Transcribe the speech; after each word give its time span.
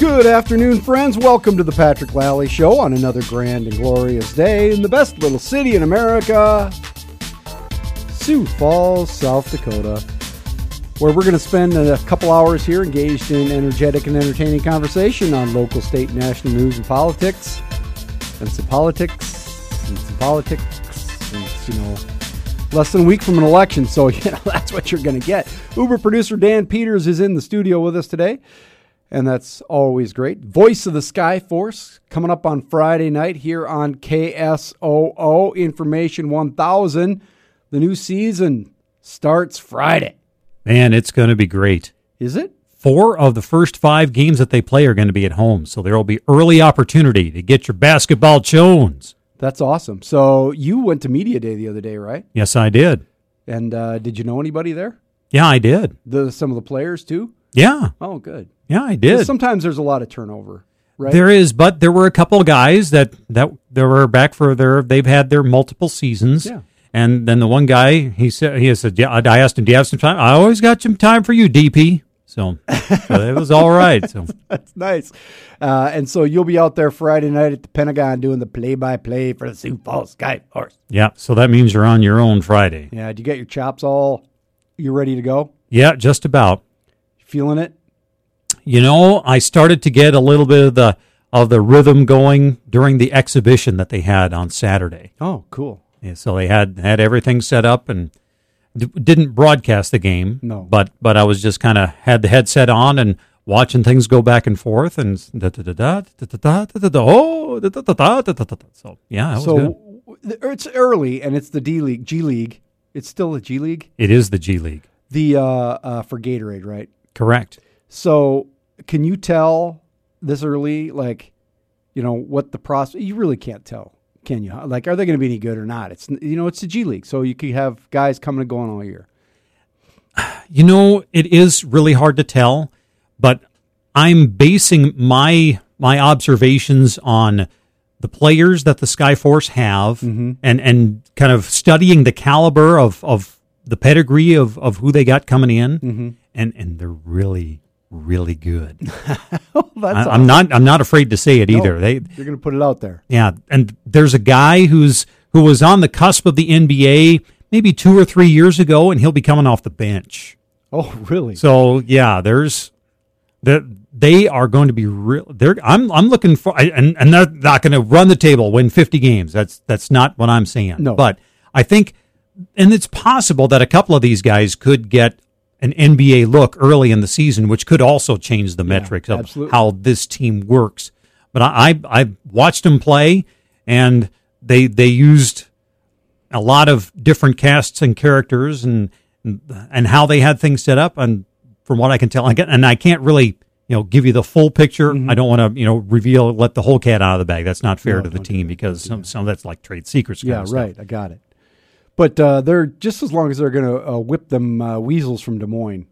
Good 0.00 0.24
afternoon, 0.24 0.80
friends. 0.80 1.18
Welcome 1.18 1.58
to 1.58 1.62
the 1.62 1.72
Patrick 1.72 2.14
Lally 2.14 2.48
Show 2.48 2.80
on 2.80 2.94
another 2.94 3.20
grand 3.24 3.66
and 3.66 3.76
glorious 3.76 4.32
day 4.32 4.72
in 4.72 4.80
the 4.80 4.88
best 4.88 5.18
little 5.18 5.38
city 5.38 5.76
in 5.76 5.82
America, 5.82 6.72
Sioux 8.08 8.46
Falls, 8.46 9.10
South 9.10 9.50
Dakota, 9.50 10.02
where 11.00 11.12
we're 11.12 11.20
going 11.20 11.34
to 11.34 11.38
spend 11.38 11.74
a 11.74 11.98
couple 12.06 12.32
hours 12.32 12.64
here 12.64 12.82
engaged 12.82 13.30
in 13.30 13.52
energetic 13.52 14.06
and 14.06 14.16
entertaining 14.16 14.60
conversation 14.60 15.34
on 15.34 15.52
local, 15.52 15.82
state, 15.82 16.10
national 16.14 16.54
news 16.54 16.78
and 16.78 16.86
politics, 16.86 17.60
and 18.40 18.48
some 18.48 18.66
politics, 18.68 19.86
and 19.90 19.98
some 19.98 20.16
politics, 20.16 21.34
and 21.34 21.74
you 21.74 21.78
know, 21.78 21.94
less 22.72 22.90
than 22.90 23.02
a 23.02 23.04
week 23.04 23.20
from 23.20 23.36
an 23.36 23.44
election. 23.44 23.84
So, 23.84 24.08
you 24.08 24.30
know, 24.30 24.40
that's 24.46 24.72
what 24.72 24.90
you're 24.90 25.02
going 25.02 25.20
to 25.20 25.26
get. 25.26 25.46
Uber 25.76 25.98
producer 25.98 26.38
Dan 26.38 26.64
Peters 26.64 27.06
is 27.06 27.20
in 27.20 27.34
the 27.34 27.42
studio 27.42 27.80
with 27.80 27.94
us 27.94 28.06
today 28.06 28.38
and 29.10 29.26
that's 29.26 29.60
always 29.62 30.12
great. 30.12 30.38
Voice 30.38 30.86
of 30.86 30.92
the 30.92 31.00
Skyforce 31.00 31.98
coming 32.10 32.30
up 32.30 32.46
on 32.46 32.62
Friday 32.62 33.10
night 33.10 33.36
here 33.36 33.66
on 33.66 33.96
KSOO 33.96 35.54
Information 35.56 36.30
1000. 36.30 37.20
The 37.70 37.80
new 37.80 37.94
season 37.94 38.72
starts 39.00 39.58
Friday. 39.58 40.16
Man, 40.64 40.92
it's 40.92 41.10
going 41.10 41.28
to 41.28 41.36
be 41.36 41.46
great. 41.46 41.92
Is 42.18 42.36
it? 42.36 42.52
Four 42.68 43.18
of 43.18 43.34
the 43.34 43.42
first 43.42 43.76
five 43.76 44.12
games 44.12 44.38
that 44.38 44.50
they 44.50 44.62
play 44.62 44.86
are 44.86 44.94
going 44.94 45.08
to 45.08 45.12
be 45.12 45.26
at 45.26 45.32
home, 45.32 45.66
so 45.66 45.82
there 45.82 45.94
will 45.96 46.04
be 46.04 46.18
early 46.26 46.62
opportunity 46.62 47.30
to 47.30 47.42
get 47.42 47.68
your 47.68 47.74
basketball 47.74 48.40
jones. 48.40 49.14
That's 49.38 49.60
awesome. 49.60 50.02
So 50.02 50.50
you 50.52 50.80
went 50.80 51.02
to 51.02 51.08
media 51.08 51.40
day 51.40 51.54
the 51.56 51.68
other 51.68 51.80
day, 51.80 51.96
right? 51.96 52.24
Yes, 52.32 52.56
I 52.56 52.70
did. 52.70 53.06
And 53.46 53.74
uh, 53.74 53.98
did 53.98 54.18
you 54.18 54.24
know 54.24 54.40
anybody 54.40 54.72
there? 54.72 54.98
Yeah, 55.30 55.46
I 55.46 55.58
did. 55.58 55.96
The 56.06 56.30
some 56.32 56.50
of 56.50 56.54
the 56.56 56.62
players 56.62 57.04
too. 57.04 57.32
Yeah, 57.52 57.90
Oh, 58.00 58.18
good. 58.18 58.48
Yeah, 58.70 58.82
I 58.84 58.96
did. 58.96 59.26
Sometimes 59.26 59.62
there's 59.62 59.78
a 59.78 59.82
lot 59.82 60.00
of 60.02 60.08
turnover, 60.08 60.64
right? 60.96 61.12
There 61.12 61.28
is, 61.28 61.52
but 61.52 61.80
there 61.80 61.92
were 61.92 62.06
a 62.06 62.10
couple 62.10 62.40
of 62.40 62.46
guys 62.46 62.90
that 62.90 63.14
that 63.28 63.50
they 63.70 63.82
were 63.82 64.06
back 64.06 64.32
for 64.34 64.54
their. 64.54 64.82
They've 64.82 65.04
had 65.06 65.28
their 65.30 65.42
multiple 65.42 65.88
seasons. 65.88 66.46
Yeah. 66.46 66.60
And 66.92 67.28
then 67.28 67.38
the 67.38 67.46
one 67.46 67.66
guy, 67.66 68.08
he 68.08 68.30
said, 68.30 68.58
he 68.58 68.74
said, 68.74 68.98
yeah. 68.98 69.10
I 69.10 69.38
asked 69.38 69.56
him, 69.58 69.64
"Do 69.64 69.70
you 69.70 69.76
have 69.76 69.86
some 69.86 69.98
time?" 70.00 70.16
I 70.18 70.30
always 70.32 70.60
got 70.60 70.82
some 70.82 70.96
time 70.96 71.22
for 71.22 71.32
you, 71.32 71.48
DP. 71.48 72.02
So, 72.26 72.58
so 73.08 73.14
it 73.20 73.34
was 73.34 73.50
all 73.50 73.70
right. 73.70 74.08
So 74.08 74.24
That's 74.48 74.76
nice. 74.76 75.10
Uh, 75.60 75.90
and 75.92 76.08
so 76.08 76.22
you'll 76.22 76.44
be 76.44 76.58
out 76.58 76.76
there 76.76 76.92
Friday 76.92 77.28
night 77.28 77.52
at 77.52 77.62
the 77.62 77.68
Pentagon 77.68 78.20
doing 78.20 78.38
the 78.38 78.46
play-by-play 78.46 79.32
for 79.32 79.48
the 79.50 79.54
Sioux 79.56 79.80
Falls 79.84 80.12
Sky 80.12 80.40
Force. 80.52 80.78
yeah, 80.88 81.10
so 81.16 81.34
that 81.34 81.50
means 81.50 81.74
you're 81.74 81.84
on 81.84 82.02
your 82.02 82.20
own 82.20 82.40
Friday. 82.40 82.88
Yeah. 82.92 83.12
Do 83.12 83.20
you 83.20 83.24
get 83.24 83.36
your 83.36 83.46
chops 83.46 83.82
all? 83.82 84.24
You 84.76 84.92
ready 84.92 85.16
to 85.16 85.22
go? 85.22 85.50
Yeah, 85.70 85.94
just 85.96 86.24
about. 86.24 86.62
Feeling 87.18 87.58
it? 87.58 87.74
You 88.70 88.80
know, 88.80 89.20
I 89.24 89.38
started 89.40 89.82
to 89.82 89.90
get 89.90 90.14
a 90.14 90.20
little 90.20 90.46
bit 90.46 90.64
of 90.64 90.74
the 90.76 90.96
of 91.32 91.48
the 91.48 91.60
rhythm 91.60 92.04
going 92.06 92.58
during 92.68 92.98
the 92.98 93.12
exhibition 93.12 93.76
that 93.78 93.88
they 93.88 94.00
had 94.00 94.32
on 94.32 94.48
Saturday. 94.50 95.12
Oh, 95.20 95.44
cool. 95.50 95.82
Yeah, 96.00 96.14
so 96.14 96.36
they 96.36 96.46
had 96.46 96.78
had 96.78 97.00
everything 97.00 97.40
set 97.40 97.64
up 97.64 97.88
and 97.88 98.10
d- 98.76 98.86
didn't 98.86 99.32
broadcast 99.32 99.90
the 99.90 99.98
game. 99.98 100.38
No. 100.42 100.62
but 100.62 100.90
but 101.02 101.16
I 101.16 101.24
was 101.24 101.42
just 101.42 101.58
kind 101.58 101.78
of 101.78 101.90
had 101.90 102.22
the 102.22 102.28
headset 102.28 102.68
on 102.70 102.98
and 102.98 103.16
watching 103.44 103.82
things 103.82 104.06
go 104.06 104.22
back 104.22 104.46
and 104.46 104.58
forth 104.58 104.98
and 104.98 105.18
da 105.36 105.48
da 105.48 105.62
da 105.62 105.72
da 105.72 106.00
da 106.02 106.26
da 106.26 106.36
da 106.36 106.78
da 106.78 106.88
da 106.88 107.04
oh 107.04 107.58
da 107.58 107.68
da 107.70 107.80
da 107.80 107.92
da 107.92 108.20
da 108.22 108.32
da 108.32 108.44
da. 108.44 108.66
So 108.72 108.98
yeah, 109.08 109.38
so 109.40 110.02
good. 110.22 110.38
it's 110.42 110.68
early, 110.68 111.22
and 111.22 111.36
it's 111.36 111.50
the 111.50 111.60
D 111.60 111.80
League, 111.80 112.04
G 112.04 112.22
League. 112.22 112.60
It's 112.94 113.08
still 113.08 113.32
the 113.32 113.40
G 113.40 113.58
League. 113.58 113.90
It 113.98 114.10
is 114.12 114.30
the 114.30 114.38
G 114.38 114.58
League, 114.58 114.82
The 115.10 115.36
uh, 115.36 115.42
uh, 115.42 116.02
for 116.02 116.20
Gatorade, 116.20 116.64
right? 116.64 116.88
correct? 117.14 117.58
So 117.88 118.46
can 118.86 119.04
you 119.04 119.16
tell 119.16 119.82
this 120.22 120.42
early, 120.42 120.90
like, 120.90 121.32
you 121.94 122.02
know, 122.02 122.12
what 122.12 122.52
the 122.52 122.58
process? 122.58 123.00
You 123.00 123.14
really 123.14 123.36
can't 123.36 123.64
tell, 123.64 123.94
can 124.24 124.42
you? 124.42 124.52
Like, 124.64 124.86
are 124.86 124.96
they 124.96 125.06
going 125.06 125.18
to 125.18 125.20
be 125.20 125.26
any 125.26 125.38
good 125.38 125.58
or 125.58 125.66
not? 125.66 125.92
It's 125.92 126.08
you 126.08 126.36
know, 126.36 126.46
it's 126.46 126.60
the 126.60 126.66
G 126.66 126.84
League, 126.84 127.06
so 127.06 127.22
you 127.22 127.34
could 127.34 127.50
have 127.50 127.90
guys 127.90 128.18
coming 128.18 128.40
and 128.40 128.50
going 128.50 128.70
all 128.70 128.84
year. 128.84 129.08
You 130.52 130.64
know, 130.64 131.04
it 131.12 131.26
is 131.26 131.64
really 131.64 131.92
hard 131.92 132.16
to 132.16 132.24
tell, 132.24 132.72
but 133.20 133.40
I'm 133.94 134.26
basing 134.26 134.92
my 134.96 135.60
my 135.78 136.00
observations 136.00 136.98
on 137.04 137.46
the 138.00 138.08
players 138.08 138.64
that 138.64 138.78
the 138.78 138.86
Skyforce 138.86 139.50
have 139.50 140.00
mm-hmm. 140.00 140.32
and 140.42 140.60
and 140.60 141.02
kind 141.16 141.30
of 141.30 141.44
studying 141.44 142.04
the 142.04 142.12
caliber 142.12 142.78
of 142.78 143.04
of 143.04 143.38
the 143.64 143.76
pedigree 143.76 144.34
of 144.34 144.58
of 144.58 144.78
who 144.78 144.90
they 144.90 145.04
got 145.04 145.26
coming 145.26 145.50
in 145.50 145.78
mm-hmm. 145.78 146.08
and 146.34 146.52
and 146.56 146.78
they're 146.78 146.88
really 146.88 147.60
really 147.90 148.34
good. 148.34 148.78
That's 148.80 150.06
I, 150.06 150.10
I'm 150.10 150.26
not 150.26 150.52
I'm 150.52 150.64
not 150.64 150.80
afraid 150.80 151.10
to 151.10 151.16
say 151.16 151.40
it 151.40 151.48
No, 151.50 151.58
either. 151.58 151.78
They 151.78 151.92
You're 151.94 152.26
going 152.26 152.30
to 152.32 152.36
put 152.38 152.54
it 152.54 152.62
out 152.62 152.80
there. 152.80 153.02
yeah, 153.08 153.32
and 153.48 153.76
there's 153.86 154.14
a 154.14 154.18
guy 154.18 154.66
who's 154.66 155.06
who 155.32 155.42
was 155.42 155.62
on 155.62 155.80
the 155.80 155.88
cusp 155.88 156.26
of 156.26 156.36
the 156.36 156.48
NBA 156.50 157.24
maybe 157.52 157.72
2 157.72 157.98
or 157.98 158.04
3 158.04 158.26
years 158.28 158.60
ago 158.60 158.90
and 158.90 159.00
he'll 159.00 159.10
be 159.12 159.22
coming 159.22 159.46
off 159.46 159.62
the 159.62 159.70
bench. 159.70 160.38
Oh, 160.72 160.92
really? 161.08 161.34
So 161.34 161.80
yeah, 161.80 162.20
there's 162.20 162.70
that 163.42 163.62
they 163.92 164.28
are 164.28 164.46
going 164.46 164.68
to 164.68 164.74
be 164.74 164.86
real. 164.86 165.26
They're 165.28 165.56
I'm 165.62 165.90
I'm 165.90 166.08
looking 166.08 166.36
for 166.36 166.56
I- 166.58 166.70
and 166.74 166.96
and 166.98 167.12
they're 167.12 167.28
not 167.30 167.62
going 167.62 167.72
to 167.72 167.80
run 167.80 168.08
the 168.08 168.16
table, 168.16 168.52
win 168.52 168.70
50 168.70 168.98
games. 168.98 169.32
That's 169.32 169.60
that's 169.66 169.90
not 169.90 170.16
what 170.18 170.28
I'm 170.28 170.46
saying. 170.46 170.76
No. 170.78 170.94
but 170.94 171.18
I 171.52 171.64
think, 171.64 171.94
and 172.56 172.72
it's 172.72 172.86
possible 172.86 173.48
that 173.48 173.60
a 173.62 173.66
couple 173.66 173.96
of 173.96 174.02
these 174.02 174.22
guys 174.22 174.54
could 174.54 174.88
get 174.88 175.18
an 175.60 175.72
NBA 175.72 176.30
look 176.30 176.56
early 176.58 176.90
in 176.90 177.00
the 177.00 177.06
season, 177.06 177.48
which 177.48 177.66
could 177.66 177.80
also 177.80 178.16
change 178.16 178.56
the 178.56 178.64
metrics 178.64 179.08
of 179.08 179.20
absolutely. 179.20 179.52
how 179.52 179.72
this 179.72 180.06
team 180.06 180.40
works. 180.46 180.90
But 181.32 181.42
I 181.42 181.70
I, 181.70 181.80
I 182.00 182.10
watched 182.30 182.64
them 182.64 182.78
play, 182.78 183.24
and 183.66 184.10
they 184.42 184.66
they 184.66 184.86
used 184.86 185.46
a 186.30 186.40
lot 186.40 186.68
of 186.68 186.92
different 187.00 187.36
casts 187.36 187.82
and 187.82 187.96
characters 187.96 188.64
and 188.64 188.90
and 189.24 189.86
how 189.86 190.06
they 190.06 190.20
had 190.20 190.40
things 190.40 190.62
set 190.62 190.78
up 190.78 190.96
and 190.96 191.24
from 191.64 191.78
what 191.78 191.90
I 191.90 191.98
can 191.98 192.08
tell 192.08 192.26
and 192.26 192.64
I 192.66 192.74
can't 192.74 193.00
really 193.02 193.38
you 193.68 193.76
know 193.76 193.82
give 193.82 194.06
you 194.06 194.12
the 194.12 194.22
full 194.22 194.50
picture 194.50 194.92
mm-hmm. 194.92 195.10
I 195.10 195.14
don't 195.14 195.28
want 195.28 195.54
to 195.54 195.60
you 195.60 195.66
know 195.66 195.76
reveal 195.76 196.32
let 196.32 196.54
the 196.54 196.62
whole 196.62 196.78
cat 196.78 197.02
out 197.02 197.14
of 197.14 197.18
the 197.18 197.24
bag 197.24 197.44
that's 197.44 197.62
not 197.62 197.78
fair 197.78 197.96
No, 197.96 198.04
to 198.04 198.10
the 198.10 198.18
team 198.18 198.46
because 198.46 198.82
some 198.82 199.04
some 199.04 199.20
of 199.20 199.26
that's 199.26 199.44
like 199.44 199.62
trade 199.62 199.86
secrets 199.86 200.24
yeah, 200.24 200.44
right. 200.48 200.76
I 200.78 200.84
got 200.84 201.10
it. 201.10 201.20
But 202.00 202.18
uh, 202.18 202.40
they're 202.40 202.64
just 202.64 203.02
as 203.02 203.12
long 203.12 203.30
as 203.30 203.36
they're 203.36 203.50
going 203.50 203.66
to 203.66 203.86
uh, 203.86 203.98
whip 203.98 204.30
them 204.30 204.62
uh, 204.62 204.78
weasels 204.78 205.20
from 205.20 205.38
Des 205.38 205.46
Moines, 205.46 205.86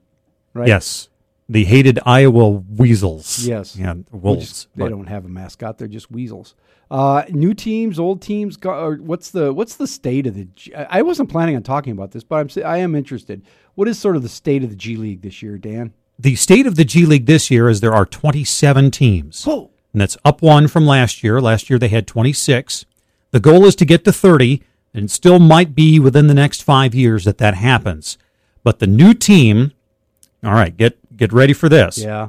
right? 0.54 0.66
yes 0.66 1.10
the 1.50 1.64
hated 1.64 1.98
Iowa 2.06 2.48
Weasels 2.76 3.46
Yes. 3.46 3.76
yeah 3.76 3.92
Which 3.92 4.06
wolves 4.22 4.68
they 4.74 4.88
don't 4.88 5.06
have 5.08 5.24
a 5.26 5.28
mascot; 5.28 5.76
they're 5.78 5.86
just 5.88 6.10
weasels. 6.10 6.54
Uh, 6.90 7.24
new 7.30 7.52
teams, 7.52 7.98
old 7.98 8.22
teams. 8.22 8.56
go- 8.56 8.96
what's 9.00 9.30
the 9.30 9.52
what's 9.52 9.76
the 9.76 9.86
state 9.86 10.26
of 10.26 10.34
the? 10.34 10.44
G- 10.56 10.74
I 10.74 11.02
wasn't 11.02 11.28
planning 11.30 11.56
on 11.56 11.62
talking 11.62 11.92
about 11.92 12.12
this, 12.12 12.24
but 12.24 12.36
I'm 12.36 12.64
I 12.64 12.78
am 12.78 12.94
interested. 12.94 13.42
What 13.74 13.86
is 13.88 13.98
sort 13.98 14.16
of 14.16 14.22
the 14.22 14.28
state 14.30 14.62
of 14.64 14.70
the 14.70 14.76
G 14.76 14.96
League 14.96 15.20
this 15.22 15.42
year, 15.42 15.58
Dan? 15.58 15.92
the 16.18 16.34
state 16.36 16.66
of 16.66 16.74
the 16.76 16.84
G 16.84 17.04
League 17.06 17.26
this 17.26 17.50
year 17.50 17.68
is 17.68 17.80
there 17.80 17.94
are 17.94 18.04
27 18.06 18.90
teams 18.90 19.44
Oh, 19.46 19.70
and 19.92 20.00
that's 20.00 20.16
up 20.24 20.40
one 20.42 20.66
from 20.68 20.86
last 20.86 21.22
year. 21.22 21.40
Last 21.40 21.68
year 21.70 21.78
they 21.78 21.88
had 21.88 22.06
26. 22.06 22.84
The 23.30 23.40
goal 23.40 23.64
is 23.66 23.76
to 23.76 23.84
get 23.84 24.04
to 24.04 24.12
30, 24.12 24.62
and 24.94 25.04
it 25.04 25.10
still 25.10 25.38
might 25.38 25.74
be 25.74 25.98
within 25.98 26.26
the 26.26 26.34
next 26.34 26.62
five 26.62 26.94
years 26.94 27.24
that 27.24 27.38
that 27.38 27.54
happens. 27.54 28.18
But 28.62 28.78
the 28.78 28.86
new 28.86 29.14
team, 29.14 29.72
all 30.42 30.52
right, 30.52 30.76
get 30.76 30.98
get 31.16 31.32
ready 31.32 31.52
for 31.52 31.68
this. 31.68 31.98
yeah. 31.98 32.28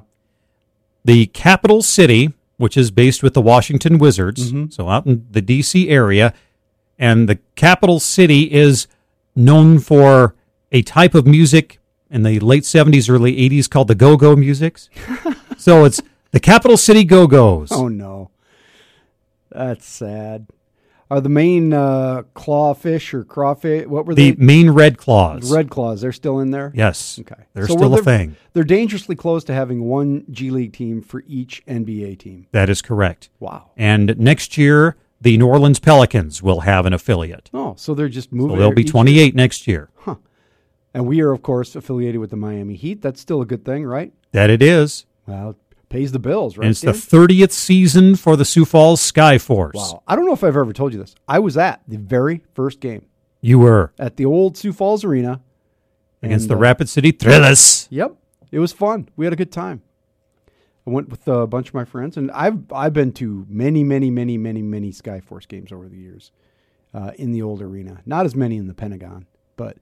The 1.05 1.27
capital 1.27 1.81
city, 1.81 2.33
which 2.57 2.75
is 2.75 2.91
based 2.91 3.23
with 3.23 3.33
the 3.33 3.41
Washington 3.41 3.97
Wizards, 3.97 4.51
mm-hmm. 4.51 4.69
so 4.69 4.89
out 4.89 5.05
in 5.05 5.25
the 5.31 5.41
D.C. 5.41 5.89
area, 5.89 6.33
and 6.97 7.29
the 7.29 7.39
capital 7.55 7.99
city 7.99 8.51
is 8.51 8.87
known 9.35 9.79
for 9.79 10.35
a 10.71 10.81
type 10.81 11.15
of 11.15 11.25
music 11.25 11.79
in 12.11 12.23
the 12.23 12.39
late 12.39 12.63
70s, 12.63 13.09
early 13.09 13.35
80s 13.49 13.69
called 13.69 13.87
the 13.87 13.95
go-go 13.95 14.35
musics. 14.35 14.89
so 15.57 15.85
it's 15.85 16.01
the 16.31 16.39
capital 16.39 16.77
city 16.77 17.03
go-go's. 17.03 17.71
Oh 17.71 17.87
no, 17.87 18.29
that's 19.49 19.85
sad. 19.85 20.47
Are 21.11 21.19
the 21.19 21.29
Maine 21.29 21.73
uh, 21.73 22.21
clawfish 22.35 23.13
or 23.15 23.23
crawfish? 23.23 23.87
What 23.87 24.05
were 24.05 24.13
The 24.13 24.31
they? 24.31 24.43
Maine 24.45 24.69
red 24.69 24.97
claws. 24.97 25.51
Red 25.51 25.69
claws. 25.71 26.01
They're 26.01 26.11
still 26.11 26.39
in 26.39 26.51
there. 26.51 26.71
Yes. 26.75 27.17
Okay. 27.19 27.43
They're 27.53 27.67
So 27.67 27.75
still 27.75 27.95
a 27.95 28.03
thing. 28.03 28.35
They're 28.53 28.63
dangerously 28.63 29.15
close 29.15 29.43
to 29.45 29.53
having 29.53 29.85
one 29.85 30.25
G 30.29 30.51
League 30.51 30.73
team 30.73 31.01
for 31.01 31.23
each 31.27 31.63
NBA 31.65 32.19
team. 32.19 32.45
That 32.51 32.69
is 32.69 32.81
correct. 32.83 33.29
Wow. 33.39 33.71
And 33.75 34.17
next 34.19 34.57
year, 34.57 34.97
the 35.19 35.35
New 35.37 35.47
Orleans 35.47 35.79
Pelicans 35.79 36.43
will 36.43 36.61
have 36.61 36.85
an 36.85 36.93
affiliate. 36.93 37.49
Oh, 37.53 37.73
so 37.75 37.95
they're 37.95 38.07
just 38.07 38.31
moving. 38.31 38.55
So 38.55 38.59
there'll 38.59 38.73
be 38.75 38.83
each- 38.83 38.91
28 38.91 39.33
next 39.35 39.67
year. 39.67 39.89
Huh. 39.95 40.15
And 40.93 41.05
we 41.07 41.21
are, 41.21 41.31
of 41.31 41.41
course, 41.41 41.75
affiliated 41.75 42.19
with 42.21 42.29
the 42.29 42.35
Miami 42.37 42.75
Heat. 42.75 43.01
That's 43.01 43.19
still 43.19 43.41
a 43.41 43.45
good 43.45 43.65
thing, 43.65 43.83
right? 43.85 44.13
That 44.31 44.49
it 44.51 44.61
is. 44.61 45.05
Well, 45.27 45.55
pays 45.89 46.11
the 46.11 46.19
bills, 46.19 46.57
right? 46.57 46.65
and 46.65 46.71
it's 46.71 46.81
the 46.81 46.91
30th 46.91 47.51
season 47.51 48.15
for 48.15 48.35
the 48.35 48.45
Sioux 48.45 48.65
Falls 48.65 49.01
Skyforce. 49.01 49.73
wow. 49.73 50.03
I 50.07 50.15
don't 50.15 50.25
know 50.25 50.33
if 50.33 50.43
I've 50.43 50.55
ever 50.55 50.71
told 50.73 50.93
you 50.93 50.99
this. 50.99 51.15
I 51.27 51.39
was 51.39 51.57
at 51.57 51.81
the 51.87 51.97
very 51.97 52.43
first 52.53 52.79
game 52.79 53.05
You 53.41 53.59
were 53.59 53.91
at 53.97 54.17
the 54.17 54.25
old 54.25 54.57
Sioux 54.57 54.71
Falls 54.73 55.03
Arena 55.03 55.41
against 56.21 56.43
And, 56.43 56.51
the 56.51 56.55
uh, 56.55 56.59
Rapid 56.59 56.89
City 56.89 57.11
Thrillers. 57.11 57.87
Yep, 57.89 58.15
it 58.51 58.59
was 58.59 58.71
fun. 58.71 59.09
We 59.15 59.25
had 59.25 59.33
a 59.33 59.37
good 59.37 59.51
time. 59.51 59.81
I 60.87 60.91
went 60.91 61.09
with 61.09 61.27
a 61.27 61.45
bunch 61.45 61.67
of 61.69 61.73
my 61.73 61.85
friends, 61.85 62.17
and 62.17 62.31
I've 62.31 62.71
I've 62.71 62.93
been 62.93 63.11
to 63.13 63.45
many, 63.49 63.83
many, 63.83 64.09
many, 64.09 64.37
many, 64.37 64.61
many 64.61 64.91
Skyforce 64.91 65.47
games 65.47 65.71
over 65.71 65.87
the 65.87 65.97
years 65.97 66.31
uh, 66.93 67.11
in 67.15 67.31
the 67.31 67.41
old 67.41 67.61
arena. 67.61 68.01
Not 68.05 68.25
as 68.25 68.35
many 68.35 68.57
in 68.57 68.67
the 68.67 68.73
Pentagon, 68.73 69.25
but 69.55 69.77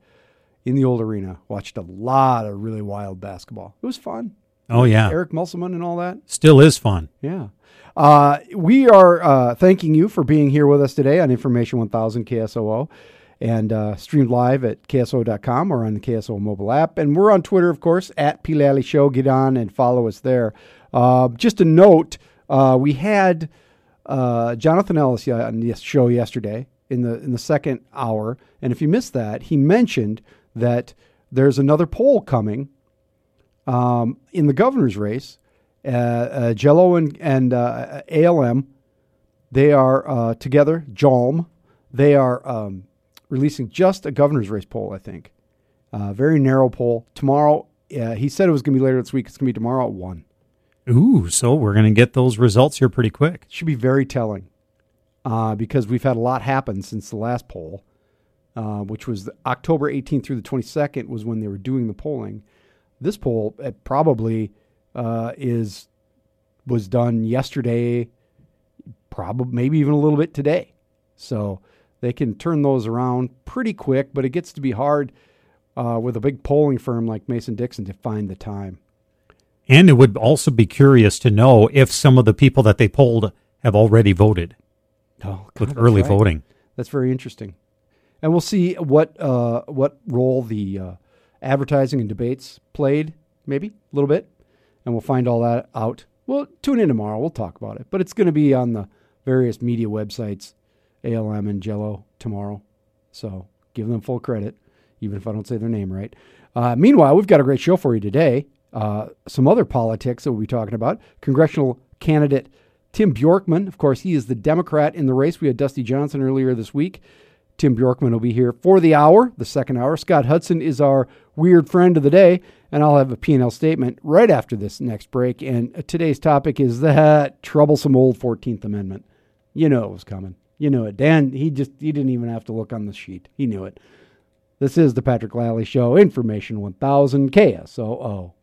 in 0.65 0.75
the 0.75 0.83
old 0.83 0.99
arena, 0.99 1.39
watched 1.47 1.77
a 1.77 1.81
lot 1.81 2.45
of 2.45 2.61
really 2.61 2.81
wild 2.81 3.21
basketball. 3.21 3.75
It 3.81 3.85
was 3.85 3.95
fun. 3.95 4.35
Oh 4.69 4.83
yeah, 4.83 5.09
Eric 5.09 5.33
Musselman 5.33 5.73
and 5.73 5.83
all 5.83 5.97
that. 5.97 6.17
still 6.25 6.59
is 6.59 6.77
fun. 6.77 7.09
Yeah. 7.21 7.49
Uh, 7.95 8.39
we 8.55 8.87
are 8.87 9.23
uh, 9.23 9.55
thanking 9.55 9.95
you 9.95 10.07
for 10.07 10.23
being 10.23 10.51
here 10.51 10.67
with 10.67 10.81
us 10.81 10.93
today 10.93 11.19
on 11.19 11.31
Information 11.31 11.79
1000 11.79 12.27
KSOO 12.27 12.87
and 13.41 13.73
uh, 13.73 13.95
streamed 13.95 14.29
live 14.29 14.63
at 14.63 14.87
KSOO.com 14.87 15.71
or 15.71 15.83
on 15.83 15.95
the 15.95 15.99
KSOO 15.99 16.39
mobile 16.39 16.71
app. 16.71 16.99
And 16.99 17.15
we're 17.15 17.31
on 17.31 17.41
Twitter, 17.41 17.71
of 17.71 17.79
course, 17.79 18.11
at 18.15 18.43
Pilali 18.43 18.85
Show. 18.85 19.09
Get 19.09 19.25
on 19.25 19.57
and 19.57 19.73
follow 19.73 20.07
us 20.07 20.19
there. 20.19 20.53
Uh, 20.93 21.29
just 21.29 21.59
a 21.59 21.65
note 21.65 22.19
uh, 22.49 22.77
we 22.79 22.93
had 22.93 23.49
uh, 24.05 24.55
Jonathan 24.55 24.97
Ellis 24.97 25.27
on 25.27 25.59
the 25.59 25.73
show 25.75 26.07
yesterday 26.07 26.67
in 26.89 27.01
the, 27.01 27.15
in 27.15 27.31
the 27.31 27.37
second 27.37 27.81
hour. 27.93 28.37
And 28.61 28.71
if 28.71 28.81
you 28.81 28.87
missed 28.87 29.13
that, 29.13 29.43
he 29.43 29.57
mentioned 29.57 30.21
that 30.55 30.93
there's 31.31 31.59
another 31.59 31.85
poll 31.85 32.21
coming 32.21 32.69
um, 33.67 34.17
in 34.31 34.47
the 34.47 34.53
governor's 34.53 34.97
race. 34.97 35.37
Uh, 35.85 35.89
uh, 35.89 36.53
Jello 36.53 36.95
and, 36.95 37.15
and 37.21 37.53
uh, 37.53 38.01
ALM, 38.11 38.67
they 39.51 39.71
are 39.71 40.09
uh, 40.09 40.33
together. 40.33 40.85
JALM, 40.91 41.45
they 41.93 42.15
are 42.15 42.45
um, 42.47 42.85
releasing 43.29 43.69
just 43.69 44.05
a 44.05 44.11
governor's 44.11 44.49
race 44.49 44.65
poll. 44.65 44.91
I 44.93 44.97
think, 44.97 45.31
uh, 45.93 46.13
very 46.13 46.39
narrow 46.39 46.69
poll 46.69 47.07
tomorrow. 47.13 47.67
Uh, 47.97 48.15
he 48.15 48.27
said 48.27 48.49
it 48.49 48.51
was 48.51 48.61
going 48.61 48.73
to 48.73 48.79
be 48.79 48.83
later 48.83 49.01
this 49.01 49.13
week. 49.13 49.27
It's 49.27 49.37
going 49.37 49.45
to 49.45 49.53
be 49.53 49.57
tomorrow 49.57 49.85
at 49.85 49.93
one. 49.93 50.25
Ooh, 50.89 51.29
so 51.29 51.53
we're 51.53 51.73
going 51.73 51.85
to 51.85 51.91
get 51.91 52.13
those 52.13 52.37
results 52.37 52.79
here 52.79 52.89
pretty 52.89 53.09
quick. 53.09 53.45
Should 53.47 53.67
be 53.67 53.75
very 53.75 54.05
telling 54.05 54.49
because 55.57 55.87
we've 55.87 56.03
had 56.03 56.15
a 56.15 56.19
lot 56.19 56.41
happen 56.41 56.81
since 56.81 57.09
the 57.09 57.17
last 57.17 57.49
poll, 57.49 57.83
which 58.55 59.07
was 59.07 59.29
October 59.45 59.91
18th 59.91 60.25
through 60.25 60.37
the 60.37 60.41
22nd 60.41 61.07
was 61.07 61.25
when 61.25 61.41
they 61.41 61.47
were 61.47 61.57
doing 61.57 61.87
the 61.87 61.93
polling. 61.93 62.43
This 62.99 63.17
poll 63.17 63.55
it 63.59 63.83
probably 63.83 64.51
uh, 64.95 65.33
is 65.37 65.87
was 66.65 66.87
done 66.87 67.23
yesterday, 67.23 68.09
probably 69.09 69.53
maybe 69.53 69.79
even 69.79 69.93
a 69.93 69.97
little 69.97 70.17
bit 70.17 70.33
today. 70.33 70.73
So 71.15 71.61
they 72.01 72.13
can 72.13 72.35
turn 72.35 72.61
those 72.61 72.85
around 72.87 73.29
pretty 73.45 73.73
quick, 73.73 74.09
but 74.13 74.25
it 74.25 74.29
gets 74.29 74.53
to 74.53 74.61
be 74.61 74.71
hard 74.71 75.11
uh, 75.75 75.99
with 76.01 76.15
a 76.15 76.19
big 76.19 76.43
polling 76.43 76.77
firm 76.77 77.07
like 77.07 77.29
Mason 77.29 77.55
Dixon 77.55 77.85
to 77.85 77.93
find 77.93 78.29
the 78.29 78.35
time. 78.35 78.79
And 79.67 79.89
it 79.89 79.93
would 79.93 80.15
also 80.15 80.51
be 80.51 80.65
curious 80.65 81.19
to 81.19 81.29
know 81.29 81.69
if 81.73 81.91
some 81.91 82.17
of 82.17 82.25
the 82.25 82.33
people 82.33 82.63
that 82.63 82.77
they 82.77 82.87
polled 82.87 83.31
have 83.59 83.75
already 83.75 84.13
voted 84.13 84.55
oh, 85.23 85.49
God, 85.53 85.59
with 85.59 85.77
early 85.77 86.01
right. 86.01 86.07
voting. 86.07 86.43
That's 86.75 86.89
very 86.89 87.11
interesting, 87.11 87.55
and 88.21 88.31
we'll 88.31 88.39
see 88.39 88.75
what 88.75 89.19
uh, 89.19 89.63
what 89.65 89.97
role 90.07 90.43
the 90.43 90.79
uh, 90.79 90.91
advertising 91.41 91.99
and 91.99 92.09
debates 92.09 92.59
played, 92.73 93.13
maybe 93.45 93.67
a 93.67 93.95
little 93.95 94.07
bit, 94.07 94.29
and 94.85 94.93
we'll 94.93 95.01
find 95.01 95.27
all 95.27 95.41
that 95.41 95.69
out. 95.75 96.05
Well, 96.25 96.47
tune 96.61 96.79
in 96.79 96.87
tomorrow. 96.87 97.19
We'll 97.19 97.29
talk 97.29 97.57
about 97.57 97.79
it, 97.79 97.87
but 97.89 98.01
it's 98.01 98.13
going 98.13 98.25
to 98.25 98.31
be 98.31 98.53
on 98.53 98.73
the 98.73 98.87
various 99.25 99.61
media 99.61 99.87
websites, 99.87 100.53
ALM 101.03 101.47
and 101.47 101.61
Jello 101.61 102.05
tomorrow. 102.19 102.61
So 103.11 103.47
give 103.73 103.87
them 103.87 104.01
full 104.01 104.19
credit, 104.19 104.55
even 105.01 105.17
if 105.17 105.27
I 105.27 105.31
don't 105.31 105.47
say 105.47 105.57
their 105.57 105.69
name 105.69 105.91
right. 105.91 106.15
Uh, 106.55 106.75
meanwhile, 106.75 107.15
we've 107.15 107.27
got 107.27 107.39
a 107.39 107.43
great 107.43 107.59
show 107.59 107.77
for 107.77 107.93
you 107.93 108.01
today. 108.01 108.47
Uh, 108.73 109.07
some 109.27 109.47
other 109.47 109.65
politics 109.65 110.23
that 110.23 110.31
we'll 110.31 110.41
be 110.41 110.47
talking 110.47 110.73
about. 110.73 110.99
Congressional 111.21 111.79
candidate 111.99 112.49
Tim 112.97 113.13
Bjorkman, 113.13 113.67
of 113.67 113.77
course, 113.77 114.01
he 114.01 114.13
is 114.13 114.25
the 114.25 114.33
Democrat 114.33 114.95
in 114.95 115.05
the 115.05 115.13
race. 115.13 115.39
We 115.39 115.47
had 115.47 115.57
Dusty 115.57 115.83
Johnson 115.83 116.21
earlier 116.21 116.55
this 116.55 116.73
week. 116.73 117.01
Tim 117.57 117.75
Bjorkman 117.75 118.11
will 118.11 118.19
be 118.19 118.33
here 118.33 118.53
for 118.53 118.79
the 118.79 118.93
hour, 118.93 119.33
the 119.37 119.45
second 119.45 119.77
hour. 119.77 119.97
Scott 119.97 120.25
Hudson 120.25 120.61
is 120.61 120.79
our 120.79 121.07
weird 121.35 121.69
friend 121.69 121.97
of 121.97 122.03
the 122.03 122.09
day, 122.09 122.41
and 122.71 122.83
I'll 122.83 122.97
have 122.97 123.11
a 123.11 123.17
P&L 123.17 123.49
statement 123.49 123.97
right 124.03 124.29
after 124.29 124.55
this 124.55 124.79
next 124.79 125.09
break. 125.09 125.41
And 125.41 125.87
today's 125.87 126.19
topic 126.19 126.59
is 126.59 126.81
that 126.81 127.41
troublesome 127.41 127.95
old 127.95 128.19
14th 128.19 128.63
Amendment. 128.63 129.05
You 129.53 129.69
know 129.69 129.85
it 129.85 129.91
was 129.91 130.03
coming. 130.03 130.35
You 130.59 130.69
know 130.69 130.85
it. 130.85 130.97
Dan, 130.97 131.31
he 131.31 131.49
just 131.49 131.71
he 131.79 131.91
didn't 131.91 132.11
even 132.11 132.29
have 132.29 132.45
to 132.45 132.53
look 132.53 132.73
on 132.73 132.85
the 132.85 132.93
sheet. 132.93 133.27
He 133.35 133.45
knew 133.45 133.63
it. 133.63 133.79
This 134.59 134.77
is 134.77 134.95
the 134.95 135.03
Patrick 135.03 135.35
Lally 135.35 135.65
Show, 135.65 135.97
Information 135.97 136.61
1000 136.61 137.31
KSOO. 137.31 138.33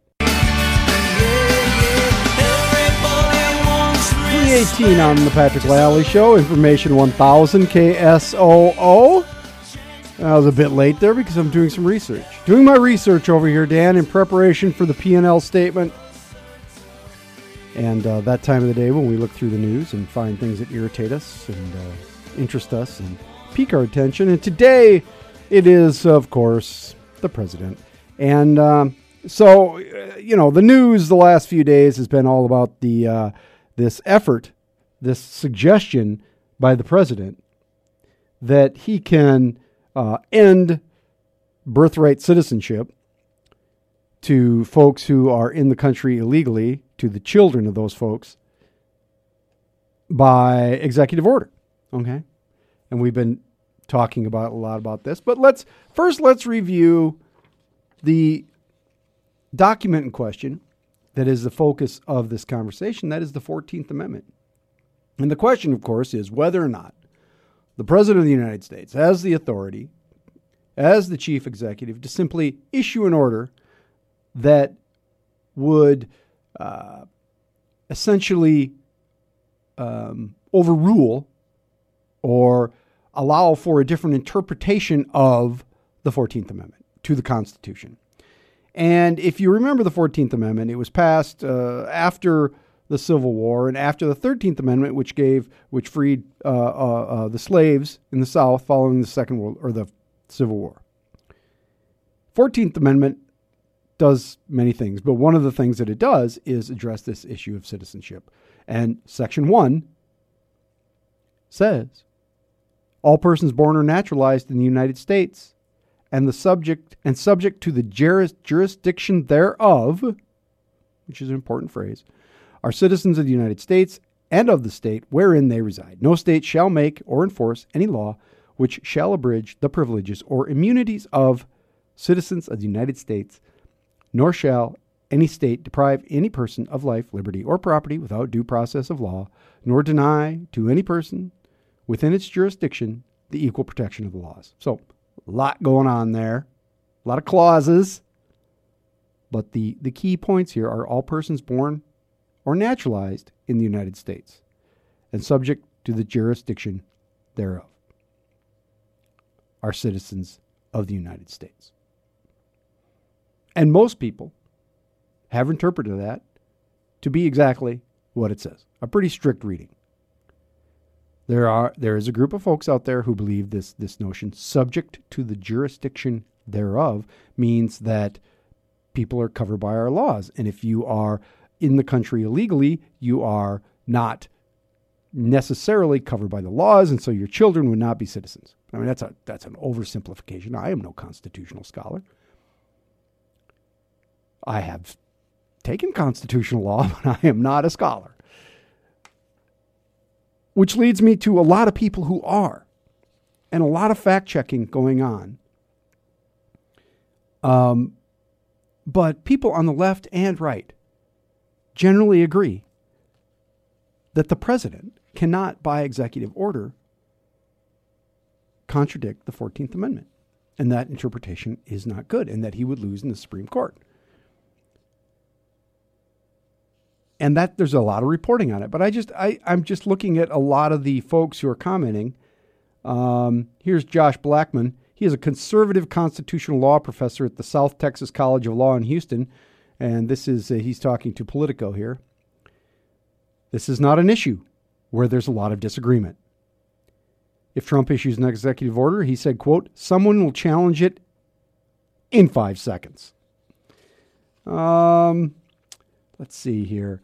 318 4.44 5.00
on 5.00 5.16
the 5.24 5.30
Patrick 5.30 5.64
Lally 5.64 6.04
Show, 6.04 6.36
Information 6.36 6.96
1000 6.96 7.64
KSOO. 7.64 9.26
I 10.18 10.36
was 10.36 10.44
a 10.44 10.52
bit 10.52 10.68
late 10.68 11.00
there 11.00 11.14
because 11.14 11.38
I'm 11.38 11.48
doing 11.48 11.70
some 11.70 11.82
research. 11.82 12.26
Doing 12.44 12.62
my 12.62 12.76
research 12.76 13.30
over 13.30 13.48
here, 13.48 13.64
Dan, 13.64 13.96
in 13.96 14.04
preparation 14.04 14.70
for 14.70 14.84
the 14.84 14.92
P&L 14.92 15.40
statement. 15.40 15.94
And 17.74 18.06
uh, 18.06 18.20
that 18.20 18.42
time 18.42 18.60
of 18.60 18.68
the 18.68 18.74
day 18.74 18.90
when 18.90 19.08
we 19.08 19.16
look 19.16 19.30
through 19.30 19.48
the 19.48 19.56
news 19.56 19.94
and 19.94 20.06
find 20.06 20.38
things 20.38 20.58
that 20.58 20.70
irritate 20.70 21.10
us 21.10 21.48
and 21.48 21.74
uh, 21.74 21.92
interest 22.36 22.74
us 22.74 23.00
and 23.00 23.18
pique 23.54 23.72
our 23.72 23.80
attention. 23.80 24.28
And 24.28 24.42
today 24.42 25.02
it 25.48 25.66
is, 25.66 26.04
of 26.04 26.28
course, 26.28 26.94
the 27.22 27.30
president. 27.30 27.78
And 28.18 28.58
um, 28.58 28.94
so, 29.26 29.78
uh, 29.78 30.16
you 30.18 30.36
know, 30.36 30.50
the 30.50 30.60
news 30.60 31.08
the 31.08 31.16
last 31.16 31.48
few 31.48 31.64
days 31.64 31.96
has 31.96 32.08
been 32.08 32.26
all 32.26 32.44
about 32.44 32.80
the 32.80 33.08
uh, 33.08 33.30
this 33.76 34.00
effort, 34.04 34.52
this 35.00 35.18
suggestion 35.18 36.22
by 36.58 36.74
the 36.74 36.84
president 36.84 37.42
that 38.40 38.76
he 38.78 38.98
can 38.98 39.58
uh, 39.96 40.18
end 40.32 40.80
birthright 41.66 42.20
citizenship 42.20 42.92
to 44.20 44.64
folks 44.64 45.04
who 45.06 45.28
are 45.28 45.50
in 45.50 45.68
the 45.68 45.76
country 45.76 46.18
illegally, 46.18 46.82
to 46.96 47.08
the 47.08 47.20
children 47.20 47.66
of 47.66 47.74
those 47.74 47.92
folks, 47.92 48.36
by 50.08 50.62
executive 50.62 51.26
order. 51.26 51.50
Okay, 51.92 52.22
and 52.90 53.00
we've 53.00 53.14
been 53.14 53.40
talking 53.86 54.26
about 54.26 54.52
a 54.52 54.54
lot 54.54 54.78
about 54.78 55.04
this, 55.04 55.20
but 55.20 55.38
let's 55.38 55.66
first 55.92 56.20
let's 56.20 56.46
review 56.46 57.18
the 58.02 58.44
document 59.54 60.06
in 60.06 60.10
question 60.10 60.60
that 61.14 61.28
is 61.28 61.42
the 61.42 61.50
focus 61.50 62.00
of 62.06 62.28
this 62.28 62.44
conversation. 62.44 63.08
That 63.08 63.22
is 63.22 63.32
the 63.32 63.40
14th 63.40 63.90
Amendment. 63.90 64.24
And 65.18 65.30
the 65.30 65.36
question, 65.36 65.72
of 65.72 65.80
course, 65.80 66.12
is 66.12 66.30
whether 66.30 66.62
or 66.62 66.68
not 66.68 66.94
the 67.76 67.84
President 67.84 68.20
of 68.20 68.24
the 68.24 68.30
United 68.30 68.64
States 68.64 68.92
has 68.92 69.22
the 69.22 69.32
authority, 69.32 69.88
as 70.76 71.08
the 71.08 71.16
chief 71.16 71.46
executive, 71.46 72.00
to 72.00 72.08
simply 72.08 72.58
issue 72.72 73.06
an 73.06 73.14
order 73.14 73.50
that 74.34 74.74
would 75.54 76.08
uh, 76.58 77.04
essentially 77.90 78.72
um, 79.78 80.34
overrule 80.52 81.28
or 82.22 82.72
allow 83.12 83.54
for 83.54 83.80
a 83.80 83.86
different 83.86 84.16
interpretation 84.16 85.06
of 85.14 85.64
the 86.02 86.10
14th 86.10 86.50
Amendment 86.50 86.84
to 87.04 87.14
the 87.14 87.22
Constitution. 87.22 87.96
And 88.74 89.20
if 89.20 89.40
you 89.40 89.50
remember 89.50 89.84
the 89.84 89.90
14th 89.90 90.32
Amendment, 90.32 90.70
it 90.70 90.76
was 90.76 90.90
passed 90.90 91.44
uh, 91.44 91.86
after 91.90 92.52
the 92.88 92.98
Civil 92.98 93.32
War 93.32 93.68
and 93.68 93.78
after 93.78 94.06
the 94.06 94.16
13th 94.16 94.58
Amendment, 94.58 94.94
which 94.94 95.14
gave, 95.14 95.48
which 95.70 95.88
freed 95.88 96.24
uh, 96.44 96.48
uh, 96.48 97.06
uh, 97.08 97.28
the 97.28 97.38
slaves 97.38 98.00
in 98.10 98.20
the 98.20 98.26
South 98.26 98.66
following 98.66 99.00
the 99.00 99.06
Second 99.06 99.38
World 99.38 99.58
or 99.62 99.72
the 99.72 99.86
Civil 100.28 100.56
War. 100.56 100.82
14th 102.36 102.76
Amendment 102.76 103.18
does 103.96 104.38
many 104.48 104.72
things, 104.72 105.00
but 105.00 105.14
one 105.14 105.36
of 105.36 105.44
the 105.44 105.52
things 105.52 105.78
that 105.78 105.88
it 105.88 105.98
does 105.98 106.38
is 106.44 106.68
address 106.68 107.02
this 107.02 107.24
issue 107.24 107.54
of 107.54 107.66
citizenship. 107.66 108.28
And 108.66 108.98
Section 109.06 109.46
1 109.46 109.84
says 111.48 112.04
all 113.02 113.18
persons 113.18 113.52
born 113.52 113.76
or 113.76 113.84
naturalized 113.84 114.50
in 114.50 114.58
the 114.58 114.64
United 114.64 114.98
States 114.98 115.53
and 116.14 116.28
the 116.28 116.32
subject 116.32 116.94
and 117.04 117.18
subject 117.18 117.60
to 117.60 117.72
the 117.72 117.82
juris, 117.82 118.34
jurisdiction 118.44 119.26
thereof, 119.26 120.14
which 121.08 121.20
is 121.20 121.28
an 121.28 121.34
important 121.34 121.72
phrase, 121.72 122.04
are 122.62 122.70
citizens 122.70 123.18
of 123.18 123.24
the 123.24 123.32
United 123.32 123.58
States 123.58 123.98
and 124.30 124.48
of 124.48 124.62
the 124.62 124.70
state 124.70 125.02
wherein 125.10 125.48
they 125.48 125.60
reside. 125.60 125.98
No 126.00 126.14
state 126.14 126.44
shall 126.44 126.70
make 126.70 127.02
or 127.04 127.24
enforce 127.24 127.66
any 127.74 127.88
law 127.88 128.16
which 128.54 128.78
shall 128.84 129.12
abridge 129.12 129.56
the 129.58 129.68
privileges 129.68 130.22
or 130.28 130.48
immunities 130.48 131.08
of 131.12 131.48
citizens 131.96 132.46
of 132.46 132.60
the 132.60 132.66
United 132.66 132.96
States, 132.96 133.40
nor 134.12 134.32
shall 134.32 134.76
any 135.10 135.26
state 135.26 135.64
deprive 135.64 136.04
any 136.08 136.28
person 136.28 136.68
of 136.68 136.84
life, 136.84 137.06
liberty, 137.12 137.42
or 137.42 137.58
property 137.58 137.98
without 137.98 138.30
due 138.30 138.44
process 138.44 138.88
of 138.88 139.00
law, 139.00 139.28
nor 139.64 139.82
deny 139.82 140.38
to 140.52 140.70
any 140.70 140.84
person 140.84 141.32
within 141.88 142.12
its 142.12 142.28
jurisdiction 142.28 143.02
the 143.30 143.44
equal 143.44 143.64
protection 143.64 144.06
of 144.06 144.12
the 144.12 144.18
laws. 144.18 144.54
So, 144.60 144.78
a 145.26 145.30
lot 145.30 145.62
going 145.62 145.86
on 145.86 146.12
there, 146.12 146.46
a 147.04 147.08
lot 147.08 147.18
of 147.18 147.24
clauses. 147.24 148.02
But 149.30 149.52
the, 149.52 149.76
the 149.80 149.90
key 149.90 150.16
points 150.16 150.52
here 150.52 150.66
are 150.66 150.86
all 150.86 151.02
persons 151.02 151.40
born 151.40 151.82
or 152.44 152.54
naturalized 152.54 153.32
in 153.46 153.58
the 153.58 153.64
United 153.64 153.96
States 153.96 154.42
and 155.12 155.24
subject 155.24 155.64
to 155.84 155.92
the 155.92 156.04
jurisdiction 156.04 156.82
thereof 157.34 157.66
are 159.62 159.72
citizens 159.72 160.40
of 160.72 160.86
the 160.86 160.94
United 160.94 161.30
States. 161.30 161.72
And 163.56 163.72
most 163.72 163.98
people 163.98 164.32
have 165.28 165.50
interpreted 165.50 165.98
that 165.98 166.22
to 167.00 167.10
be 167.10 167.26
exactly 167.26 167.80
what 168.12 168.30
it 168.30 168.40
says 168.40 168.66
a 168.82 168.86
pretty 168.86 169.08
strict 169.08 169.42
reading. 169.42 169.73
There 171.26 171.48
are 171.48 171.72
there 171.78 171.96
is 171.96 172.06
a 172.06 172.12
group 172.12 172.32
of 172.32 172.42
folks 172.42 172.68
out 172.68 172.84
there 172.84 173.02
who 173.02 173.14
believe 173.14 173.50
this 173.50 173.72
this 173.72 173.98
notion 173.98 174.32
subject 174.32 174.98
to 175.10 175.24
the 175.24 175.36
jurisdiction 175.36 176.24
thereof 176.46 177.06
means 177.36 177.80
that 177.80 178.18
people 178.92 179.20
are 179.20 179.28
covered 179.28 179.56
by 179.58 179.74
our 179.74 179.90
laws 179.90 180.30
and 180.36 180.46
if 180.46 180.62
you 180.62 180.84
are 180.84 181.20
in 181.60 181.76
the 181.76 181.84
country 181.84 182.22
illegally 182.22 182.80
you 183.00 183.22
are 183.22 183.62
not 183.86 184.28
necessarily 185.12 185.98
covered 185.98 186.28
by 186.28 186.42
the 186.42 186.50
laws 186.50 186.90
and 186.90 187.02
so 187.02 187.10
your 187.10 187.26
children 187.26 187.70
would 187.70 187.78
not 187.78 187.98
be 187.98 188.06
citizens. 188.06 188.54
I 188.72 188.76
mean 188.76 188.86
that's 188.86 189.02
a 189.02 189.14
that's 189.24 189.46
an 189.46 189.56
oversimplification. 189.56 190.54
I 190.54 190.70
am 190.70 190.80
no 190.80 190.92
constitutional 190.92 191.64
scholar. 191.64 192.02
I 194.46 194.60
have 194.60 194.98
taken 195.62 195.94
constitutional 195.94 196.62
law, 196.62 196.90
but 197.02 197.18
I 197.24 197.26
am 197.26 197.40
not 197.40 197.64
a 197.64 197.70
scholar 197.70 198.13
which 200.54 200.76
leads 200.76 201.02
me 201.02 201.16
to 201.16 201.38
a 201.38 201.42
lot 201.42 201.68
of 201.68 201.74
people 201.74 202.04
who 202.04 202.22
are, 202.22 202.66
and 203.52 203.62
a 203.62 203.66
lot 203.66 203.90
of 203.90 203.98
fact 203.98 204.26
checking 204.26 204.64
going 204.64 205.02
on. 205.02 205.38
Um, 207.42 207.96
but 208.86 209.24
people 209.24 209.52
on 209.52 209.66
the 209.66 209.72
left 209.72 210.08
and 210.12 210.40
right 210.40 210.72
generally 211.74 212.22
agree 212.22 212.64
that 214.14 214.28
the 214.28 214.36
president 214.36 214.98
cannot, 215.14 215.62
by 215.62 215.82
executive 215.82 216.30
order, 216.34 216.72
contradict 218.66 219.26
the 219.26 219.32
14th 219.32 219.74
Amendment. 219.74 220.06
And 220.56 220.70
that 220.70 220.88
interpretation 220.88 221.58
is 221.66 221.86
not 221.86 222.06
good, 222.06 222.28
and 222.28 222.44
that 222.44 222.54
he 222.54 222.64
would 222.64 222.78
lose 222.78 223.02
in 223.02 223.08
the 223.08 223.16
Supreme 223.16 223.48
Court. 223.48 223.76
And 227.24 227.38
that 227.38 227.56
there's 227.56 227.72
a 227.72 227.80
lot 227.80 228.02
of 228.02 228.10
reporting 228.10 228.52
on 228.52 228.62
it. 228.62 228.70
But 228.70 228.82
I 228.82 228.90
just 228.90 229.10
I 229.12 229.38
I'm 229.46 229.64
just 229.64 229.86
looking 229.86 230.18
at 230.18 230.30
a 230.30 230.38
lot 230.38 230.72
of 230.72 230.84
the 230.84 231.00
folks 231.00 231.40
who 231.40 231.48
are 231.48 231.54
commenting. 231.54 232.14
Um, 232.84 233.48
here's 233.62 233.82
Josh 233.82 234.18
Blackman. 234.18 234.76
He 234.94 235.06
is 235.06 235.14
a 235.14 235.18
conservative 235.18 235.88
constitutional 235.88 236.58
law 236.58 236.78
professor 236.78 237.24
at 237.24 237.36
the 237.36 237.42
South 237.42 237.78
Texas 237.78 238.10
College 238.10 238.46
of 238.46 238.52
Law 238.52 238.76
in 238.76 238.82
Houston, 238.82 239.30
and 239.80 240.10
this 240.10 240.28
is 240.28 240.50
uh, 240.50 240.56
he's 240.56 240.78
talking 240.78 241.14
to 241.14 241.24
Politico 241.24 241.72
here. 241.72 241.98
This 243.52 243.70
is 243.70 243.80
not 243.80 243.98
an 243.98 244.10
issue 244.10 244.42
where 244.90 245.08
there's 245.08 245.28
a 245.28 245.32
lot 245.32 245.50
of 245.50 245.60
disagreement. 245.60 246.18
If 247.54 247.66
Trump 247.66 247.90
issues 247.90 248.18
an 248.18 248.24
executive 248.24 248.76
order, 248.76 249.04
he 249.04 249.16
said, 249.16 249.38
quote, 249.38 249.70
someone 249.72 250.22
will 250.22 250.32
challenge 250.32 250.82
it 250.82 251.00
in 252.10 252.28
five 252.28 252.58
seconds. 252.58 253.14
Um, 254.44 255.36
Let's 256.18 256.36
see 256.36 256.64
here. 256.64 257.02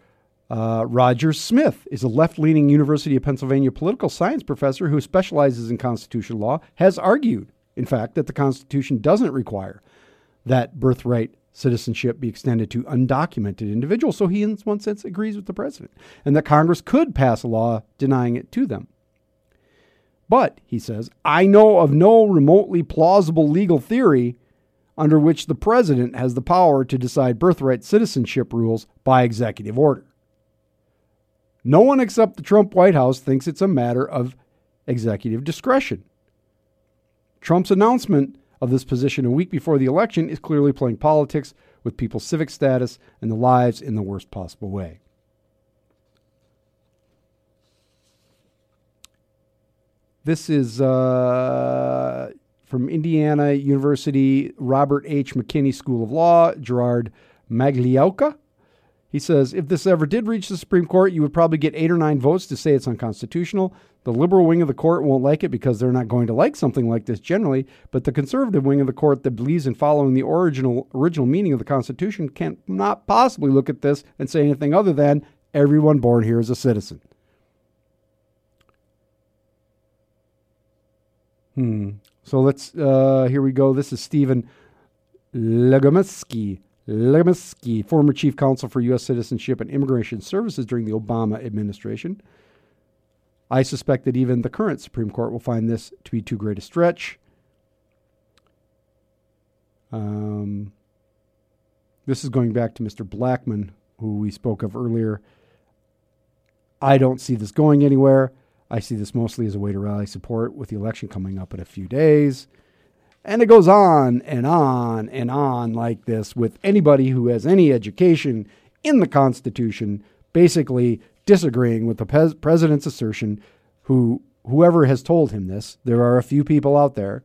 Uh, 0.50 0.84
Rogers 0.88 1.40
Smith 1.40 1.86
is 1.92 2.02
a 2.02 2.08
left 2.08 2.36
leaning 2.38 2.68
University 2.68 3.14
of 3.14 3.22
Pennsylvania 3.22 3.70
political 3.70 4.08
science 4.08 4.42
professor 4.42 4.88
who 4.88 5.00
specializes 5.00 5.70
in 5.70 5.78
constitutional 5.78 6.40
law, 6.40 6.60
has 6.74 6.98
argued, 6.98 7.52
in 7.76 7.86
fact, 7.86 8.16
that 8.16 8.26
the 8.26 8.32
Constitution 8.32 9.00
doesn't 9.00 9.30
require 9.30 9.80
that 10.44 10.80
birthright 10.80 11.34
citizenship 11.52 12.18
be 12.18 12.28
extended 12.28 12.70
to 12.70 12.82
undocumented 12.84 13.72
individuals. 13.72 14.16
So 14.16 14.26
he, 14.26 14.42
in 14.42 14.56
one 14.64 14.80
sense, 14.80 15.04
agrees 15.04 15.36
with 15.36 15.46
the 15.46 15.52
president, 15.52 15.92
and 16.24 16.34
that 16.34 16.44
Congress 16.44 16.80
could 16.80 17.14
pass 17.14 17.44
a 17.44 17.48
law 17.48 17.82
denying 17.98 18.34
it 18.34 18.50
to 18.52 18.66
them. 18.66 18.88
But, 20.28 20.60
he 20.64 20.78
says, 20.78 21.10
I 21.24 21.46
know 21.46 21.78
of 21.78 21.92
no 21.92 22.26
remotely 22.26 22.82
plausible 22.82 23.48
legal 23.48 23.78
theory 23.78 24.36
under 24.96 25.18
which 25.18 25.46
the 25.46 25.54
president 25.54 26.14
has 26.14 26.34
the 26.34 26.42
power 26.42 26.84
to 26.84 26.98
decide 26.98 27.38
birthright 27.38 27.84
citizenship 27.84 28.52
rules 28.52 28.86
by 29.02 29.22
executive 29.22 29.78
order. 29.78 30.06
No 31.62 31.80
one 31.80 32.00
except 32.00 32.36
the 32.36 32.42
Trump 32.42 32.74
White 32.74 32.94
House 32.94 33.20
thinks 33.20 33.46
it's 33.46 33.60
a 33.62 33.68
matter 33.68 34.06
of 34.08 34.36
executive 34.86 35.44
discretion. 35.44 36.04
Trump's 37.40 37.70
announcement 37.70 38.36
of 38.60 38.70
this 38.70 38.84
position 38.84 39.24
a 39.24 39.30
week 39.30 39.50
before 39.50 39.78
the 39.78 39.86
election 39.86 40.28
is 40.28 40.38
clearly 40.38 40.72
playing 40.72 40.98
politics 40.98 41.54
with 41.82 41.96
people's 41.96 42.24
civic 42.24 42.50
status 42.50 42.98
and 43.20 43.30
their 43.30 43.38
lives 43.38 43.80
in 43.80 43.94
the 43.94 44.02
worst 44.02 44.30
possible 44.30 44.70
way. 44.70 45.00
This 50.24 50.50
is 50.50 50.82
uh, 50.82 52.30
from 52.66 52.90
Indiana 52.90 53.52
University, 53.52 54.52
Robert 54.58 55.04
H. 55.06 55.34
McKinney 55.34 55.74
School 55.74 56.04
of 56.04 56.10
Law, 56.10 56.54
Gerard 56.56 57.10
Magliocca. 57.50 58.36
He 59.10 59.18
says, 59.18 59.52
if 59.52 59.66
this 59.66 59.86
ever 59.86 60.06
did 60.06 60.28
reach 60.28 60.48
the 60.48 60.56
Supreme 60.56 60.86
Court, 60.86 61.12
you 61.12 61.20
would 61.22 61.34
probably 61.34 61.58
get 61.58 61.74
eight 61.74 61.90
or 61.90 61.96
nine 61.96 62.20
votes 62.20 62.46
to 62.46 62.56
say 62.56 62.74
it's 62.74 62.86
unconstitutional. 62.86 63.74
The 64.04 64.12
liberal 64.12 64.46
wing 64.46 64.62
of 64.62 64.68
the 64.68 64.74
court 64.74 65.02
won't 65.02 65.24
like 65.24 65.42
it 65.42 65.48
because 65.48 65.80
they're 65.80 65.92
not 65.92 66.06
going 66.06 66.28
to 66.28 66.32
like 66.32 66.54
something 66.54 66.88
like 66.88 67.06
this 67.06 67.18
generally, 67.18 67.66
but 67.90 68.04
the 68.04 68.12
conservative 68.12 68.64
wing 68.64 68.80
of 68.80 68.86
the 68.86 68.92
court 68.92 69.24
that 69.24 69.32
believes 69.32 69.66
in 69.66 69.74
following 69.74 70.14
the 70.14 70.22
original 70.22 70.88
original 70.94 71.26
meaning 71.26 71.52
of 71.52 71.58
the 71.58 71.64
Constitution 71.64 72.28
can't 72.28 72.58
not 72.68 73.06
possibly 73.08 73.50
look 73.50 73.68
at 73.68 73.82
this 73.82 74.04
and 74.18 74.30
say 74.30 74.40
anything 74.40 74.72
other 74.72 74.92
than 74.92 75.26
everyone 75.52 75.98
born 75.98 76.22
here 76.22 76.38
is 76.38 76.48
a 76.48 76.54
citizen. 76.56 77.02
Hmm. 81.56 81.90
So 82.22 82.40
let's, 82.40 82.74
uh, 82.76 83.26
here 83.28 83.42
we 83.42 83.50
go. 83.50 83.74
This 83.74 83.92
is 83.92 84.00
Stephen 84.00 84.48
Legomsky. 85.34 86.60
Legomsky, 86.90 87.86
former 87.86 88.12
chief 88.12 88.36
counsel 88.36 88.68
for 88.68 88.80
U.S. 88.80 89.02
Citizenship 89.02 89.60
and 89.60 89.70
Immigration 89.70 90.20
Services 90.20 90.66
during 90.66 90.84
the 90.84 90.92
Obama 90.92 91.44
administration. 91.44 92.20
I 93.50 93.62
suspect 93.62 94.04
that 94.04 94.16
even 94.16 94.42
the 94.42 94.50
current 94.50 94.80
Supreme 94.80 95.10
Court 95.10 95.32
will 95.32 95.40
find 95.40 95.68
this 95.68 95.92
to 96.04 96.10
be 96.10 96.20
too 96.20 96.36
great 96.36 96.58
a 96.58 96.60
stretch. 96.60 97.18
Um, 99.92 100.72
this 102.06 102.22
is 102.22 102.30
going 102.30 102.52
back 102.52 102.74
to 102.76 102.82
Mr. 102.82 103.08
Blackman, 103.08 103.72
who 103.98 104.18
we 104.18 104.30
spoke 104.30 104.62
of 104.62 104.76
earlier. 104.76 105.20
I 106.82 106.98
don't 106.98 107.20
see 107.20 107.34
this 107.34 107.52
going 107.52 107.84
anywhere. 107.84 108.32
I 108.70 108.80
see 108.80 108.94
this 108.94 109.14
mostly 109.14 109.46
as 109.46 109.54
a 109.54 109.58
way 109.58 109.72
to 109.72 109.78
rally 109.78 110.06
support 110.06 110.54
with 110.54 110.68
the 110.68 110.76
election 110.76 111.08
coming 111.08 111.38
up 111.38 111.52
in 111.52 111.60
a 111.60 111.64
few 111.64 111.88
days. 111.88 112.46
And 113.24 113.42
it 113.42 113.46
goes 113.46 113.68
on 113.68 114.22
and 114.22 114.46
on 114.46 115.08
and 115.10 115.30
on 115.30 115.72
like 115.72 116.06
this 116.06 116.34
with 116.34 116.58
anybody 116.64 117.10
who 117.10 117.28
has 117.28 117.46
any 117.46 117.72
education 117.72 118.46
in 118.82 119.00
the 119.00 119.08
Constitution 119.08 120.02
basically 120.32 121.00
disagreeing 121.26 121.86
with 121.86 121.98
the 121.98 122.34
president's 122.40 122.86
assertion 122.86 123.42
who 123.82 124.22
whoever 124.46 124.86
has 124.86 125.02
told 125.02 125.32
him 125.32 125.48
this. 125.48 125.76
There 125.84 126.00
are 126.02 126.16
a 126.16 126.22
few 126.22 126.44
people 126.44 126.76
out 126.76 126.94
there. 126.94 127.22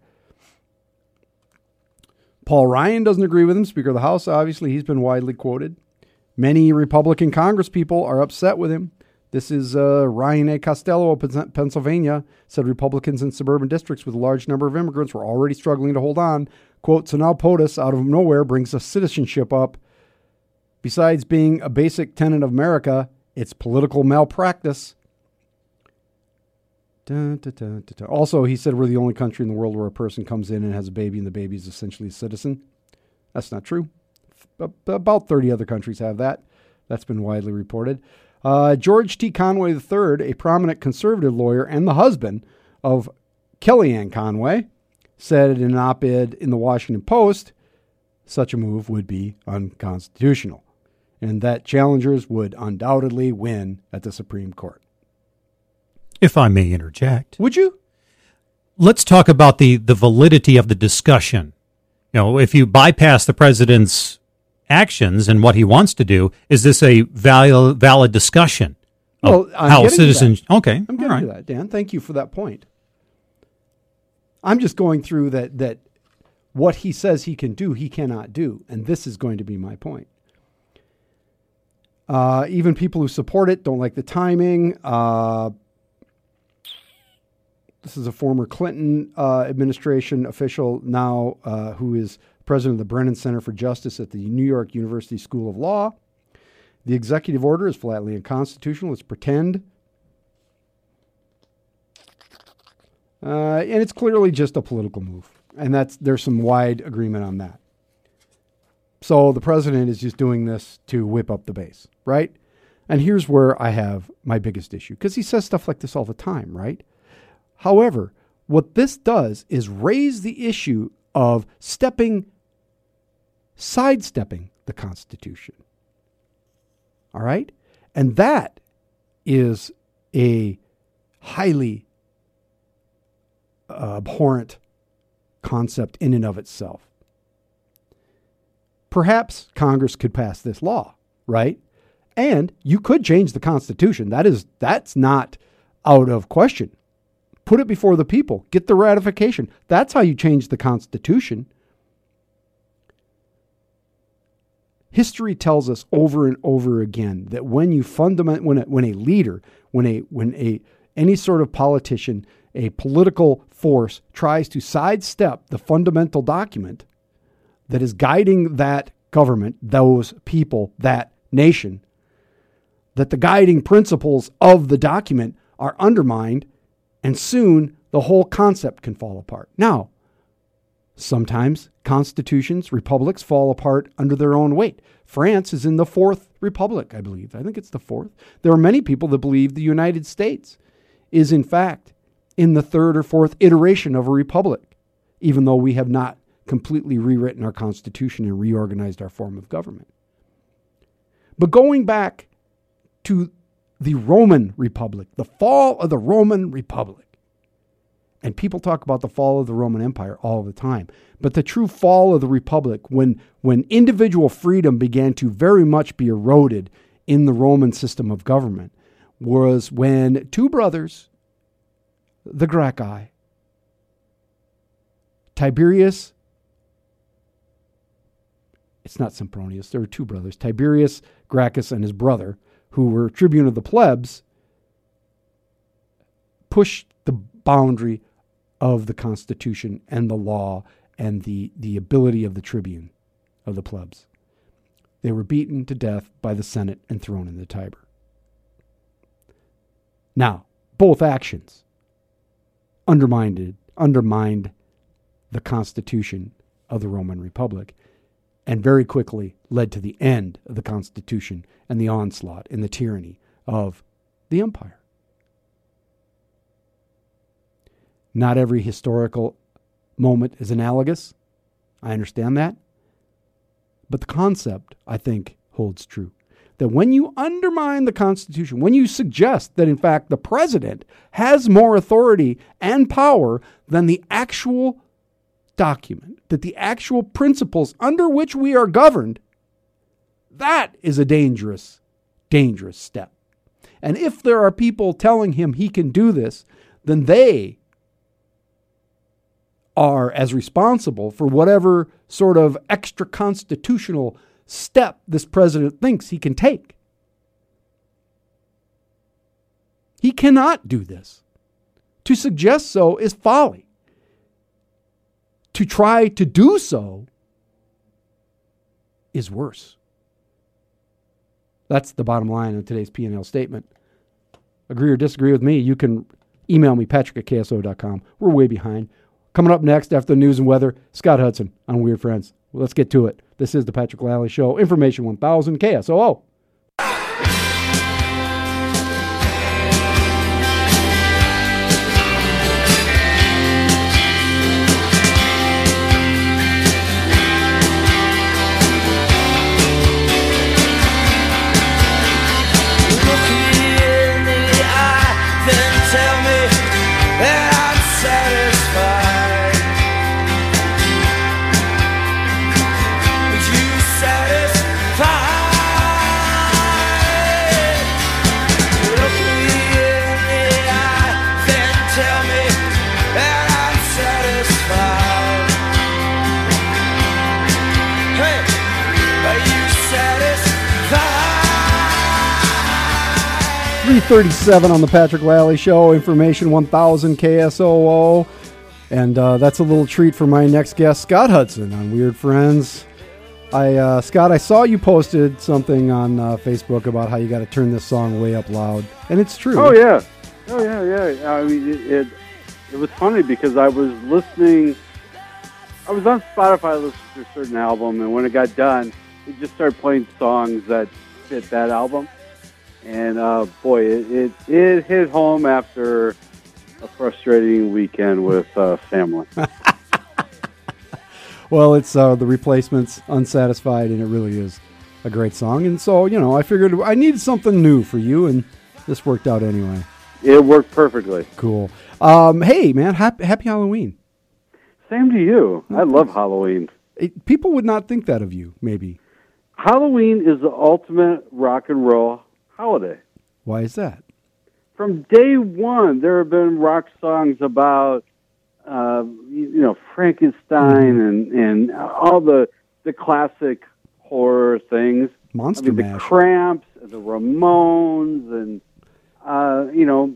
Paul 2.46 2.68
Ryan 2.68 3.04
doesn't 3.04 3.24
agree 3.24 3.46
with 3.46 3.58
him. 3.58 3.66
Speaker 3.66 3.90
of 3.90 3.96
the 3.96 4.02
house 4.02 4.28
obviously 4.28 4.72
he's 4.72 4.84
been 4.84 5.02
widely 5.02 5.34
quoted. 5.34 5.78
Many 6.36 6.74
republican 6.74 7.32
congresspeople 7.32 8.06
are 8.06 8.22
upset 8.22 8.58
with 8.58 8.70
him 8.70 8.92
this 9.36 9.52
is 9.52 9.76
uh, 9.76 10.08
Ryan 10.08 10.48
A. 10.48 10.60
Costello 10.60 11.12
of 11.12 11.54
Pennsylvania 11.54 12.24
said 12.48 12.66
Republicans 12.66 13.22
in 13.22 13.34
suburban 13.34 13.68
districts 13.68 14.06
with 14.06 14.16
a 14.16 14.18
large 14.18 14.48
number 14.48 14.66
of 14.66 14.78
immigrants 14.78 15.14
were 15.14 15.26
already 15.26 15.54
struggling 15.54 15.94
to 15.94 16.00
hold 16.00 16.18
on. 16.18 16.48
Quote, 16.82 17.10
so 17.10 17.18
now 17.18 17.34
POTUS 17.34 17.78
out 17.78 17.94
of 17.94 18.06
nowhere 18.06 18.46
brings 18.46 18.74
a 18.74 18.80
citizenship 18.80 19.52
up. 19.52 19.76
Besides 20.82 21.26
being 21.26 21.60
a 21.60 21.68
basic 21.68 22.16
tenet 22.16 22.44
of 22.44 22.50
America, 22.50 23.10
it's 23.36 23.52
political 23.52 24.06
malpractice. 24.06 24.96
Dun, 27.06 27.36
dun, 27.36 27.84
dun, 27.86 28.08
also, 28.08 28.46
he 28.46 28.56
said 28.56 28.76
we're 28.76 28.88
the 28.88 28.96
only 28.96 29.14
country 29.14 29.44
in 29.44 29.50
the 29.50 29.54
world 29.54 29.76
where 29.76 29.86
a 29.86 29.92
person 29.92 30.24
comes 30.24 30.50
in 30.50 30.64
and 30.64 30.74
has 30.74 30.88
a 30.88 30.94
baby 30.94 31.18
and 31.18 31.28
the 31.28 31.32
baby 31.32 31.58
is 31.58 31.68
essentially 31.68 32.08
a 32.08 32.14
citizen. 32.14 32.62
That's 33.34 33.52
not 33.52 33.66
true. 33.66 33.90
About 34.88 35.28
30 35.28 35.52
other 35.52 35.66
countries 35.66 36.00
have 36.00 36.16
that. 36.20 36.42
That's 36.88 37.04
been 37.04 37.22
widely 37.22 37.52
reported. 37.52 38.02
Uh, 38.46 38.76
George 38.76 39.18
T. 39.18 39.32
Conway 39.32 39.74
III, 39.74 40.30
a 40.30 40.36
prominent 40.36 40.80
conservative 40.80 41.34
lawyer 41.34 41.64
and 41.64 41.88
the 41.88 41.96
husband 41.96 42.46
of 42.84 43.10
Kellyanne 43.60 44.12
Conway, 44.12 44.68
said 45.18 45.58
in 45.58 45.72
an 45.72 45.78
op 45.78 46.04
ed 46.04 46.36
in 46.36 46.52
the 46.52 46.58
Washington 46.58 47.02
Post 47.02 47.54
such 48.24 48.54
a 48.54 48.58
move 48.58 48.88
would 48.88 49.08
be 49.08 49.36
unconstitutional 49.48 50.64
and 51.22 51.42
that 51.42 51.66
challengers 51.66 52.30
would 52.30 52.54
undoubtedly 52.58 53.32
win 53.32 53.82
at 53.92 54.04
the 54.04 54.12
Supreme 54.12 54.54
Court. 54.54 54.82
If 56.22 56.38
I 56.38 56.48
may 56.48 56.72
interject. 56.72 57.38
Would 57.40 57.56
you? 57.56 57.80
Let's 58.78 59.04
talk 59.04 59.28
about 59.28 59.58
the, 59.58 59.78
the 59.78 59.96
validity 59.96 60.58
of 60.58 60.68
the 60.68 60.76
discussion. 60.76 61.54
You 62.14 62.20
know, 62.20 62.40
if 62.40 62.54
you 62.54 62.68
bypass 62.68 63.26
the 63.26 63.34
president's 63.34 64.20
actions 64.70 65.28
and 65.28 65.44
what 65.44 65.56
he 65.56 65.64
wants 65.64 65.94
to 65.96 66.06
do. 66.06 66.32
Is 66.50 66.64
this 66.64 66.82
a 66.82 67.02
valid, 67.02 67.80
valid 67.80 68.12
discussion? 68.12 68.76
Well, 69.22 69.50
I'm 69.58 69.72
how 69.72 69.88
citizens. 69.88 70.44
Okay, 70.50 70.84
I'm 70.88 70.98
getting 70.98 71.10
right. 71.10 71.22
to 71.22 71.28
that, 71.28 71.46
Dan. 71.46 71.68
Thank 71.68 71.94
you 71.94 72.00
for 72.00 72.14
that 72.14 72.32
point. 72.32 72.66
I'm 74.44 74.60
just 74.60 74.76
going 74.76 75.02
through 75.02 75.32
that 75.32 75.58
that 75.58 75.80
what 76.54 76.78
he 76.78 76.92
says 76.92 77.24
he 77.24 77.36
can 77.36 77.54
do, 77.54 77.74
he 77.74 77.90
cannot 77.90 78.32
do, 78.32 78.64
and 78.70 78.86
this 78.86 79.08
is 79.08 79.18
going 79.18 79.38
to 79.40 79.44
be 79.44 79.58
my 79.58 79.76
point. 79.76 80.08
Uh, 82.08 82.46
even 82.48 82.76
people 82.76 83.02
who 83.02 83.08
support 83.08 83.50
it 83.50 83.64
don't 83.64 83.80
like 83.80 83.96
the 83.96 84.04
timing. 84.04 84.78
Uh, 84.84 85.50
this 87.82 87.98
is 87.98 88.08
a 88.08 88.12
former 88.12 88.46
Clinton 88.46 89.12
uh, 89.18 89.42
administration 89.42 90.26
official 90.26 90.82
now 90.84 91.38
uh, 91.44 91.74
who 91.74 91.96
is 91.96 92.20
president 92.46 92.76
of 92.76 92.80
the 92.80 92.86
Brennan 92.86 93.16
Center 93.16 93.42
for 93.42 93.52
Justice 93.52 94.00
at 94.00 94.12
the 94.12 94.30
New 94.30 94.44
York 94.44 94.76
University 94.76 95.18
School 95.18 95.50
of 95.50 95.58
Law. 95.58 95.96
The 96.86 96.94
executive 96.94 97.44
order 97.44 97.68
is 97.68 97.76
flatly 97.76 98.16
unconstitutional. 98.16 98.92
Let's 98.92 99.02
pretend. 99.02 99.64
Uh, 103.24 103.60
and 103.62 103.82
it's 103.82 103.92
clearly 103.92 104.30
just 104.30 104.56
a 104.56 104.62
political 104.62 105.02
move. 105.02 105.30
And 105.58 105.74
that's 105.74 105.98
there's 105.98 106.22
some 106.22 106.40
wide 106.40 106.82
agreement 106.82 107.24
on 107.24 107.40
that. 107.40 107.60
So 109.02 109.32
the 109.32 109.42
president 109.42 109.90
is 109.90 110.00
just 110.00 110.18
doing 110.18 110.46
this 110.46 110.80
to 110.88 111.06
whip 111.06 111.32
up 111.32 111.46
the 111.46 111.54
base, 111.54 111.88
right? 112.06 112.36
And 112.88 113.02
here's 113.02 113.28
where 113.28 113.60
I 113.62 113.70
have 113.70 114.12
my 114.24 114.38
biggest 114.40 114.74
issue 114.74 114.94
because 114.94 115.16
he 115.16 115.22
says 115.22 115.46
stuff 115.46 115.68
like 115.68 115.80
this 115.80 115.96
all 115.96 116.06
the 116.06 116.14
time, 116.14 116.56
right? 116.56 116.84
However, 117.58 118.14
what 118.48 118.76
this 118.76 118.98
does 118.98 119.46
is 119.50 119.70
raise 119.70 120.22
the 120.22 120.48
issue 120.48 120.92
of 121.16 121.46
stepping, 121.60 122.26
sidestepping 123.56 124.50
the 124.66 124.74
Constitution. 124.74 125.56
All 127.14 127.22
right? 127.22 127.52
And 127.94 128.16
that 128.18 128.60
is 129.26 129.72
a 130.14 130.60
highly 131.20 131.86
uh, 133.70 133.98
abhorrent 133.98 134.58
concept 135.42 135.98
in 136.00 136.14
and 136.14 136.26
of 136.26 136.38
itself. 136.38 136.88
Perhaps 138.90 139.48
Congress 139.56 139.96
could 139.96 140.14
pass 140.14 140.42
this 140.42 140.62
law, 140.62 140.96
right? 141.28 141.60
And 142.16 142.54
you 142.64 142.80
could 142.80 143.04
change 143.04 143.34
the 143.34 143.40
Constitution. 143.40 144.10
That 144.10 144.26
is 144.26 144.46
that's 144.60 144.96
not 144.96 145.38
out 145.86 146.10
of 146.10 146.30
question. 146.30 146.76
Put 147.44 147.60
it 147.60 147.68
before 147.68 147.96
the 147.96 148.06
people. 148.06 148.46
Get 148.52 148.68
the 148.68 148.76
ratification. 148.76 149.50
That's 149.68 149.94
how 149.94 150.02
you 150.02 150.16
change 150.16 150.48
the 150.48 150.58
Constitution. 150.58 151.46
History 154.96 155.36
tells 155.36 155.70
us 155.70 155.84
over 155.92 156.26
and 156.26 156.38
over 156.42 156.82
again 156.82 157.26
that 157.30 157.46
when 157.46 157.74
you 157.74 157.84
fundament 157.84 158.46
when 158.46 158.60
a, 158.60 158.62
when 158.62 158.86
a 158.86 158.94
leader, 158.94 159.42
when 159.72 159.86
a 159.86 160.00
when 160.10 160.34
a 160.36 160.62
any 160.96 161.18
sort 161.18 161.42
of 161.42 161.52
politician, 161.52 162.26
a 162.56 162.70
political 162.70 163.44
force 163.50 164.02
tries 164.14 164.48
to 164.48 164.62
sidestep 164.62 165.50
the 165.50 165.58
fundamental 165.58 166.22
document 166.22 166.86
that 167.68 167.82
is 167.82 167.92
guiding 167.92 168.56
that 168.56 168.92
government, 169.12 169.58
those 169.62 170.14
people, 170.24 170.72
that 170.80 171.12
nation, 171.30 171.82
that 172.96 173.10
the 173.10 173.18
guiding 173.18 173.62
principles 173.62 174.32
of 174.40 174.70
the 174.70 174.78
document 174.78 175.36
are 175.60 175.76
undermined, 175.78 176.46
and 177.04 177.18
soon 177.18 177.76
the 177.92 178.08
whole 178.08 178.24
concept 178.24 178.82
can 178.82 178.96
fall 178.96 179.20
apart. 179.20 179.50
Now, 179.58 179.90
sometimes 180.96 181.70
constitutions, 181.86 182.72
republics 182.72 183.24
fall 183.24 183.52
apart 183.52 183.90
under 183.98 184.16
their 184.16 184.34
own 184.34 184.56
weight. 184.56 184.82
France 185.06 185.54
is 185.54 185.66
in 185.66 185.78
the 185.78 185.86
fourth 185.86 186.30
republic, 186.42 186.94
I 186.94 187.02
believe. 187.02 187.36
I 187.36 187.44
think 187.44 187.58
it's 187.58 187.70
the 187.70 187.80
fourth. 187.80 188.16
There 188.42 188.52
are 188.52 188.58
many 188.58 188.82
people 188.82 189.08
that 189.10 189.20
believe 189.20 189.54
the 189.54 189.62
United 189.62 190.06
States 190.06 190.58
is, 191.12 191.32
in 191.32 191.44
fact, 191.44 191.94
in 192.36 192.54
the 192.54 192.62
third 192.62 192.98
or 192.98 193.04
fourth 193.04 193.36
iteration 193.40 193.96
of 193.96 194.08
a 194.08 194.12
republic, 194.12 194.78
even 195.22 195.46
though 195.46 195.56
we 195.56 195.74
have 195.74 195.88
not 195.88 196.18
completely 196.48 196.98
rewritten 196.98 197.44
our 197.44 197.54
Constitution 197.54 198.26
and 198.26 198.40
reorganized 198.40 199.02
our 199.02 199.10
form 199.10 199.38
of 199.38 199.50
government. 199.50 199.88
But 201.38 201.52
going 201.52 201.86
back 201.86 202.28
to 203.06 203.32
the 203.80 203.96
Roman 203.96 204.54
Republic, 204.58 205.08
the 205.16 205.26
fall 205.26 205.80
of 205.80 205.90
the 205.90 205.98
Roman 205.98 206.52
Republic, 206.52 207.05
and 208.26 208.36
people 208.36 208.60
talk 208.60 208.82
about 208.82 209.02
the 209.02 209.08
fall 209.08 209.40
of 209.40 209.46
the 209.46 209.54
Roman 209.54 209.84
Empire 209.84 210.18
all 210.24 210.42
the 210.42 210.52
time. 210.52 210.88
But 211.22 211.36
the 211.36 211.44
true 211.44 211.68
fall 211.68 212.16
of 212.16 212.22
the 212.22 212.28
Republic, 212.28 212.90
when, 212.90 213.22
when 213.42 213.68
individual 213.70 214.30
freedom 214.30 214.80
began 214.80 215.14
to 215.14 215.30
very 215.30 215.64
much 215.64 215.96
be 215.96 216.08
eroded 216.08 216.72
in 217.06 217.26
the 217.26 217.34
Roman 217.34 217.72
system 217.72 218.10
of 218.10 218.24
government, 218.24 218.72
was 219.20 219.72
when 219.72 220.28
two 220.32 220.50
brothers, 220.50 221.10
the 222.26 222.48
Gracchi, 222.48 223.12
Tiberius, 225.36 226.14
it's 228.84 229.00
not 229.00 229.12
Sempronius, 229.12 229.70
there 229.70 229.82
were 229.82 229.86
two 229.86 230.04
brothers, 230.04 230.36
Tiberius 230.36 231.04
Gracchus 231.28 231.72
and 231.72 231.84
his 231.84 231.94
brother, 231.94 232.40
who 232.72 232.88
were 232.88 233.08
tribune 233.08 233.46
of 233.46 233.54
the 233.54 233.62
plebs, 233.62 234.24
pushed 236.50 236.92
the 237.06 237.12
boundary 237.12 238.02
of 238.62 238.86
the 238.86 238.94
Constitution 238.94 239.82
and 239.88 240.10
the 240.10 240.16
law 240.16 240.64
and 240.98 241.24
the, 241.24 241.52
the 241.58 241.78
ability 241.78 242.24
of 242.24 242.36
the 242.36 242.42
tribune 242.42 242.90
of 243.46 243.56
the 243.56 243.64
plebs. 243.64 244.06
They 245.02 245.12
were 245.12 245.24
beaten 245.24 245.66
to 245.66 245.76
death 245.76 246.10
by 246.22 246.34
the 246.34 246.44
Senate 246.44 246.80
and 246.90 247.02
thrown 247.02 247.28
in 247.28 247.38
the 247.38 247.46
Tiber. 247.46 247.86
Now, 250.16 250.46
both 250.78 251.02
actions 251.02 251.64
undermined, 252.88 253.56
undermined 253.78 254.52
the 255.32 255.42
Constitution 255.42 256.32
of 256.70 256.82
the 256.82 256.88
Roman 256.88 257.22
Republic 257.22 257.76
and 258.48 258.64
very 258.64 258.86
quickly 258.86 259.36
led 259.50 259.72
to 259.72 259.80
the 259.80 259.98
end 260.02 260.40
of 260.46 260.56
the 260.56 260.62
Constitution 260.62 261.46
and 261.68 261.80
the 261.80 261.88
onslaught 261.88 262.48
and 262.50 262.64
the 262.64 262.70
tyranny 262.70 263.20
of 263.48 263.84
the 264.30 264.42
empire. 264.42 264.80
Not 268.18 268.38
every 268.38 268.62
historical 268.62 269.36
moment 269.98 270.36
is 270.40 270.50
analogous. 270.50 271.14
I 271.84 271.92
understand 271.92 272.38
that. 272.38 272.56
But 273.90 274.00
the 274.00 274.08
concept, 274.08 274.74
I 274.88 274.98
think, 274.98 275.36
holds 275.52 275.86
true. 275.86 276.12
That 276.58 276.70
when 276.70 276.94
you 276.94 277.14
undermine 277.18 277.84
the 277.84 277.92
Constitution, 277.92 278.62
when 278.62 278.74
you 278.74 278.88
suggest 278.88 279.58
that, 279.58 279.68
in 279.68 279.76
fact, 279.76 280.10
the 280.10 280.18
president 280.18 280.86
has 281.12 281.50
more 281.50 281.76
authority 281.76 282.40
and 282.62 282.90
power 282.90 283.42
than 283.68 283.86
the 283.86 284.02
actual 284.10 284.82
document, 285.58 286.20
that 286.30 286.42
the 286.42 286.56
actual 286.56 287.04
principles 287.04 287.76
under 287.82 288.08
which 288.08 288.34
we 288.34 288.56
are 288.56 288.68
governed, 288.68 289.20
that 290.32 290.78
is 290.82 290.98
a 290.98 291.06
dangerous, 291.06 291.82
dangerous 292.30 292.78
step. 292.78 293.12
And 293.82 293.98
if 293.98 294.24
there 294.24 294.42
are 294.42 294.52
people 294.52 294.94
telling 294.94 295.34
him 295.34 295.54
he 295.54 295.68
can 295.68 295.90
do 295.92 296.14
this, 296.14 296.46
then 296.86 297.04
they 297.04 297.60
are 299.76 300.12
as 300.12 300.34
responsible 300.34 301.12
for 301.12 301.28
whatever 301.28 301.88
sort 302.08 302.38
of 302.38 302.58
extra 302.70 303.06
constitutional 303.06 304.18
step 304.46 305.00
this 305.08 305.26
president 305.26 305.82
thinks 305.82 306.10
he 306.10 306.18
can 306.18 306.34
take. 306.34 306.76
He 310.02 310.12
cannot 310.12 310.68
do 310.68 310.84
this. 310.84 311.24
To 312.06 312.16
suggest 312.16 312.72
so 312.72 312.98
is 312.98 313.14
folly. 313.14 313.66
To 315.54 315.66
try 315.66 316.08
to 316.10 316.26
do 316.26 316.60
so 316.60 317.08
is 319.14 319.32
worse. 319.32 319.78
That's 321.68 321.94
the 321.94 322.04
bottom 322.04 322.30
line 322.30 322.56
of 322.56 322.66
today's 322.66 322.90
P&L 322.90 323.24
statement. 323.24 323.66
Agree 324.70 324.92
or 324.92 324.98
disagree 324.98 325.32
with 325.32 325.42
me, 325.42 325.58
you 325.58 325.76
can 325.76 326.06
email 326.50 326.76
me, 326.76 326.86
patrick 326.86 327.18
at 327.18 327.26
ksoo.com. 327.26 328.02
We're 328.20 328.30
way 328.30 328.48
behind. 328.48 328.90
Coming 329.36 329.52
up 329.52 329.62
next 329.62 329.94
after 329.94 330.14
the 330.14 330.16
news 330.16 330.40
and 330.40 330.48
weather, 330.48 330.76
Scott 330.94 331.20
Hudson 331.20 331.52
on 331.68 331.82
Weird 331.82 332.00
Friends. 332.00 332.34
Well, 332.54 332.62
let's 332.62 332.74
get 332.74 332.90
to 332.92 333.06
it. 333.06 333.22
This 333.38 333.54
is 333.54 333.66
the 333.66 333.74
Patrick 333.74 334.02
Lally 334.02 334.30
Show. 334.30 334.58
Information 334.58 335.04
1000 335.04 335.60
KSOO. 335.60 336.22
337 384.08 384.70
on 384.70 384.82
the 384.82 384.88
Patrick 384.88 385.24
Lally 385.24 385.58
Show, 385.58 385.92
information 385.92 386.52
1000 386.52 387.18
KSOO. 387.18 388.28
And 388.92 389.18
uh, 389.18 389.38
that's 389.38 389.58
a 389.58 389.64
little 389.64 389.88
treat 389.88 390.14
for 390.14 390.28
my 390.28 390.46
next 390.46 390.76
guest, 390.76 391.02
Scott 391.02 391.32
Hudson 391.32 391.74
on 391.74 391.92
Weird 391.92 392.16
Friends. 392.16 392.86
I 393.52 393.74
uh, 393.74 394.02
Scott, 394.02 394.32
I 394.32 394.38
saw 394.38 394.62
you 394.62 394.78
posted 394.78 395.42
something 395.42 395.90
on 395.90 396.20
uh, 396.20 396.38
Facebook 396.38 396.86
about 396.86 397.10
how 397.10 397.16
you 397.16 397.28
got 397.28 397.40
to 397.40 397.48
turn 397.48 397.72
this 397.72 397.84
song 397.84 398.22
way 398.22 398.36
up 398.36 398.48
loud, 398.48 398.86
and 399.10 399.20
it's 399.20 399.38
true. 399.38 399.60
Oh 399.60 399.72
yeah, 399.72 400.04
oh 400.50 400.64
yeah, 400.64 401.10
yeah. 401.10 401.34
I 401.34 401.44
mean, 401.44 401.68
it, 401.68 401.92
it 401.92 402.08
it 402.74 402.78
was 402.78 402.92
funny 402.92 403.24
because 403.24 403.58
I 403.58 403.70
was 403.70 403.92
listening. 404.04 404.76
I 405.88 405.94
was 405.94 406.06
on 406.06 406.22
Spotify 406.36 406.80
listening 406.80 406.94
to 407.16 407.22
a 407.22 407.34
certain 407.34 407.58
album, 407.58 408.02
and 408.02 408.14
when 408.14 408.24
it 408.24 408.34
got 408.34 408.56
done, 408.56 408.94
it 409.26 409.40
just 409.40 409.56
started 409.56 409.80
playing 409.80 410.06
songs 410.20 410.64
that 410.68 410.90
fit 411.28 411.50
that 411.50 411.72
album. 411.72 412.08
And 412.86 413.18
uh, 413.18 413.46
boy, 413.64 413.84
it, 413.86 414.12
it 414.12 414.32
it 414.48 414.86
hit 414.86 415.10
home 415.10 415.46
after 415.46 416.10
a 416.82 416.88
frustrating 416.98 417.72
weekend 417.72 418.24
with 418.26 418.48
uh, 418.58 418.78
family. 418.78 419.28
Well, 421.52 421.76
it's 421.76 421.96
uh, 421.96 422.16
the 422.16 422.26
replacements, 422.26 423.04
unsatisfied, 423.08 423.92
and 423.92 424.02
it 424.02 424.06
really 424.08 424.40
is 424.40 424.60
a 425.04 425.12
great 425.12 425.36
song. 425.36 425.68
And 425.68 425.80
so, 425.80 426.08
you 426.08 426.20
know, 426.20 426.36
I 426.36 426.42
figured 426.42 426.74
I 426.82 426.96
needed 426.96 427.22
something 427.22 427.62
new 427.62 427.84
for 427.84 428.00
you, 428.00 428.26
and 428.26 428.44
this 428.88 429.06
worked 429.06 429.28
out 429.28 429.44
anyway. 429.44 429.84
it 430.24 430.44
worked 430.44 430.72
perfectly. 430.72 431.28
Cool. 431.36 431.70
Um, 432.02 432.42
hey, 432.42 432.74
man, 432.74 432.96
happy, 432.96 433.24
happy 433.26 433.44
Halloween. 433.48 433.96
Same 434.90 435.12
to 435.12 435.20
you. 435.20 435.64
I 435.70 435.84
love 435.84 436.10
Halloween. 436.10 436.68
It- 436.96 437.26
people 437.26 437.52
would 437.54 437.64
not 437.66 437.88
think 437.88 438.08
that 438.08 438.24
of 438.24 438.34
you, 438.34 438.56
maybe. 438.60 439.00
Halloween 439.56 440.28
is 440.28 440.42
the 440.42 440.52
ultimate 440.52 441.28
rock 441.32 441.70
and 441.70 441.86
roll 441.86 442.24
holiday. 442.56 443.00
Why 443.44 443.62
is 443.62 443.76
that? 443.76 444.04
from 444.76 445.04
day 445.04 445.38
one, 445.38 446.02
there 446.02 446.20
have 446.20 446.30
been 446.30 446.60
rock 446.60 446.88
songs 447.00 447.38
about, 447.42 448.04
uh, 448.70 449.04
you 449.30 449.62
know, 449.62 449.78
Frankenstein 449.94 451.00
and, 451.00 451.32
and 451.32 451.72
all 451.72 452.22
the 452.22 452.48
the 452.84 452.94
classic 452.94 453.64
horror 454.00 454.60
things. 454.60 455.10
Monster 455.34 455.72
I 455.72 455.74
mean, 455.74 455.92
the 455.94 456.00
Cramps, 456.00 456.68
the 456.82 457.00
Ramones, 457.00 458.32
and 458.32 458.62
uh, 459.26 459.72
you 459.74 459.86
know, 459.86 460.16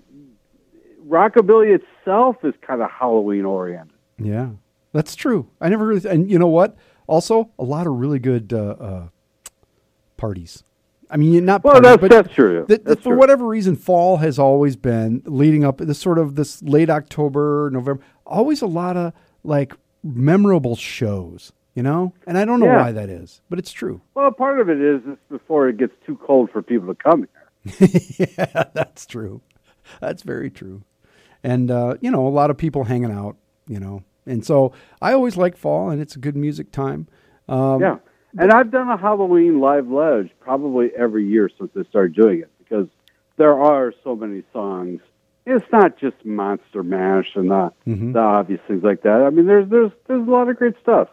rockabilly 1.08 1.80
itself 1.80 2.38
is 2.44 2.54
kind 2.62 2.82
of 2.82 2.92
Halloween 2.92 3.46
oriented. 3.46 3.96
Yeah, 4.18 4.50
that's 4.94 5.16
true. 5.16 5.50
I 5.62 5.70
never 5.70 5.88
really, 5.88 6.10
and 6.10 6.30
you 6.30 6.38
know 6.38 6.48
what? 6.48 6.78
Also, 7.08 7.50
a 7.58 7.64
lot 7.64 7.88
of 7.88 7.94
really 7.94 8.20
good 8.20 8.54
uh, 8.54 8.76
uh, 8.80 9.08
parties. 10.16 10.64
I 11.10 11.18
mean, 11.18 11.44
not 11.46 11.64
Well, 11.64 11.74
parties, 11.82 11.90
that's 11.90 12.02
but 12.02 12.12
that's 12.12 12.34
true. 12.36 12.66
th- 12.68 12.82
That's 12.84 13.02
for 13.02 13.10
true. 13.10 13.18
whatever 13.18 13.46
reason, 13.48 13.76
fall 13.76 14.18
has 14.18 14.38
always 14.38 14.76
been 14.76 15.24
leading 15.26 15.64
up 15.66 15.78
this 15.80 15.98
sort 15.98 16.20
of 16.20 16.36
this 16.36 16.62
late 16.62 16.90
October, 16.90 17.70
November. 17.74 18.04
Always 18.28 18.62
a 18.62 18.68
lot 18.68 18.96
of 18.96 19.14
like 19.44 19.74
memorable 20.04 20.76
shows, 20.76 21.52
you 21.74 21.82
know. 21.82 22.14
And 22.28 22.38
I 22.38 22.46
don't 22.46 22.60
know 22.60 22.68
Yeah. 22.68 22.78
why 22.78 22.92
that 22.92 23.10
is, 23.10 23.42
but 23.50 23.58
it's 23.58 23.72
true. 23.72 24.02
Well, 24.14 24.32
part 24.32 24.60
of 24.60 24.70
it 24.70 24.80
is 24.80 25.02
it's 25.08 25.22
before 25.32 25.68
it 25.68 25.78
gets 25.78 25.94
too 26.06 26.18
cold 26.26 26.52
for 26.52 26.62
people 26.62 26.94
to 26.94 26.96
come 26.96 27.28
here. 27.66 27.90
yeah, 28.20 28.66
that's 28.74 29.06
true. 29.06 29.42
That's 30.00 30.22
very 30.24 30.50
true. 30.52 30.84
And 31.44 31.72
uh, 31.72 31.96
you 32.02 32.12
know, 32.12 32.28
a 32.28 32.30
lot 32.30 32.52
of 32.52 32.58
people 32.58 32.84
hanging 32.84 33.12
out, 33.12 33.36
you 33.68 33.80
know. 33.80 34.04
And 34.28 34.46
so 34.46 34.74
I 35.02 35.14
always 35.14 35.38
like 35.38 35.58
fall, 35.58 35.90
and 35.90 36.00
it's 36.00 36.16
a 36.16 36.20
good 36.20 36.36
music 36.36 36.72
time. 36.72 37.08
Um, 37.48 37.82
Yeah. 37.82 37.98
And 38.38 38.52
I've 38.52 38.70
done 38.72 38.90
a 38.90 38.98
Halloween 38.98 39.60
live 39.60 39.90
ledge 39.90 40.30
probably 40.40 40.92
every 40.96 41.26
year 41.26 41.50
since 41.58 41.72
I 41.78 41.84
started 41.90 42.14
doing 42.16 42.40
it 42.42 42.50
because 42.60 42.88
there 43.38 43.60
are 43.60 43.94
so 44.04 44.16
many 44.16 44.44
songs. 44.54 45.02
It's 45.46 45.66
not 45.72 45.98
just 45.98 46.24
Monster 46.24 46.84
Mash 46.84 47.36
and 47.36 47.50
the, 47.50 47.72
Mhm. 47.88 48.14
the 48.14 48.20
obvious 48.20 48.62
things 48.68 48.84
like 48.84 49.02
that. 49.02 49.24
I 49.24 49.30
mean, 49.32 49.48
there's 49.48 49.68
there's 49.70 49.92
there's 50.08 50.28
a 50.28 50.32
lot 50.32 50.48
of 50.50 50.58
great 50.58 50.76
stuff. 50.80 51.10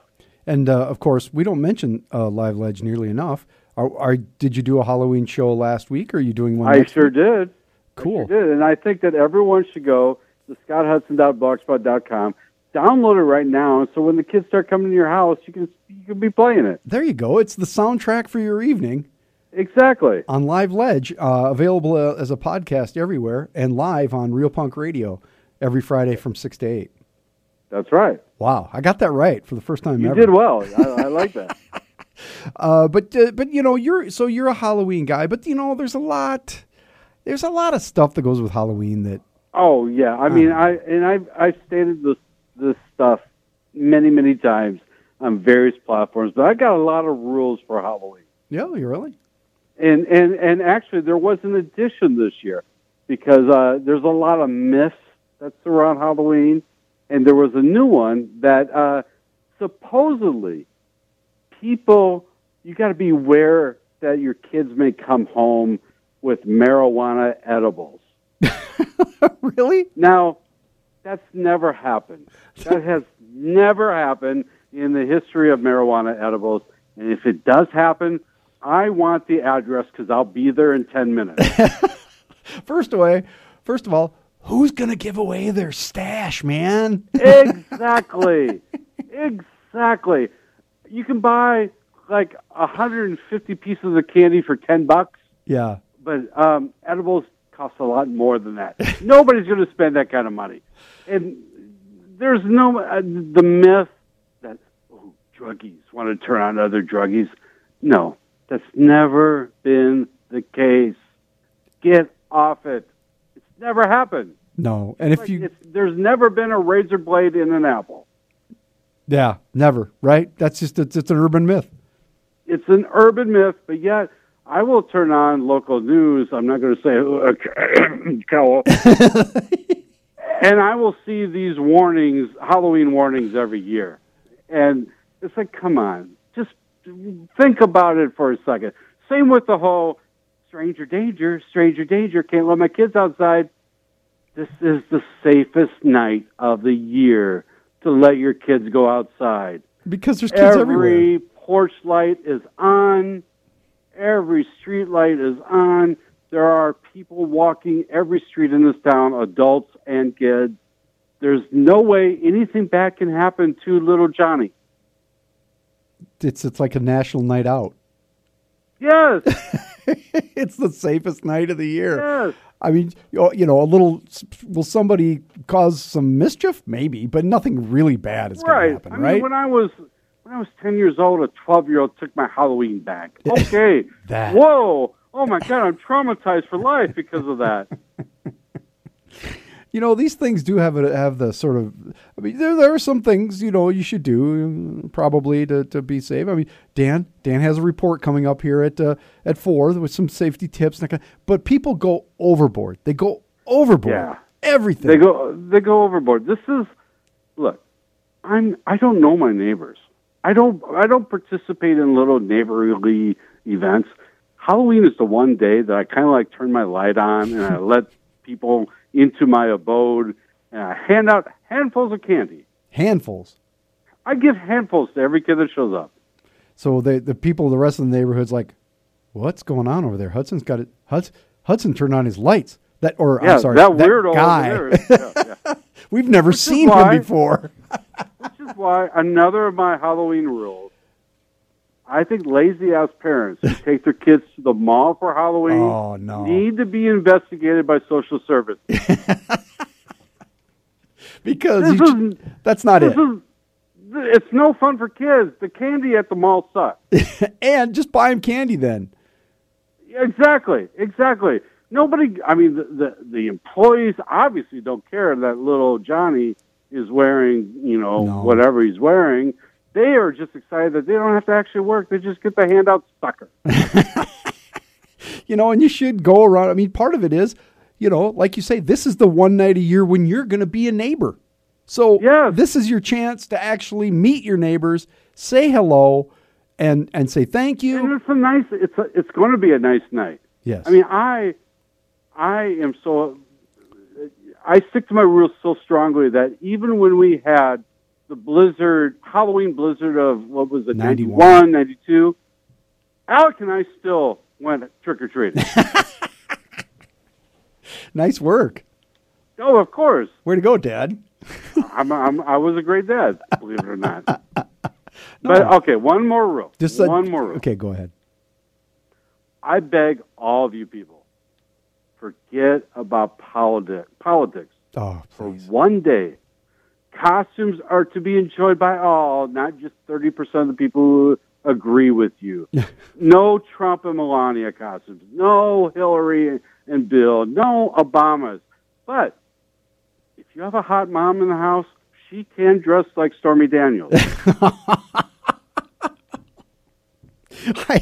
And 0.47 0.69
uh, 0.69 0.87
of 0.87 1.01
course, 1.01 1.33
we 1.33 1.43
don't 1.43 1.61
mention 1.61 2.03
uh, 2.13 2.29
Live 2.29 2.57
Ledge 2.57 2.83
nearly 2.83 3.09
enough. 3.09 3.47
Are, 3.79 3.97
are 3.99 4.17
did 4.17 4.57
you 4.57 4.63
do 4.63 4.79
a 4.79 4.85
Halloween 4.85 5.25
show 5.27 5.53
last 5.55 5.91
week? 5.91 6.13
Or 6.13 6.19
are 6.19 6.21
you 6.21 6.33
doing 6.35 6.59
one? 6.59 6.69
I 6.69 6.85
sure 6.85 7.05
week? 7.05 7.15
did. 7.15 7.51
Cool. 7.95 8.25
I 8.25 8.27
sure 8.27 8.43
did. 8.43 8.51
And 8.53 8.63
I 8.65 8.75
think 8.75 9.01
that 9.01 9.15
everyone 9.15 9.65
should 9.73 9.85
go 9.85 10.19
to 10.49 10.57
scotthudson.blogspot.com, 10.69 12.35
download 12.77 13.17
it 13.17 13.23
right 13.25 13.47
now, 13.47 13.87
so 13.95 14.01
when 14.03 14.17
the 14.17 14.23
kids 14.23 14.47
start 14.49 14.69
coming 14.69 14.91
to 14.91 14.95
your 14.95 15.09
house, 15.09 15.39
you 15.47 15.53
can 15.53 15.69
you 15.89 16.05
can 16.07 16.19
be 16.19 16.31
playing 16.31 16.67
it. 16.67 16.81
There 16.85 17.03
you 17.03 17.13
go. 17.15 17.39
It's 17.39 17.55
the 17.55 17.67
soundtrack 17.67 18.29
for 18.29 18.39
your 18.39 18.63
evening 18.63 19.09
Exactly. 19.53 20.23
on 20.29 20.43
Live 20.45 20.73
Ledge, 20.73 21.13
uh, 21.19 21.49
available 21.51 21.95
uh, 21.97 22.15
as 22.15 22.31
a 22.31 22.37
podcast 22.37 22.97
everywhere, 22.97 23.49
and 23.55 23.75
live 23.77 24.13
on 24.13 24.33
Real 24.33 24.51
Punk 24.51 24.77
Radio 24.77 25.21
every 25.61 25.81
Friday 25.81 26.17
from 26.17 26.35
six 26.35 26.59
to 26.59 26.67
eight. 26.67 26.91
That's 27.71 27.91
right. 27.91 28.21
Wow, 28.39 28.69
I 28.73 28.81
got 28.81 28.99
that 29.01 29.11
right 29.11 29.45
for 29.47 29.55
the 29.55 29.61
first 29.61 29.83
time 29.83 30.01
You 30.01 30.11
ever. 30.11 30.21
did 30.21 30.31
well. 30.31 30.63
I, 30.79 31.03
I 31.03 31.07
like 31.09 31.33
that. 31.35 31.57
Uh, 32.57 32.89
but 32.89 33.15
uh, 33.15 33.31
but 33.33 33.53
you 33.53 33.63
know 33.63 33.77
you're 33.77 34.09
so 34.09 34.27
you're 34.27 34.47
a 34.47 34.55
Halloween 34.55 35.05
guy, 35.05 35.27
but 35.27 35.47
you 35.47 35.55
know 35.55 35.75
there's 35.75 35.95
a 35.95 35.99
lot 35.99 36.65
there's 37.25 37.43
a 37.43 37.51
lot 37.51 37.75
of 37.75 37.83
stuff 37.83 38.15
that 38.15 38.23
goes 38.23 38.41
with 38.41 38.53
Halloween 38.53 39.03
that 39.03 39.21
Oh 39.53 39.87
yeah, 39.87 40.17
I 40.17 40.31
mean, 40.31 40.51
I 40.51 40.77
and 40.77 41.05
I've 41.05 41.29
I've 41.39 41.57
stated 41.67 42.03
this 42.03 42.17
this 42.59 42.77
stuff 42.95 43.21
many 43.75 44.11
many 44.11 44.35
times 44.35 44.81
on 45.21 45.39
various 45.39 45.77
platforms, 45.87 46.33
but 46.37 46.45
I 46.45 46.55
got 46.55 46.75
a 46.75 46.83
lot 46.83 47.05
of 47.07 47.17
rules 47.19 47.61
for 47.67 47.81
Halloween, 47.81 48.25
yeah 48.51 48.67
you 48.75 48.87
really? 48.87 49.15
And 49.79 50.07
and 50.07 50.35
and 50.35 50.63
actually 50.63 51.03
there 51.03 51.19
was 51.19 51.39
an 51.43 51.55
addition 51.55 52.17
this 52.17 52.33
year 52.43 52.65
because 53.07 53.49
uh, 53.49 53.79
there's 53.81 54.05
a 54.05 54.09
lot 54.09 54.41
of 54.41 54.51
myths 54.51 54.97
that 55.39 55.53
surround 55.63 55.99
Halloween, 55.99 56.63
and 57.11 57.27
there 57.27 57.35
was 57.35 57.55
a 57.55 57.63
new 57.63 57.87
one 57.87 58.41
that 58.41 58.75
uh, 58.75 59.03
supposedly 59.59 60.67
people 61.61 62.27
you 62.65 62.75
got 62.75 62.89
to 62.89 62.95
be 62.95 63.11
aware 63.11 63.79
that 64.01 64.19
your 64.19 64.35
kids 64.35 64.71
may 64.75 64.93
come 64.93 65.27
home 65.27 65.79
with 66.21 66.45
marijuana 66.45 67.37
edibles. 67.45 68.01
really? 69.41 69.87
Now, 69.95 70.39
that's 71.07 71.23
never 71.33 71.73
happened. 71.73 72.29
That 72.65 72.83
has 72.83 73.05
never 73.33 73.95
happened 73.95 74.47
in 74.73 74.93
the 74.93 75.07
history 75.07 75.53
of 75.53 75.61
marijuana 75.61 76.21
edibles. 76.21 76.63
And 76.97 77.13
if 77.13 77.25
it 77.25 77.45
does 77.45 77.69
happen, 77.73 78.19
I 78.61 78.91
want 78.91 79.29
the 79.29 79.43
address 79.43 79.87
because 79.93 80.11
I'll 80.11 80.25
be 80.25 80.51
there 80.51 80.75
in 80.75 80.85
10 80.85 81.15
minutes. 81.15 81.49
first 82.65 82.93
away 82.93 83.25
first 83.65 83.89
of 83.89 83.95
all 83.95 84.15
who's 84.43 84.71
gonna 84.71 84.95
give 84.95 85.19
away 85.19 85.51
their 85.51 85.73
stash 85.73 86.43
man 86.45 87.09
exactly. 87.15 88.61
Exactly. 89.73 90.29
You 90.91 91.05
can 91.05 91.21
buy 91.21 91.71
like 92.09 92.37
150 92.51 93.55
pieces 93.55 93.97
of 93.97 94.07
candy 94.13 94.43
for 94.43 94.57
10 94.57 94.87
bucks, 94.87 95.19
yeah 95.47 95.79
but 96.07 96.21
um, 96.39 96.73
edibles 96.85 97.25
cost 97.57 97.75
a 97.81 97.85
lot 97.85 98.09
more 98.09 98.39
than 98.39 98.57
that. 98.57 98.77
Nobody's 99.03 99.47
going 99.47 99.65
to 99.65 99.71
spend 99.73 99.97
that 99.97 100.11
kind 100.11 100.27
of 100.27 100.33
money. 100.33 100.63
And 101.07 101.37
there's 102.19 102.43
no 102.45 102.79
uh, 102.79 103.01
the 103.01 103.43
myth 103.43 103.89
that 104.43 104.59
oh, 104.93 105.13
druggies 105.39 105.79
want 105.93 106.21
to 106.21 106.27
turn 106.27 106.41
on 106.43 106.59
other 106.59 106.83
druggies. 106.83 107.31
No, 107.81 108.17
that's 108.49 108.63
never 108.75 109.51
been 109.63 110.09
the 110.31 110.43
case. 110.43 110.97
Get 111.83 112.11
off 112.31 112.67
it. 112.67 112.89
It's 113.37 113.45
never 113.61 113.87
happened. 113.87 114.35
no 114.57 114.97
and 114.99 115.13
if 115.13 115.21
Like, 115.21 115.29
you 115.29 115.45
it's, 115.45 115.55
there's 115.67 115.97
never 115.97 116.31
been 116.31 116.51
a 116.51 116.59
razor 116.59 116.99
blade 116.99 117.37
in 117.37 117.53
an 117.53 117.65
apple. 117.65 118.07
yeah 119.07 119.37
never 119.55 119.93
right 120.03 120.37
that's 120.39 120.59
just 120.59 120.79
it's, 120.79 120.97
it's 120.97 121.11
an 121.11 121.17
urban 121.19 121.47
myth 121.47 121.69
It's 122.47 122.67
an 122.69 122.87
urban 122.93 123.31
myth, 123.33 123.55
but 123.67 123.81
yet 123.81 124.09
I 124.49 124.63
will 124.63 124.83
turn 124.83 125.11
on 125.11 125.47
local 125.47 125.81
news. 125.81 126.29
I'm 126.33 126.47
not 126.47 126.61
going 126.61 126.77
to 126.77 126.83
say 126.83 126.97
uh, 126.99 128.23
Cal, 128.29 128.63
and 130.43 130.61
I 130.61 130.75
will 130.77 130.95
see 131.05 131.27
these 131.27 131.59
warnings, 131.59 132.31
Halloween 132.41 132.93
warnings 132.93 133.35
every 133.35 133.61
year, 133.61 133.99
and 134.49 134.87
it's 135.21 135.37
like, 135.37 135.53
come 135.53 135.79
on, 135.79 136.11
just 136.35 136.51
think 137.37 137.61
about 137.61 137.97
it 137.97 138.15
for 138.17 138.33
a 138.33 138.39
second. 138.45 138.73
Same 139.09 139.29
with 139.29 139.47
the 139.47 139.59
whole 139.59 139.99
stranger 140.49 140.87
danger, 140.87 141.43
stranger 141.51 141.85
danger. 141.85 142.23
Can't 142.23 142.47
let 142.47 142.59
my 142.59 142.69
kids 142.69 142.95
outside. 142.95 143.49
This 144.35 144.49
is 144.61 144.83
the 144.91 145.03
safest 145.25 145.73
night 145.83 146.27
of 146.39 146.63
the 146.63 146.73
year 146.73 147.45
to 147.83 147.91
let 147.91 148.17
your 148.17 148.35
kids 148.35 148.69
go 148.69 148.89
outside 148.89 149.63
because 149.89 150.21
there's 150.21 150.33
kids 150.33 150.57
everywhere 150.57 150.89
every 150.89 151.19
porch 151.37 151.73
light 151.85 152.19
is 152.25 152.43
on 152.59 153.23
every 153.99 154.47
street 154.61 154.89
light 154.89 155.19
is 155.19 155.37
on. 155.49 155.97
There 156.31 156.45
are 156.47 156.75
people 156.93 157.25
walking 157.25 157.85
every 157.91 158.23
street 158.29 158.53
in 158.53 158.65
this 158.65 158.77
town 158.85 159.15
adults 159.15 159.75
and 159.87 160.17
kids. 160.17 160.55
There's 161.21 161.43
no 161.51 161.81
way 161.81 162.19
anything 162.23 162.67
bad 162.67 162.97
can 162.97 163.11
happen 163.11 163.57
to 163.65 163.81
little 163.81 164.09
johnny. 164.09 164.53
It's 166.21 166.45
it's 166.45 166.61
like 166.61 166.75
a 166.75 166.81
national 166.81 167.23
night 167.23 167.47
out. 167.47 167.75
Yes. 168.81 169.23
It's 170.35 170.57
the 170.57 170.71
safest 170.71 171.25
night 171.25 171.49
of 171.49 171.59
the 171.59 171.67
year. 171.69 171.97
Yes. 172.27 172.35
I 172.61 172.73
mean, 172.73 172.93
you 173.13 173.47
know- 173.47 173.61
a 173.61 173.63
little. 173.63 174.03
Will 174.49 174.65
somebody 174.65 175.21
cause 175.47 175.81
some 175.81 176.19
mischief? 176.19 176.63
Maybe, 176.67 177.07
but 177.07 177.25
nothing 177.25 177.71
really 177.71 177.95
bad 177.97 178.33
is 178.33 178.43
going 178.43 178.69
to 178.69 178.73
happen, 178.75 178.93
I 178.93 178.97
mean, 178.97 179.05
right? 179.05 179.23
when 179.23 179.33
I 179.33 179.47
was 179.47 179.71
when 180.27 180.35
I 180.35 180.39
was 180.41 180.49
ten 180.61 180.77
years 180.77 180.95
old, 180.99 181.21
a 181.23 181.29
twelve 181.45 181.69
year 181.69 181.79
old 181.81 181.97
took 181.99 182.15
my 182.17 182.27
Halloween 182.35 182.81
bag. 182.81 183.13
Okay. 183.29 183.85
Whoa. 184.09 184.95
Oh 185.15 185.25
my 185.27 185.39
God! 185.39 185.63
I'm 185.63 185.77
traumatized 185.79 186.49
for 186.49 186.59
life 186.59 186.95
because 186.97 187.25
of 187.27 187.39
that. 187.39 187.69
you 189.73 189.81
know, 189.81 189.95
these 189.95 190.15
things 190.15 190.43
do 190.43 190.57
have 190.57 190.77
a, 190.77 190.95
have 190.97 191.19
the 191.19 191.33
sort 191.33 191.57
of. 191.57 191.73
I 192.19 192.21
mean, 192.21 192.39
there 192.39 192.57
there 192.57 192.75
are 192.75 192.79
some 192.79 193.03
things 193.03 193.41
you 193.41 193.51
know 193.53 193.69
you 193.69 193.83
should 193.85 194.03
do 194.03 194.45
um, 194.45 194.91
probably 194.93 195.47
to, 195.47 195.65
to 195.65 195.81
be 195.81 196.01
safe. 196.01 196.27
I 196.29 196.35
mean, 196.35 196.47
Dan 196.75 197.07
Dan 197.23 197.41
has 197.41 197.59
a 197.59 197.63
report 197.63 198.03
coming 198.03 198.27
up 198.27 198.43
here 198.43 198.63
at 198.63 198.81
uh, 198.81 198.97
at 199.25 199.39
four 199.39 199.73
with 199.75 199.93
some 199.93 200.09
safety 200.09 200.49
tips. 200.49 200.81
kind- 200.81 201.01
But 201.25 201.45
people 201.45 201.77
go 201.77 202.07
overboard. 202.19 202.79
They 202.85 202.93
go 202.93 203.23
overboard. 203.47 203.95
Yeah. 203.95 204.17
Everything. 204.43 204.89
They 204.89 204.97
go 204.97 205.35
they 205.51 205.61
go 205.61 205.85
overboard. 205.85 206.27
This 206.27 206.39
is 206.49 206.67
look. 207.37 207.63
I'm 208.25 208.57
I 208.67 208.77
don't 208.77 209.01
know 209.01 209.17
my 209.17 209.33
neighbors. 209.33 209.79
I 210.29 210.33
don't 210.33 210.63
I 210.83 210.87
don't 210.87 211.09
participate 211.09 211.79
in 211.79 211.95
little 211.95 212.19
neighborly 212.21 213.17
events. 213.47 213.89
Halloween 214.37 214.85
is 214.85 214.97
the 214.99 215.05
one 215.05 215.37
day 215.37 215.63
that 215.63 215.77
I 215.77 215.85
kind 215.85 216.07
of 216.07 216.13
like 216.13 216.31
turn 216.31 216.53
my 216.53 216.65
light 216.65 216.99
on 216.99 217.33
and 217.33 217.43
I 217.45 217.59
let 217.75 217.85
people 218.23 218.67
into 218.93 219.27
my 219.27 219.47
abode 219.49 220.15
and 220.53 220.61
I 220.63 220.75
hand 220.75 221.09
out 221.09 221.29
handfuls 221.49 221.93
of 221.93 222.03
candy. 222.03 222.45
handfuls. 222.71 223.37
I 224.05 224.15
give 224.15 224.37
handfuls 224.37 224.89
to 224.95 225.01
every 225.01 225.21
kid 225.21 225.37
that 225.39 225.49
shows 225.55 225.75
up. 225.75 225.91
So 226.55 226.81
the 226.81 227.01
the 227.01 227.15
people, 227.15 227.51
the 227.51 227.59
rest 227.59 227.79
of 227.79 227.85
the 227.89 227.97
neighborhood's 227.97 228.33
like, 228.33 228.55
what's 229.13 229.43
going 229.43 229.69
on 229.69 229.85
over 229.85 229.97
there? 229.97 230.11
Hudson's 230.11 230.43
got 230.43 230.61
it. 230.61 230.69
Hudson, 230.87 231.15
Hudson 231.45 231.75
turned 231.75 231.95
on 231.95 232.05
his 232.05 232.19
lights. 232.19 232.59
That 232.81 232.95
or 232.99 233.21
Yeah, 233.23 233.35
I'm 233.35 233.41
sorry, 233.41 233.57
that 233.57 233.71
weirdo 233.71 234.15
guy. 234.15 234.51
over 234.51 234.71
there. 234.71 234.81
is- 234.81 234.91
yeah, 234.91 235.35
yeah. 235.47 235.55
We've 235.91 236.09
never 236.09 236.31
is 236.31 236.41
seen 236.41 236.69
him 236.69 236.99
before. 236.99 237.51
Which 238.19 238.33
is 238.41 238.57
why 238.57 238.89
another 238.95 239.47
of 239.47 239.55
my 239.55 239.77
Halloween 239.79 240.25
rules. 240.27 240.73
I 241.89 242.03
think 242.05 242.27
lazy 242.27 242.73
ass 242.75 242.89
parents 243.01 243.41
who 243.43 243.55
take 243.65 243.85
their 243.85 243.93
kids 243.93 244.25
to 244.35 244.43
the 244.43 244.53
mall 244.53 244.95
for 244.95 245.15
Halloween 245.15 245.61
Oh, 245.61 245.95
no. 245.97 246.25
need 246.25 246.57
to 246.57 246.67
be 246.67 246.89
investigated 246.89 247.65
by 247.67 247.79
social 247.89 248.19
service. 248.27 248.59
because 251.23 251.75
you 251.81 252.09
is- 252.11 252.15
that's 252.43 252.65
not 252.65 252.81
this 252.81 252.93
it. 252.93 252.99
is 253.01 253.19
it's 253.99 254.27
no 254.33 254.53
fun 254.53 254.77
for 254.79 254.89
kids. 254.89 255.33
The 255.41 255.49
candy 255.49 255.95
at 255.97 256.09
the 256.09 256.17
mall 256.17 256.51
sucks. 256.53 257.23
and 257.43 257.73
just 257.75 257.93
buy 257.93 258.11
him 258.11 258.21
candy 258.21 258.57
then. 258.57 258.91
exactly, 259.89 260.67
exactly. 260.77 261.41
Nobody. 261.71 262.17
I 262.27 262.35
mean, 262.35 262.57
the, 262.57 262.65
the 262.65 262.97
the 263.11 263.27
employees 263.29 263.95
obviously 264.11 264.61
don't 264.61 264.89
care 264.91 265.15
that 265.15 265.39
little 265.39 265.79
Johnny 265.79 266.37
is 266.71 266.91
wearing, 266.91 267.53
you 267.63 267.79
know, 267.79 268.05
No. 268.05 268.23
whatever 268.23 268.63
he's 268.63 268.79
wearing. 268.79 269.35
They 269.73 269.95
are 269.95 270.11
just 270.11 270.35
excited 270.35 270.73
that 270.73 270.87
they 270.87 270.95
don't 270.95 271.13
have 271.15 271.27
to 271.27 271.33
actually 271.33 271.61
work. 271.63 271.91
They 271.91 271.99
just 271.99 272.23
get 272.23 272.35
the 272.37 272.47
handout 272.47 272.85
sucker. 273.01 273.29
You 275.27 275.37
know, 275.37 275.51
and 275.51 275.61
you 275.63 275.69
should 275.69 276.03
go 276.03 276.25
around. 276.25 276.51
I 276.51 276.55
mean, 276.55 276.71
part 276.71 276.95
of 276.95 277.05
it 277.05 277.13
is, 277.13 277.35
you 277.79 277.91
know, 277.91 278.11
like 278.11 278.37
you 278.37 278.43
say, 278.43 278.61
this 278.61 278.87
is 278.87 278.97
the 278.97 279.07
one 279.09 279.37
night 279.37 279.57
a 279.57 279.61
year 279.61 279.85
when 279.85 280.07
you're 280.07 280.25
going 280.25 280.41
to 280.41 280.47
be 280.47 280.69
a 280.69 280.73
neighbor. 280.73 281.19
So 281.67 282.01
Yes. 282.01 282.35
this 282.37 282.55
is 282.57 282.71
your 282.71 282.81
chance 282.81 283.27
to 283.29 283.43
actually 283.43 283.91
meet 283.91 284.23
your 284.25 284.37
neighbors, 284.37 284.87
say 285.15 285.51
hello, 285.51 286.11
and 286.59 286.89
and 286.95 287.11
say 287.11 287.25
thank 287.25 287.63
you. 287.63 287.79
And 287.79 287.93
it's 288.01 288.09
a 288.09 288.15
nice. 288.15 288.45
It's 288.53 288.77
a, 288.79 288.87
it's 288.95 289.11
going 289.13 289.33
to 289.33 289.37
be 289.39 289.53
a 289.53 289.59
nice 289.59 289.83
night. 289.91 290.21
Yes. 290.45 290.65
I 290.67 290.71
mean, 290.71 290.85
I 290.85 291.35
I 292.17 292.45
am 292.63 292.75
so 292.83 293.19
I 294.47 294.61
stick 294.71 294.87
to 294.89 294.95
my 294.95 295.03
rules 295.03 295.33
so 295.43 295.57
strongly 295.65 296.11
that 296.11 296.37
even 296.41 296.79
when 296.79 296.99
we 296.99 297.21
had 297.25 297.65
the 298.09 298.15
blizzard, 298.15 298.97
Halloween 299.03 299.55
blizzard 299.55 299.97
of 299.97 300.29
what 300.29 300.49
was 300.51 300.69
it, 300.69 300.77
91. 300.77 301.19
91, 301.19 301.51
92, 301.51 302.17
Alec 303.09 303.41
and 303.41 303.51
I 303.51 303.65
still 303.81 304.21
went 304.39 304.65
trick 304.83 305.03
or 305.03 305.09
treating. 305.09 305.43
nice 307.95 308.21
work. 308.21 308.65
oh, 309.39 309.57
of 309.57 309.71
course. 309.71 310.09
Where 310.25 310.37
to 310.37 310.43
go, 310.43 310.57
Dad. 310.57 311.03
I'm, 311.73 311.91
I'm, 311.91 312.21
I 312.21 312.37
was 312.37 312.57
a 312.57 312.63
great 312.63 312.87
dad, 312.87 313.19
believe 313.41 313.59
it 313.59 313.69
or 313.69 313.77
not. 313.77 314.23
But 315.23 315.43
okay, 315.55 315.77
one 315.77 316.07
more 316.09 316.27
rule. 316.27 316.53
Just 316.59 316.81
a- 316.81 316.87
one 316.87 317.11
more 317.11 317.25
rule. 317.27 317.37
Okay, 317.37 317.55
go 317.55 317.73
ahead. 317.73 317.91
I 319.43 319.61
beg 319.61 320.01
all 320.17 320.47
of 320.47 320.55
you 320.55 320.67
people, 320.67 320.96
forget 322.13 322.69
about 322.75 323.19
politi- 323.19 323.85
politics. 323.99 324.55
Oh, 324.77 325.03
For 325.11 325.31
one 325.31 325.81
day, 325.81 326.17
costumes 326.93 327.61
are 327.69 327.85
to 327.87 328.01
be 328.01 328.19
enjoyed 328.19 328.59
by 328.59 328.79
all, 328.79 329.27
not 329.27 329.59
just 329.59 329.75
30% 329.89 330.43
of 330.43 330.49
the 330.49 330.53
people 330.53 330.83
who 330.83 331.19
agree 331.45 331.91
with 331.91 332.13
you. 332.21 332.49
no 333.01 333.39
Trump 333.39 333.85
and 333.85 333.97
Melania 333.97 334.53
costumes. 334.53 335.03
No 335.13 335.71
Hillary 335.75 336.41
and 336.67 336.89
Bill. 336.89 337.25
No 337.27 337.73
Obamas. 337.77 338.41
But 338.87 339.17
if 340.19 340.27
you 340.35 340.43
have 340.43 340.55
a 340.55 340.63
hot 340.63 340.89
mom 340.89 341.23
in 341.23 341.29
the 341.29 341.35
house, 341.35 341.67
she 342.11 342.27
can 342.37 342.61
dress 342.61 342.85
like 342.97 343.13
Stormy 343.19 343.47
Daniels. 343.47 343.93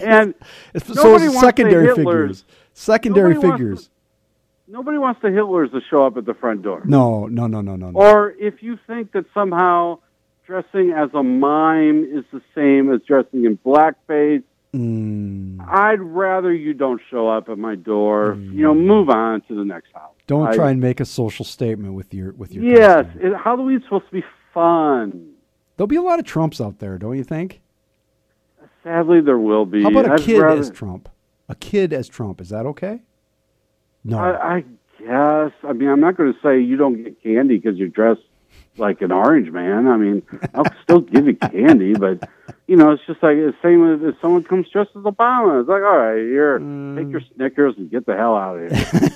and 0.02 0.34
so 0.84 0.92
nobody 0.94 1.26
it's 1.26 1.40
secondary 1.40 1.94
figures. 1.94 2.44
Secondary 2.72 3.34
figures. 3.34 3.90
Nobody 4.74 4.98
wants 4.98 5.22
the 5.22 5.28
Hitlers 5.28 5.70
to 5.70 5.80
show 5.88 6.04
up 6.04 6.16
at 6.16 6.26
the 6.26 6.34
front 6.34 6.62
door. 6.62 6.82
No, 6.84 7.26
no, 7.26 7.46
no, 7.46 7.60
no, 7.60 7.76
no, 7.76 7.90
no. 7.90 7.98
Or 7.98 8.32
if 8.38 8.62
you 8.62 8.76
think 8.86 9.12
that 9.12 9.24
somehow 9.32 10.00
dressing 10.46 10.92
as 10.92 11.08
a 11.14 11.22
mime 11.22 12.04
is 12.04 12.24
the 12.32 12.42
same 12.54 12.92
as 12.92 13.00
dressing 13.06 13.44
in 13.46 13.56
blackface, 13.64 14.42
Mm, 14.74 15.64
I'd 15.68 16.00
rather 16.00 16.52
you 16.52 16.74
don't 16.74 17.00
show 17.08 17.28
up 17.28 17.48
at 17.48 17.56
my 17.58 17.76
door. 17.76 18.34
You 18.36 18.64
know, 18.64 18.74
move 18.74 19.08
on 19.08 19.40
to 19.42 19.54
the 19.54 19.64
next 19.64 19.92
house. 19.94 20.10
don't 20.26 20.48
I- 20.48 20.56
try 20.56 20.70
and 20.72 20.80
make 20.80 20.98
a 20.98 21.04
social 21.04 21.44
statement 21.44 21.94
with 21.94 22.12
your 22.12 22.32
with 22.32 22.52
your. 22.52 22.64
Yes, 22.64 23.06
it, 23.20 23.32
Halloween's 23.36 23.84
supposed 23.84 24.06
to 24.06 24.12
be 24.12 24.24
fun. 24.52 25.30
There'll 25.76 25.86
be 25.86 25.94
a 25.94 26.02
lot 26.02 26.18
of 26.18 26.24
Trumps 26.24 26.60
out 26.60 26.80
there, 26.80 26.98
don't 26.98 27.16
you 27.16 27.22
think? 27.22 27.60
Sadly, 28.82 29.20
there 29.20 29.38
will 29.38 29.64
be. 29.64 29.84
How 29.84 29.90
about 29.90 30.06
a 30.08 30.12
I'd 30.14 30.20
kid 30.20 30.40
rather- 30.42 30.60
as 30.60 30.70
Trump? 30.72 31.08
A 31.48 31.54
kid 31.54 31.92
as 31.92 32.08
Trump 32.08 32.40
is 32.40 32.48
that 32.48 32.66
okay? 32.66 33.02
No. 34.04 34.18
I, 34.18 34.56
I 34.56 34.64
guess. 34.98 35.52
I 35.62 35.72
mean, 35.72 35.88
I'm 35.88 36.00
not 36.00 36.16
going 36.16 36.32
to 36.32 36.38
say 36.40 36.60
you 36.60 36.76
don't 36.76 37.02
get 37.02 37.22
candy 37.22 37.58
because 37.58 37.78
you're 37.78 37.88
dressed 37.88 38.22
like 38.76 39.02
an 39.02 39.12
orange 39.12 39.50
man. 39.50 39.86
I 39.88 39.96
mean, 39.96 40.22
I'll 40.54 40.64
still 40.82 41.00
give 41.00 41.26
you 41.26 41.36
candy, 41.36 41.94
but 41.94 42.28
you 42.66 42.76
know, 42.76 42.92
it's 42.92 43.02
just 43.06 43.22
like 43.22 43.36
the 43.36 43.54
same 43.62 43.92
as 43.92 44.02
if 44.02 44.20
someone 44.20 44.44
comes 44.44 44.68
dressed 44.68 44.90
as 44.96 45.02
Obama. 45.02 45.60
It's 45.60 45.68
like, 45.68 45.82
all 45.82 45.96
right, 45.98 46.18
here, 46.18 46.58
take 46.58 47.10
your 47.10 47.22
Snickers 47.34 47.76
and 47.76 47.90
get 47.90 48.06
the 48.06 48.16
hell 48.16 48.36
out 48.36 48.58
of 48.58 48.72
here. 48.72 49.10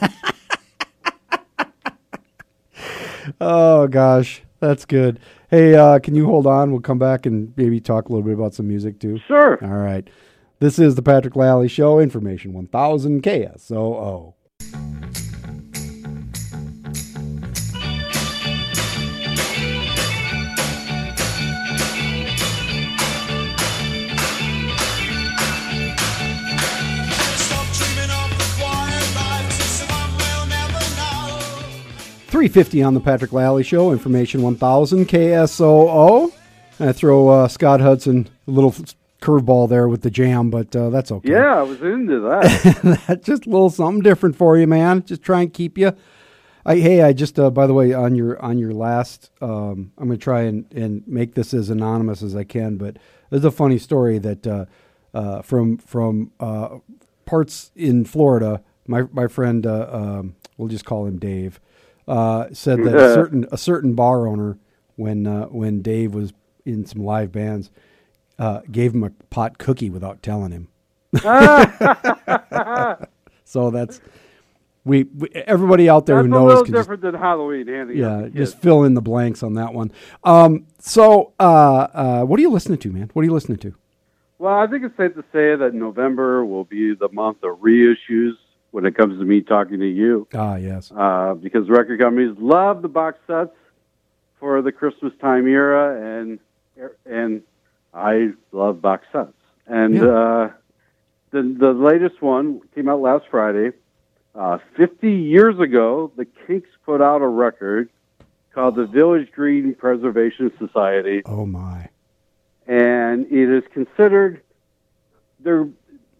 oh 3.40 3.86
gosh, 3.88 4.42
that's 4.60 4.84
good. 4.84 5.20
Hey, 5.50 5.74
uh, 5.74 5.98
can 5.98 6.14
you 6.14 6.26
hold 6.26 6.46
on? 6.46 6.70
We'll 6.70 6.80
come 6.80 6.98
back 6.98 7.24
and 7.26 7.52
maybe 7.56 7.80
talk 7.80 8.08
a 8.08 8.12
little 8.12 8.24
bit 8.24 8.34
about 8.34 8.54
some 8.54 8.68
music 8.68 9.00
too. 9.00 9.18
sure. 9.26 9.58
All 9.64 9.78
right. 9.78 10.08
This 10.60 10.78
is 10.78 10.96
the 10.96 11.02
Patrick 11.02 11.36
Lally 11.36 11.68
Show. 11.68 12.00
Information 12.00 12.52
1000 12.52 13.22
KSOO. 13.22 14.34
350 32.28 32.82
on 32.82 32.94
the 32.94 33.00
Patrick 33.00 33.32
Lally 33.32 33.62
Show. 33.62 33.90
Information 33.90 34.42
1000 34.42 35.08
KSOO. 35.08 36.32
And 36.78 36.90
I 36.90 36.92
throw 36.92 37.28
uh, 37.28 37.48
Scott 37.48 37.80
Hudson 37.80 38.28
a 38.46 38.50
little 38.50 38.74
curveball 39.20 39.68
there 39.68 39.88
with 39.88 40.02
the 40.02 40.10
jam, 40.10 40.50
but 40.50 40.74
uh, 40.76 40.90
that's 40.90 41.10
okay. 41.10 41.32
Yeah, 41.32 41.58
I 41.58 41.62
was 41.62 41.80
into 41.80 42.20
that. 42.20 43.00
That's 43.08 43.26
just 43.26 43.46
a 43.46 43.50
little 43.50 43.70
something 43.70 44.02
different 44.02 44.36
for 44.36 44.56
you, 44.56 44.66
man. 44.66 45.04
Just 45.04 45.22
try 45.22 45.40
and 45.40 45.52
keep 45.52 45.76
you. 45.76 45.92
I, 46.64 46.76
hey, 46.76 47.02
I 47.02 47.14
just 47.14 47.38
uh, 47.38 47.50
by 47.50 47.66
the 47.66 47.74
way 47.74 47.94
on 47.94 48.14
your 48.14 48.40
on 48.42 48.58
your 48.58 48.72
last, 48.72 49.30
um, 49.40 49.92
I'm 49.96 50.08
going 50.08 50.18
to 50.18 50.22
try 50.22 50.42
and, 50.42 50.70
and 50.72 51.02
make 51.08 51.34
this 51.34 51.54
as 51.54 51.70
anonymous 51.70 52.22
as 52.22 52.36
I 52.36 52.44
can. 52.44 52.76
But 52.76 52.98
there's 53.30 53.44
a 53.44 53.50
funny 53.50 53.78
story 53.78 54.18
that 54.18 54.46
uh, 54.46 54.66
uh, 55.14 55.42
from 55.42 55.78
from 55.78 56.30
uh, 56.38 56.78
parts 57.24 57.72
in 57.74 58.04
Florida. 58.04 58.62
My 58.86 59.04
my 59.12 59.28
friend, 59.28 59.66
uh, 59.66 59.88
um, 59.90 60.36
we'll 60.58 60.68
just 60.68 60.84
call 60.84 61.06
him 61.06 61.18
Dave, 61.18 61.58
uh, 62.08 62.48
said 62.52 62.84
that 62.84 62.96
a 62.96 63.14
certain 63.14 63.46
a 63.52 63.58
certain 63.58 63.94
bar 63.94 64.28
owner 64.28 64.58
when 64.96 65.26
uh, 65.26 65.46
when 65.46 65.82
Dave 65.82 66.14
was 66.14 66.32
in 66.66 66.86
some 66.86 67.04
live 67.04 67.32
bands 67.32 67.70
uh, 68.38 68.62
gave 68.72 68.94
him 68.94 69.04
a 69.04 69.10
pot 69.30 69.58
cookie 69.58 69.90
without 69.90 70.22
telling 70.22 70.52
him. 70.52 70.68
so 73.44 73.70
that's 73.70 74.00
We, 74.84 75.04
we 75.04 75.30
everybody 75.30 75.88
out 75.88 76.06
there 76.06 76.16
That's 76.16 76.28
who 76.28 76.32
a 76.34 76.36
knows 76.38 76.48
little 76.48 76.64
can 76.64 76.74
just 76.74 76.90
different 76.90 77.02
than 77.02 77.14
Halloween, 77.14 77.68
out 77.68 77.94
yeah, 77.94 78.28
just 78.34 78.58
fill 78.60 78.84
in 78.84 78.94
the 78.94 79.02
blanks 79.02 79.42
on 79.44 79.54
that 79.54 79.74
one. 79.74 79.92
Um, 80.24 80.66
so, 80.80 81.34
uh, 81.40 81.88
uh, 81.94 82.24
what 82.24 82.38
are 82.38 82.42
you 82.42 82.50
listening 82.50 82.78
to, 82.80 82.92
man? 82.92 83.10
What 83.14 83.22
are 83.22 83.26
you 83.26 83.32
listening 83.34 83.58
to? 83.58 83.74
Well, 84.38 84.54
I 84.54 84.66
think 84.68 84.84
it's 84.84 84.96
safe 84.96 85.14
to 85.14 85.22
say 85.32 85.56
that 85.56 85.72
November 85.74 86.44
will 86.44 86.64
be 86.64 86.94
the 86.94 87.08
month 87.12 87.38
of 87.44 87.58
reissues 87.58 88.34
when 88.70 88.84
it 88.86 88.94
comes 88.96 89.18
to 89.18 89.24
me 89.24 89.40
talking 89.40 89.78
to 89.80 89.86
you, 89.86 90.26
Ah, 90.34 90.56
yes. 90.56 90.92
uh, 90.94 91.34
because 91.34 91.68
record 91.68 91.98
companies 92.00 92.36
love 92.38 92.82
the 92.82 92.88
box 92.88 93.18
sets 93.26 93.54
for 94.38 94.60
the 94.62 94.72
Christmas 94.72 95.12
time 95.20 95.46
era, 95.46 96.20
and 96.20 96.38
and 97.06 97.42
I 97.94 98.32
love 98.52 98.80
box 98.80 99.06
sets. 99.12 99.32
And 99.66 99.94
Yeah. 99.96 100.04
uh, 100.06 100.50
the 101.30 101.42
the 101.42 101.72
latest 101.72 102.22
one 102.22 102.60
came 102.74 102.88
out 102.88 103.00
last 103.00 103.24
Friday. 103.30 103.72
Uh, 104.34 104.58
Fifty 104.76 105.12
years 105.12 105.58
ago, 105.58 106.12
the 106.16 106.24
Kinks 106.46 106.70
put 106.84 107.00
out 107.02 107.22
a 107.22 107.26
record 107.26 107.88
called 108.54 108.76
the 108.76 108.86
Village 108.86 109.30
Green 109.32 109.74
Preservation 109.74 110.52
Society 110.58 111.22
Oh 111.26 111.44
my. 111.46 111.88
and 112.66 113.26
it 113.32 113.48
is 113.50 113.64
considered 113.72 114.42
their 115.40 115.68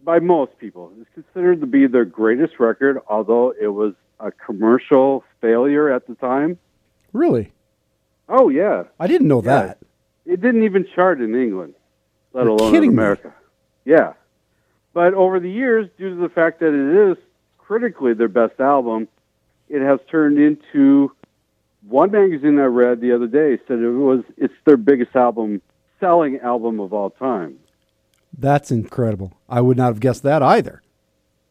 by 0.08 0.18
most 0.18 0.56
people 0.58 0.90
it's 0.98 1.10
considered 1.12 1.60
to 1.60 1.66
be 1.66 1.86
their 1.86 2.06
greatest 2.06 2.58
record 2.58 2.98
although 3.10 3.52
it 3.60 3.66
was 3.68 3.92
a 4.20 4.30
commercial 4.32 5.22
failure 5.42 5.90
at 5.92 6.06
the 6.06 6.14
time 6.14 6.56
Really? 7.12 7.52
oh 8.26 8.48
yeah 8.48 8.84
I 8.98 9.06
didn't 9.06 9.28
know 9.28 9.42
Yeah. 9.44 9.50
that. 9.66 9.78
it 10.24 10.40
didn't 10.40 10.62
even 10.62 10.86
chart 10.94 11.20
in 11.20 11.34
england 11.34 11.74
let 12.32 12.44
You're 12.44 12.52
alone 12.52 12.74
in 12.74 12.80
me. 12.80 12.88
america 12.88 13.34
yeah 13.84 14.14
but 14.94 15.12
over 15.12 15.38
the 15.40 15.50
years 15.50 15.90
due 15.98 16.08
to 16.08 16.16
the 16.16 16.30
fact 16.30 16.60
that 16.60 16.72
it 16.72 17.10
is 17.10 17.18
critically 17.58 18.14
their 18.14 18.28
best 18.28 18.58
album 18.60 19.08
it 19.68 19.82
has 19.82 20.00
turned 20.10 20.38
into 20.38 21.12
one 21.86 22.10
magazine 22.10 22.58
i 22.58 22.64
read 22.64 23.02
the 23.02 23.12
other 23.14 23.26
day 23.26 23.58
said 23.68 23.78
it 23.78 23.90
was 23.90 24.24
it's 24.38 24.54
their 24.64 24.78
biggest 24.78 25.14
album 25.14 25.60
selling 26.00 26.38
album 26.40 26.80
of 26.80 26.94
all 26.94 27.10
time 27.10 27.58
That's 28.38 28.70
incredible. 28.70 29.32
I 29.48 29.60
would 29.60 29.76
not 29.76 29.86
have 29.88 30.00
guessed 30.00 30.22
that 30.22 30.42
either. 30.42 30.80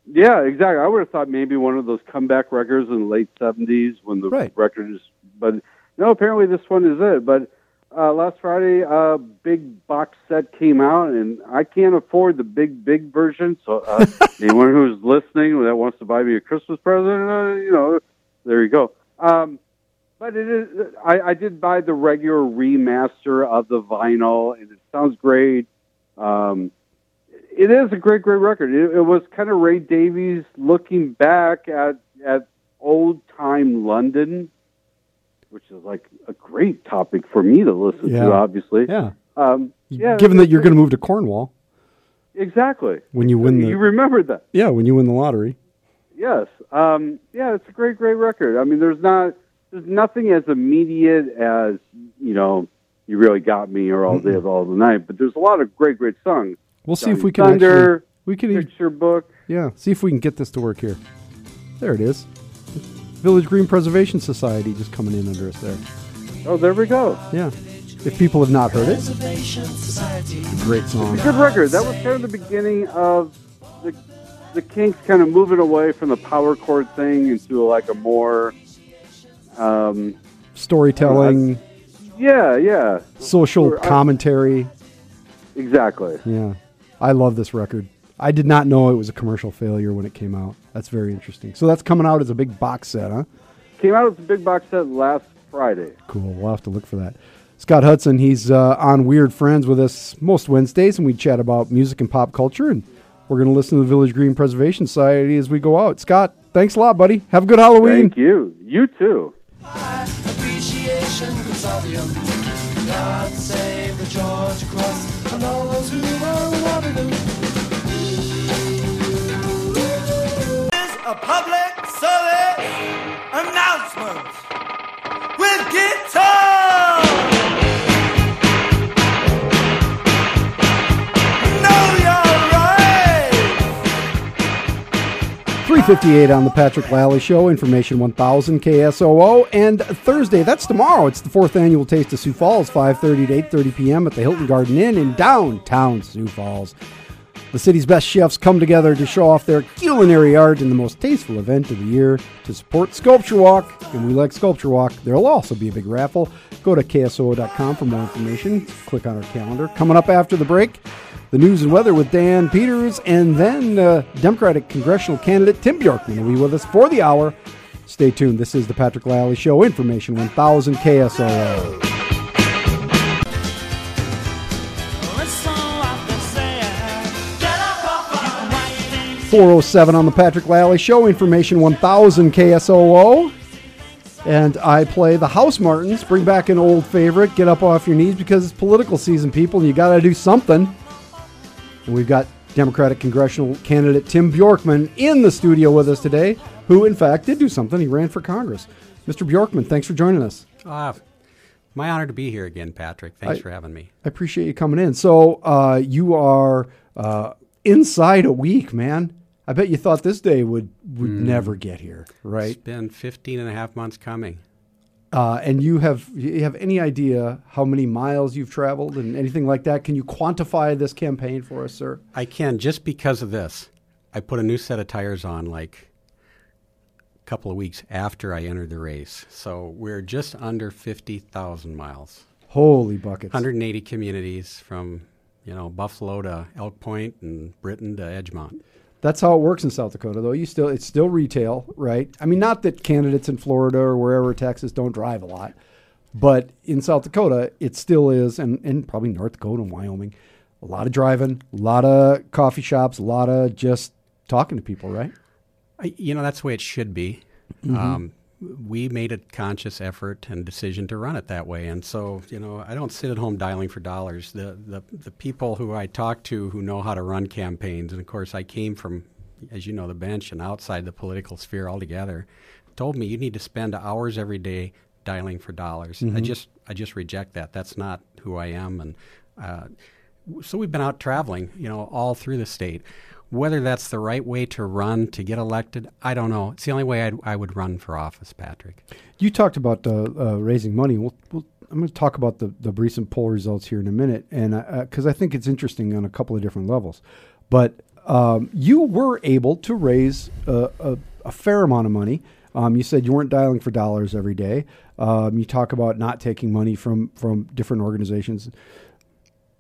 Yeah, 0.10 0.42
exactly. 0.44 0.78
I 0.78 0.88
would 0.88 1.00
have 1.00 1.10
thought 1.10 1.28
maybe 1.30 1.58
one 1.58 1.78
of 1.78 1.86
those 1.86 2.00
comeback 2.10 2.52
records 2.54 2.90
in 2.90 3.00
the 3.02 3.06
late 3.06 3.28
seventies 3.38 3.98
when 4.04 4.22
the 4.22 4.30
Right. 4.30 4.54
record 4.56 4.90
is, 4.96 5.02
but 5.38 5.56
no. 5.98 6.10
Apparently, 6.12 6.46
this 6.46 6.62
one 6.70 6.86
is 6.86 6.98
it. 7.02 7.26
But 7.26 7.52
uh, 7.96 8.14
last 8.14 8.38
Friday, 8.40 8.84
a 8.88 9.18
big 9.18 9.86
box 9.86 10.18
set 10.30 10.58
came 10.58 10.80
out, 10.80 11.10
and 11.10 11.40
I 11.50 11.66
can't 11.66 11.94
afford 11.94 12.38
the 12.38 12.46
big, 12.46 12.86
big 12.86 13.12
version. 13.12 13.58
So 13.66 13.80
uh, 13.80 14.06
anyone 14.42 14.72
who's 14.74 14.98
listening 15.04 15.62
that 15.66 15.76
wants 15.76 16.00
to 16.00 16.06
buy 16.06 16.24
me 16.24 16.38
a 16.38 16.42
Christmas 16.42 16.80
present, 16.82 17.30
uh, 17.30 17.56
you 17.56 17.72
know, 17.72 18.00
there 18.46 18.64
you 18.64 18.70
go. 18.70 18.92
Um, 19.20 19.60
but 20.20 20.38
it 20.38 20.48
is. 20.48 20.88
I, 21.06 21.20
I 21.20 21.34
did 21.34 21.60
buy 21.60 21.82
the 21.82 21.94
regular 21.94 22.38
remaster 22.40 23.46
of 23.46 23.68
the 23.68 23.82
vinyl, 23.82 24.54
and 24.58 24.72
it 24.72 24.80
sounds 24.94 25.18
great. 25.18 25.68
Um, 26.18 26.72
it 27.56 27.72
is 27.72 27.92
a 27.92 27.96
great, 27.98 28.22
great 28.22 28.38
record. 28.38 28.74
It, 28.74 28.96
it 28.98 29.02
was 29.02 29.22
kind 29.36 29.50
of 29.50 29.58
Ray 29.58 29.80
Davies 29.80 30.44
looking 30.58 31.14
back 31.14 31.68
at 31.68 32.00
at 32.26 32.48
old 32.80 33.22
time 33.36 33.86
London, 33.86 34.50
which 35.50 35.64
is 35.70 35.84
like 35.84 36.08
a 36.28 36.34
great 36.34 36.86
topic 36.86 37.24
for 37.32 37.42
me 37.44 37.64
to 37.64 37.74
listen 37.74 38.10
Yeah. 38.10 38.26
to. 38.26 38.32
Obviously, 38.34 38.86
Yeah. 38.88 39.12
um, 39.36 39.74
yeah. 39.90 40.18
Given 40.18 40.38
that 40.38 40.50
you're 40.50 40.62
going 40.62 40.74
to 40.74 40.80
move 40.80 40.92
to 40.92 40.98
Cornwall 40.98 41.52
exactly 42.36 43.00
when 43.14 43.30
you 43.30 43.38
win 43.40 43.60
the 43.60 43.68
you 43.70 43.78
remembered 43.78 44.28
that. 44.28 44.44
yeah 44.54 44.70
when 44.70 44.86
you 44.86 44.94
win 44.96 45.08
the 45.08 45.14
lottery. 45.14 45.56
Yes. 46.16 46.48
Um, 46.72 47.20
yeah, 47.34 47.54
it's 47.56 47.68
a 47.70 47.72
great, 47.72 47.98
great 47.98 48.16
record. 48.16 48.60
I 48.60 48.64
mean, 48.64 48.80
there's 48.80 49.00
not, 49.02 49.34
there's 49.72 49.86
nothing 49.86 50.32
as 50.32 50.44
immediate 50.48 51.30
as 51.38 51.76
you 52.20 52.34
know, 52.34 52.68
you 53.08 53.18
really 53.18 53.40
got 53.40 53.70
me 53.72 53.90
or 53.90 54.06
all 54.06 54.20
day 54.20 54.34
of 54.34 54.46
all 54.46 54.66
the 54.66 54.76
night. 54.76 55.08
But 55.08 55.18
there's 55.18 55.36
a 55.36 55.40
lot 55.40 55.62
of 55.62 55.76
great, 55.76 55.98
great 55.98 56.16
songs. 56.24 56.58
We'll 56.86 56.96
see 56.96 57.12
if 57.12 57.24
we 57.24 57.32
can 57.32 57.46
Thunder, 57.46 57.96
actually 57.96 58.08
we 58.26 58.36
can 58.38 58.52
e- 58.52 58.56
Picture 58.56 58.90
book. 58.90 59.32
yeah 59.48 59.72
see 59.76 59.92
if 59.92 60.04
we 60.04 60.12
can 60.12 60.20
get 60.20 60.38
this 60.38 60.52
to 60.52 60.62
work 60.62 60.80
here. 60.80 60.98
There 61.80 61.94
it 61.94 62.02
is. 62.02 62.24
Village 63.24 63.46
Green 63.46 63.68
Preservation 63.68 64.20
Society 64.20 64.74
just 64.74 64.92
coming 64.92 65.14
in 65.14 65.28
under 65.28 65.50
us 65.50 65.60
there. 65.60 65.78
Oh, 66.46 66.56
there 66.56 66.74
we 66.74 66.86
go. 66.86 67.18
Yeah. 67.34 67.48
If 68.06 68.18
people 68.18 68.42
have 68.42 68.52
not 68.52 68.72
heard 68.72 68.88
it, 68.90 69.04
great 70.64 70.86
song. 70.86 71.16
Good 71.18 71.36
record. 71.36 71.72
That 71.72 71.84
was 71.84 71.96
kind 71.96 72.08
of 72.08 72.22
the 72.22 72.28
beginning 72.30 72.88
of 72.90 73.38
the 73.84 73.94
the 74.54 74.62
Kinks 74.62 74.98
kind 75.06 75.22
of 75.22 75.30
moving 75.30 75.60
away 75.60 75.92
from 75.92 76.10
the 76.10 76.18
power 76.18 76.56
chord 76.56 76.90
thing 76.96 77.28
into 77.28 77.64
like 77.64 77.90
a 77.90 77.94
more, 77.94 78.54
um, 79.58 80.16
Storytelling, 80.56 81.60
yeah, 82.18 82.56
yeah, 82.58 83.00
social 83.20 83.70
Sure, 83.70 83.80
I- 83.84 83.88
commentary. 83.88 84.68
exactly. 85.56 86.20
Yeah. 86.26 86.54
I 87.00 87.12
love 87.12 87.36
this 87.36 87.54
record. 87.54 87.88
I 88.20 88.32
did 88.32 88.46
not 88.48 88.66
know 88.66 88.90
it 88.90 88.96
was 88.96 89.10
a 89.10 89.14
commercial 89.14 89.52
failure 89.52 89.94
when 89.94 90.06
it 90.06 90.14
came 90.16 90.34
out. 90.34 90.56
That's 90.74 90.90
very 90.90 91.14
interesting. 91.14 91.54
So 91.54 91.68
that's 91.68 91.84
coming 91.84 92.08
out 92.08 92.22
as 92.22 92.30
a 92.32 92.36
big 92.36 92.60
box 92.60 92.88
set, 92.88 93.12
huh? 93.12 93.24
Came 93.80 93.94
out 93.94 94.12
as 94.12 94.18
a 94.18 94.22
big 94.24 94.44
box 94.44 94.66
set 94.72 94.88
last 94.88 95.26
Friday. 95.52 95.92
Cool. 96.08 96.34
We'll 96.34 96.50
have 96.50 96.64
to 96.64 96.72
look 96.72 96.88
for 96.88 96.96
that. 96.96 97.16
Scott 97.60 97.84
Hudson, 97.84 98.18
he's 98.18 98.50
uh, 98.50 98.76
on 98.80 99.06
Weird 99.06 99.32
Friends 99.34 99.68
with 99.68 99.80
us 99.80 100.16
most 100.20 100.50
Wednesdays, 100.50 100.98
and 100.98 101.06
we 101.06 101.14
chat 101.14 101.40
about 101.40 101.70
music 101.72 102.02
and 102.02 102.10
pop 102.10 102.32
culture. 102.32 102.70
And 102.72 102.82
we're 103.30 103.38
going 103.38 103.50
to 103.50 103.54
listen 103.56 103.78
to 103.78 103.84
the 103.84 103.90
Village 103.90 104.14
Green 104.16 104.34
Preservation 104.34 104.88
Society 104.88 105.38
as 105.38 105.50
we 105.50 105.60
go 105.60 105.78
out. 105.78 106.00
Scott, 106.00 106.34
thanks 106.54 106.76
a 106.76 106.80
lot, 106.80 106.98
buddy. 106.98 107.22
Have 107.30 107.44
a 107.44 107.46
good 107.46 107.60
Halloween. 107.60 108.10
Thank 108.10 108.18
you. 108.18 108.56
You 108.66 108.88
too. 108.88 109.34
Appreciation 109.64 110.27
Consortium. 111.98 112.88
God 112.88 113.34
save 113.34 113.98
the 113.98 114.06
Georgia 114.06 114.66
Cross 114.68 115.34
and 115.34 115.44
all 115.44 115.68
those 115.68 115.90
who 115.90 116.00
were 116.02 116.62
Waterloo. 116.64 117.12
Is 120.74 120.94
a 121.06 121.16
public 121.16 121.86
service 122.00 122.68
announcement 123.34 124.28
with 125.38 125.72
guitar. 125.72 127.17
358 135.88 136.32
on 136.32 136.44
the 136.44 136.50
Patrick 136.50 136.92
Lally 136.92 137.18
Show, 137.18 137.48
Information 137.48 137.98
1000 137.98 138.62
KSOO. 138.62 139.48
And 139.54 139.82
Thursday, 139.82 140.44
that's 140.44 140.66
tomorrow. 140.66 141.08
It's 141.08 141.22
the 141.22 141.30
fourth 141.30 141.56
annual 141.56 141.86
Taste 141.86 142.12
of 142.12 142.20
Sioux 142.20 142.34
Falls, 142.34 142.70
5.30 142.70 143.28
to 143.28 143.58
8.30 143.58 143.76
p.m. 143.78 144.06
at 144.06 144.12
the 144.12 144.20
Hilton 144.20 144.48
Garden 144.48 144.78
Inn 144.78 144.98
in 144.98 145.14
downtown 145.14 146.02
Sioux 146.02 146.28
Falls. 146.28 146.76
The 147.54 147.60
city's 147.60 147.86
best 147.86 148.06
chefs 148.06 148.38
come 148.38 148.60
together 148.60 148.96
to 148.96 149.06
show 149.06 149.30
off 149.30 149.46
their 149.46 149.62
culinary 149.62 150.36
art 150.36 150.60
in 150.60 150.68
the 150.68 150.76
most 150.76 151.00
tasteful 151.00 151.40
event 151.40 151.72
of 151.72 151.80
the 151.80 151.86
year 151.86 152.20
to 152.44 152.54
support 152.54 152.94
Sculpture 152.94 153.38
Walk. 153.38 153.82
And 153.94 154.06
we 154.06 154.12
like 154.12 154.34
Sculpture 154.34 154.68
Walk. 154.68 154.92
There'll 155.06 155.26
also 155.26 155.56
be 155.56 155.70
a 155.70 155.72
big 155.72 155.86
raffle. 155.86 156.28
Go 156.64 156.76
to 156.76 156.84
KSOO.com 156.84 157.78
for 157.78 157.86
more 157.86 158.02
information. 158.02 158.66
Click 158.88 159.08
on 159.08 159.16
our 159.16 159.32
calendar. 159.32 159.70
Coming 159.70 159.96
up 159.96 160.10
after 160.10 160.36
the 160.36 160.44
break, 160.44 160.82
the 161.32 161.38
news 161.38 161.62
and 161.62 161.72
weather 161.72 161.94
with 161.94 162.10
Dan 162.12 162.50
Peters, 162.50 163.00
and 163.06 163.36
then 163.36 163.78
uh, 163.78 164.04
Democratic 164.22 164.70
congressional 164.70 165.18
candidate 165.20 165.62
Tim 165.62 165.80
Bjorkman 165.80 166.20
will 166.20 166.34
be 166.34 166.42
with 166.42 166.54
us 166.54 166.66
for 166.66 166.88
the 166.90 167.02
hour. 167.02 167.34
Stay 167.86 168.12
tuned. 168.12 168.38
This 168.38 168.56
is 168.56 168.68
the 168.68 168.74
Patrick 168.74 169.06
Lally 169.06 169.36
Show, 169.36 169.64
Information 169.64 170.16
1000 170.16 170.76
KSOO. 170.76 171.82
My 178.50 178.70
knees. 178.92 179.30
407 179.30 179.96
on 179.96 180.06
the 180.06 180.12
Patrick 180.12 180.48
Lally 180.48 180.78
Show, 180.78 181.08
Information 181.08 181.60
1000 181.60 182.34
KSOO. 182.34 183.34
And 184.26 184.58
I 184.58 184.84
play 184.84 185.16
the 185.16 185.28
House 185.28 185.60
Martins. 185.60 186.04
Bring 186.04 186.26
back 186.26 186.50
an 186.50 186.58
old 186.58 186.86
favorite. 186.86 187.34
Get 187.36 187.48
up 187.48 187.64
off 187.64 187.88
your 187.88 187.96
knees 187.96 188.16
because 188.16 188.44
it's 188.44 188.54
political 188.54 188.98
season, 188.98 189.32
people, 189.32 189.60
and 189.60 189.68
you 189.68 189.74
got 189.74 189.96
to 189.96 190.02
do 190.02 190.14
something. 190.14 190.74
We've 191.88 192.08
got 192.08 192.28
Democratic 192.54 193.00
congressional 193.00 193.56
candidate 193.58 194.08
Tim 194.08 194.32
Bjorkman 194.32 194.90
in 194.98 195.22
the 195.22 195.32
studio 195.32 195.72
with 195.72 195.88
us 195.88 196.02
today, 196.02 196.38
who, 196.68 196.86
in 196.86 196.96
fact, 196.96 197.26
did 197.26 197.40
do 197.40 197.48
something. 197.48 197.80
He 197.80 197.88
ran 197.88 198.10
for 198.10 198.22
Congress. 198.22 198.68
Mr. 199.08 199.26
Bjorkman, 199.26 199.66
thanks 199.66 199.88
for 199.88 199.94
joining 199.94 200.22
us. 200.22 200.46
Uh, 200.66 200.94
my 201.76 201.90
honor 201.90 202.08
to 202.08 202.14
be 202.14 202.30
here 202.30 202.46
again, 202.46 202.74
Patrick. 202.74 203.14
Thanks 203.18 203.40
I- 203.40 203.42
for 203.42 203.52
having 203.52 203.74
me. 203.74 203.92
I 204.04 204.10
appreciate 204.10 204.48
you 204.48 204.54
coming 204.54 204.80
in. 204.80 204.94
So 204.96 205.36
uh, 205.44 205.82
you 205.82 206.14
are 206.14 206.68
uh, 206.98 207.34
inside 207.64 208.26
a 208.26 208.34
week, 208.34 208.74
man. 208.74 209.14
I 209.48 209.54
bet 209.54 209.70
you 209.70 209.78
thought 209.78 210.04
this 210.04 210.20
day 210.20 210.44
would 210.44 210.70
would 210.96 211.10
never 211.10 211.56
get 211.56 211.80
here, 211.80 212.06
right? 212.22 212.52
It's 212.52 212.62
been 212.62 212.90
15 212.90 213.40
and 213.40 213.48
a 213.48 213.54
half 213.54 213.78
months 213.78 213.96
coming. 213.96 214.40
Uh, 215.14 215.40
and 215.42 215.64
you 215.64 215.80
have 215.80 216.10
you 216.14 216.44
have 216.44 216.56
any 216.56 216.80
idea 216.80 217.42
how 217.48 217.64
many 217.64 217.86
miles 217.86 218.36
you've 218.36 218.52
traveled 218.52 218.98
and 218.98 219.16
anything 219.16 219.48
like 219.48 219.64
that? 219.64 219.84
Can 219.84 219.96
you 219.96 220.04
quantify 220.04 220.78
this 220.78 220.92
campaign 220.92 221.42
for 221.42 221.64
us, 221.64 221.74
sir? 221.74 222.00
I 222.14 222.26
can 222.26 222.58
just 222.58 222.84
because 222.84 223.22
of 223.22 223.32
this. 223.32 223.70
I 224.14 224.20
put 224.20 224.40
a 224.40 224.44
new 224.44 224.58
set 224.58 224.80
of 224.80 224.88
tires 224.88 225.24
on 225.24 225.46
like 225.46 225.90
a 227.16 227.26
couple 227.26 227.52
of 227.52 227.58
weeks 227.58 227.84
after 227.90 228.34
I 228.34 228.44
entered 228.44 228.70
the 228.70 228.80
race. 228.80 229.26
So 229.30 229.74
we're 229.78 230.02
just 230.02 230.36
under 230.36 230.72
50,000 230.72 231.76
miles. 231.76 232.24
Holy 232.48 232.98
buckets! 232.98 233.34
180 233.34 233.82
communities 233.82 234.60
from, 234.60 235.02
you 235.46 235.54
know, 235.54 235.70
Buffalo 235.70 236.22
to 236.22 236.48
Elk 236.56 236.80
Point 236.80 237.16
and 237.22 237.60
Britain 237.62 237.96
to 237.98 238.04
Edgemont. 238.04 238.62
That's 239.08 239.22
how 239.22 239.36
it 239.36 239.40
works 239.40 239.64
in 239.64 239.70
South 239.70 239.94
Dakota, 239.94 240.20
though. 240.20 240.34
You 240.34 240.46
still 240.46 240.68
it's 240.68 240.86
still 240.86 241.08
retail, 241.08 241.64
right? 241.78 242.14
I 242.20 242.26
mean, 242.26 242.40
not 242.40 242.62
that 242.64 242.84
candidates 242.84 243.30
in 243.30 243.38
Florida 243.38 243.78
or 243.78 243.96
wherever 243.96 244.34
Texas 244.34 244.74
don't 244.74 244.92
drive 244.92 245.24
a 245.24 245.26
lot, 245.26 245.54
but 246.14 246.50
in 246.66 246.82
South 246.82 247.04
Dakota, 247.04 247.54
it 247.62 247.78
still 247.78 248.10
is, 248.10 248.38
and, 248.38 248.60
and 248.66 248.86
probably 248.86 249.08
North 249.08 249.32
Dakota 249.32 249.62
and 249.62 249.72
Wyoming, 249.72 250.14
a 250.62 250.66
lot 250.66 250.88
of 250.88 250.92
driving, 250.92 251.42
a 251.54 251.56
lot 251.56 251.86
of 251.86 252.30
coffee 252.32 252.62
shops, 252.62 252.98
a 252.98 253.02
lot 253.02 253.30
of 253.30 253.56
just 253.56 253.94
talking 254.28 254.58
to 254.58 254.62
people, 254.62 254.90
right? 254.90 255.14
I, 255.80 255.94
you 255.96 256.14
know, 256.14 256.22
that's 256.22 256.42
the 256.42 256.48
way 256.48 256.54
it 256.56 256.60
should 256.60 256.94
be. 256.94 257.22
Um, 257.78 258.12
we 258.40 258.88
made 258.90 259.12
a 259.12 259.18
conscious 259.18 259.82
effort 259.82 260.28
and 260.30 260.46
decision 260.46 260.88
to 260.88 260.98
run 260.98 261.16
it 261.16 261.28
that 261.28 261.48
way. 261.48 261.68
And 261.68 261.84
so, 261.84 262.22
you 262.30 262.40
know, 262.40 262.64
I 262.68 262.76
don't 262.76 262.92
sit 262.92 263.10
at 263.10 263.18
home 263.18 263.38
dialing 263.38 263.68
for 263.68 263.80
dollars. 263.80 264.32
The, 264.32 264.58
the, 264.68 264.84
the 264.92 265.12
people 265.12 265.56
who 265.56 265.74
I 265.74 265.88
talk 265.88 266.22
to 266.24 266.50
who 266.52 266.62
know 266.62 266.82
how 266.82 266.94
to 266.94 267.02
run 267.02 267.28
campaigns, 267.28 267.92
and 267.92 268.00
of 268.00 268.06
course, 268.06 268.36
I 268.36 268.44
came 268.44 268.76
from, 268.76 269.06
as 269.52 269.66
you 269.66 269.74
know, 269.74 269.88
the 269.88 269.96
bench 269.96 270.32
and 270.32 270.42
outside 270.42 270.86
the 270.86 270.92
political 270.92 271.36
sphere 271.36 271.68
altogether, 271.68 272.28
told 272.76 272.96
me 272.96 273.08
you 273.08 273.18
need 273.18 273.34
to 273.34 273.40
spend 273.40 273.74
hours 273.74 274.20
every 274.20 274.38
day 274.38 274.72
dialing 275.04 275.40
for 275.40 275.52
dollars. 275.52 276.04
I 276.16 276.20
just, 276.20 276.50
I 276.68 276.74
just 276.74 276.96
reject 276.96 277.34
that. 277.34 277.54
That's 277.54 277.76
not 277.76 278.02
who 278.22 278.36
I 278.36 278.48
am. 278.48 278.82
And 278.82 278.96
uh, 279.42 279.68
so 280.44 280.60
we've 280.60 280.72
been 280.72 280.82
out 280.82 281.00
traveling, 281.00 281.50
you 281.58 281.70
know, 281.70 281.90
all 281.92 282.14
through 282.14 282.38
the 282.38 282.46
state. 282.46 282.84
Whether 283.30 283.60
that's 283.60 283.90
the 283.90 284.00
right 284.00 284.26
way 284.26 284.46
to 284.48 284.64
run 284.64 285.08
to 285.08 285.24
get 285.24 285.38
elected, 285.38 285.90
I 286.02 286.14
don't 286.14 286.30
know. 286.30 286.52
It's 286.52 286.64
the 286.64 286.72
only 286.72 286.86
way 286.86 287.04
I'd, 287.04 287.16
I 287.24 287.36
would 287.36 287.58
run 287.58 287.78
for 287.78 287.98
office, 287.98 288.32
Patrick. 288.32 288.84
You 289.20 289.30
talked 289.30 289.58
about 289.58 289.86
uh, 289.86 290.06
uh, 290.18 290.36
raising 290.38 290.76
money. 290.76 290.98
We'll, 290.98 291.14
we'll, 291.32 291.46
I'm 291.70 291.80
going 291.80 291.90
to 291.90 291.94
talk 291.94 292.16
about 292.16 292.40
the, 292.40 292.54
the 292.60 292.72
recent 292.72 293.10
poll 293.10 293.30
results 293.30 293.68
here 293.68 293.82
in 293.82 293.88
a 293.88 293.92
minute, 293.92 294.26
and 294.32 294.54
because 294.90 295.06
I 295.06 295.12
think 295.12 295.36
it's 295.36 295.48
interesting 295.48 295.94
on 295.94 296.06
a 296.06 296.10
couple 296.10 296.36
of 296.36 296.42
different 296.42 296.70
levels. 296.70 297.02
But 297.50 297.82
um, 298.06 298.50
you 298.54 298.84
were 298.84 299.20
able 299.24 299.58
to 299.58 299.76
raise 299.76 300.30
a, 300.48 300.72
a, 300.80 300.98
a 301.26 301.32
fair 301.32 301.64
amount 301.64 301.86
of 301.86 301.92
money. 301.92 302.24
Um, 302.56 302.76
you 302.76 302.84
said 302.84 303.06
you 303.06 303.12
weren't 303.12 303.30
dialing 303.30 303.60
for 303.60 303.70
dollars 303.70 304.16
every 304.16 304.34
day. 304.34 304.66
Um, 304.98 305.38
you 305.38 305.46
talk 305.46 305.74
about 305.74 306.00
not 306.00 306.20
taking 306.20 306.52
money 306.52 306.74
from 306.74 307.10
from 307.16 307.44
different 307.54 307.84
organizations. 307.84 308.50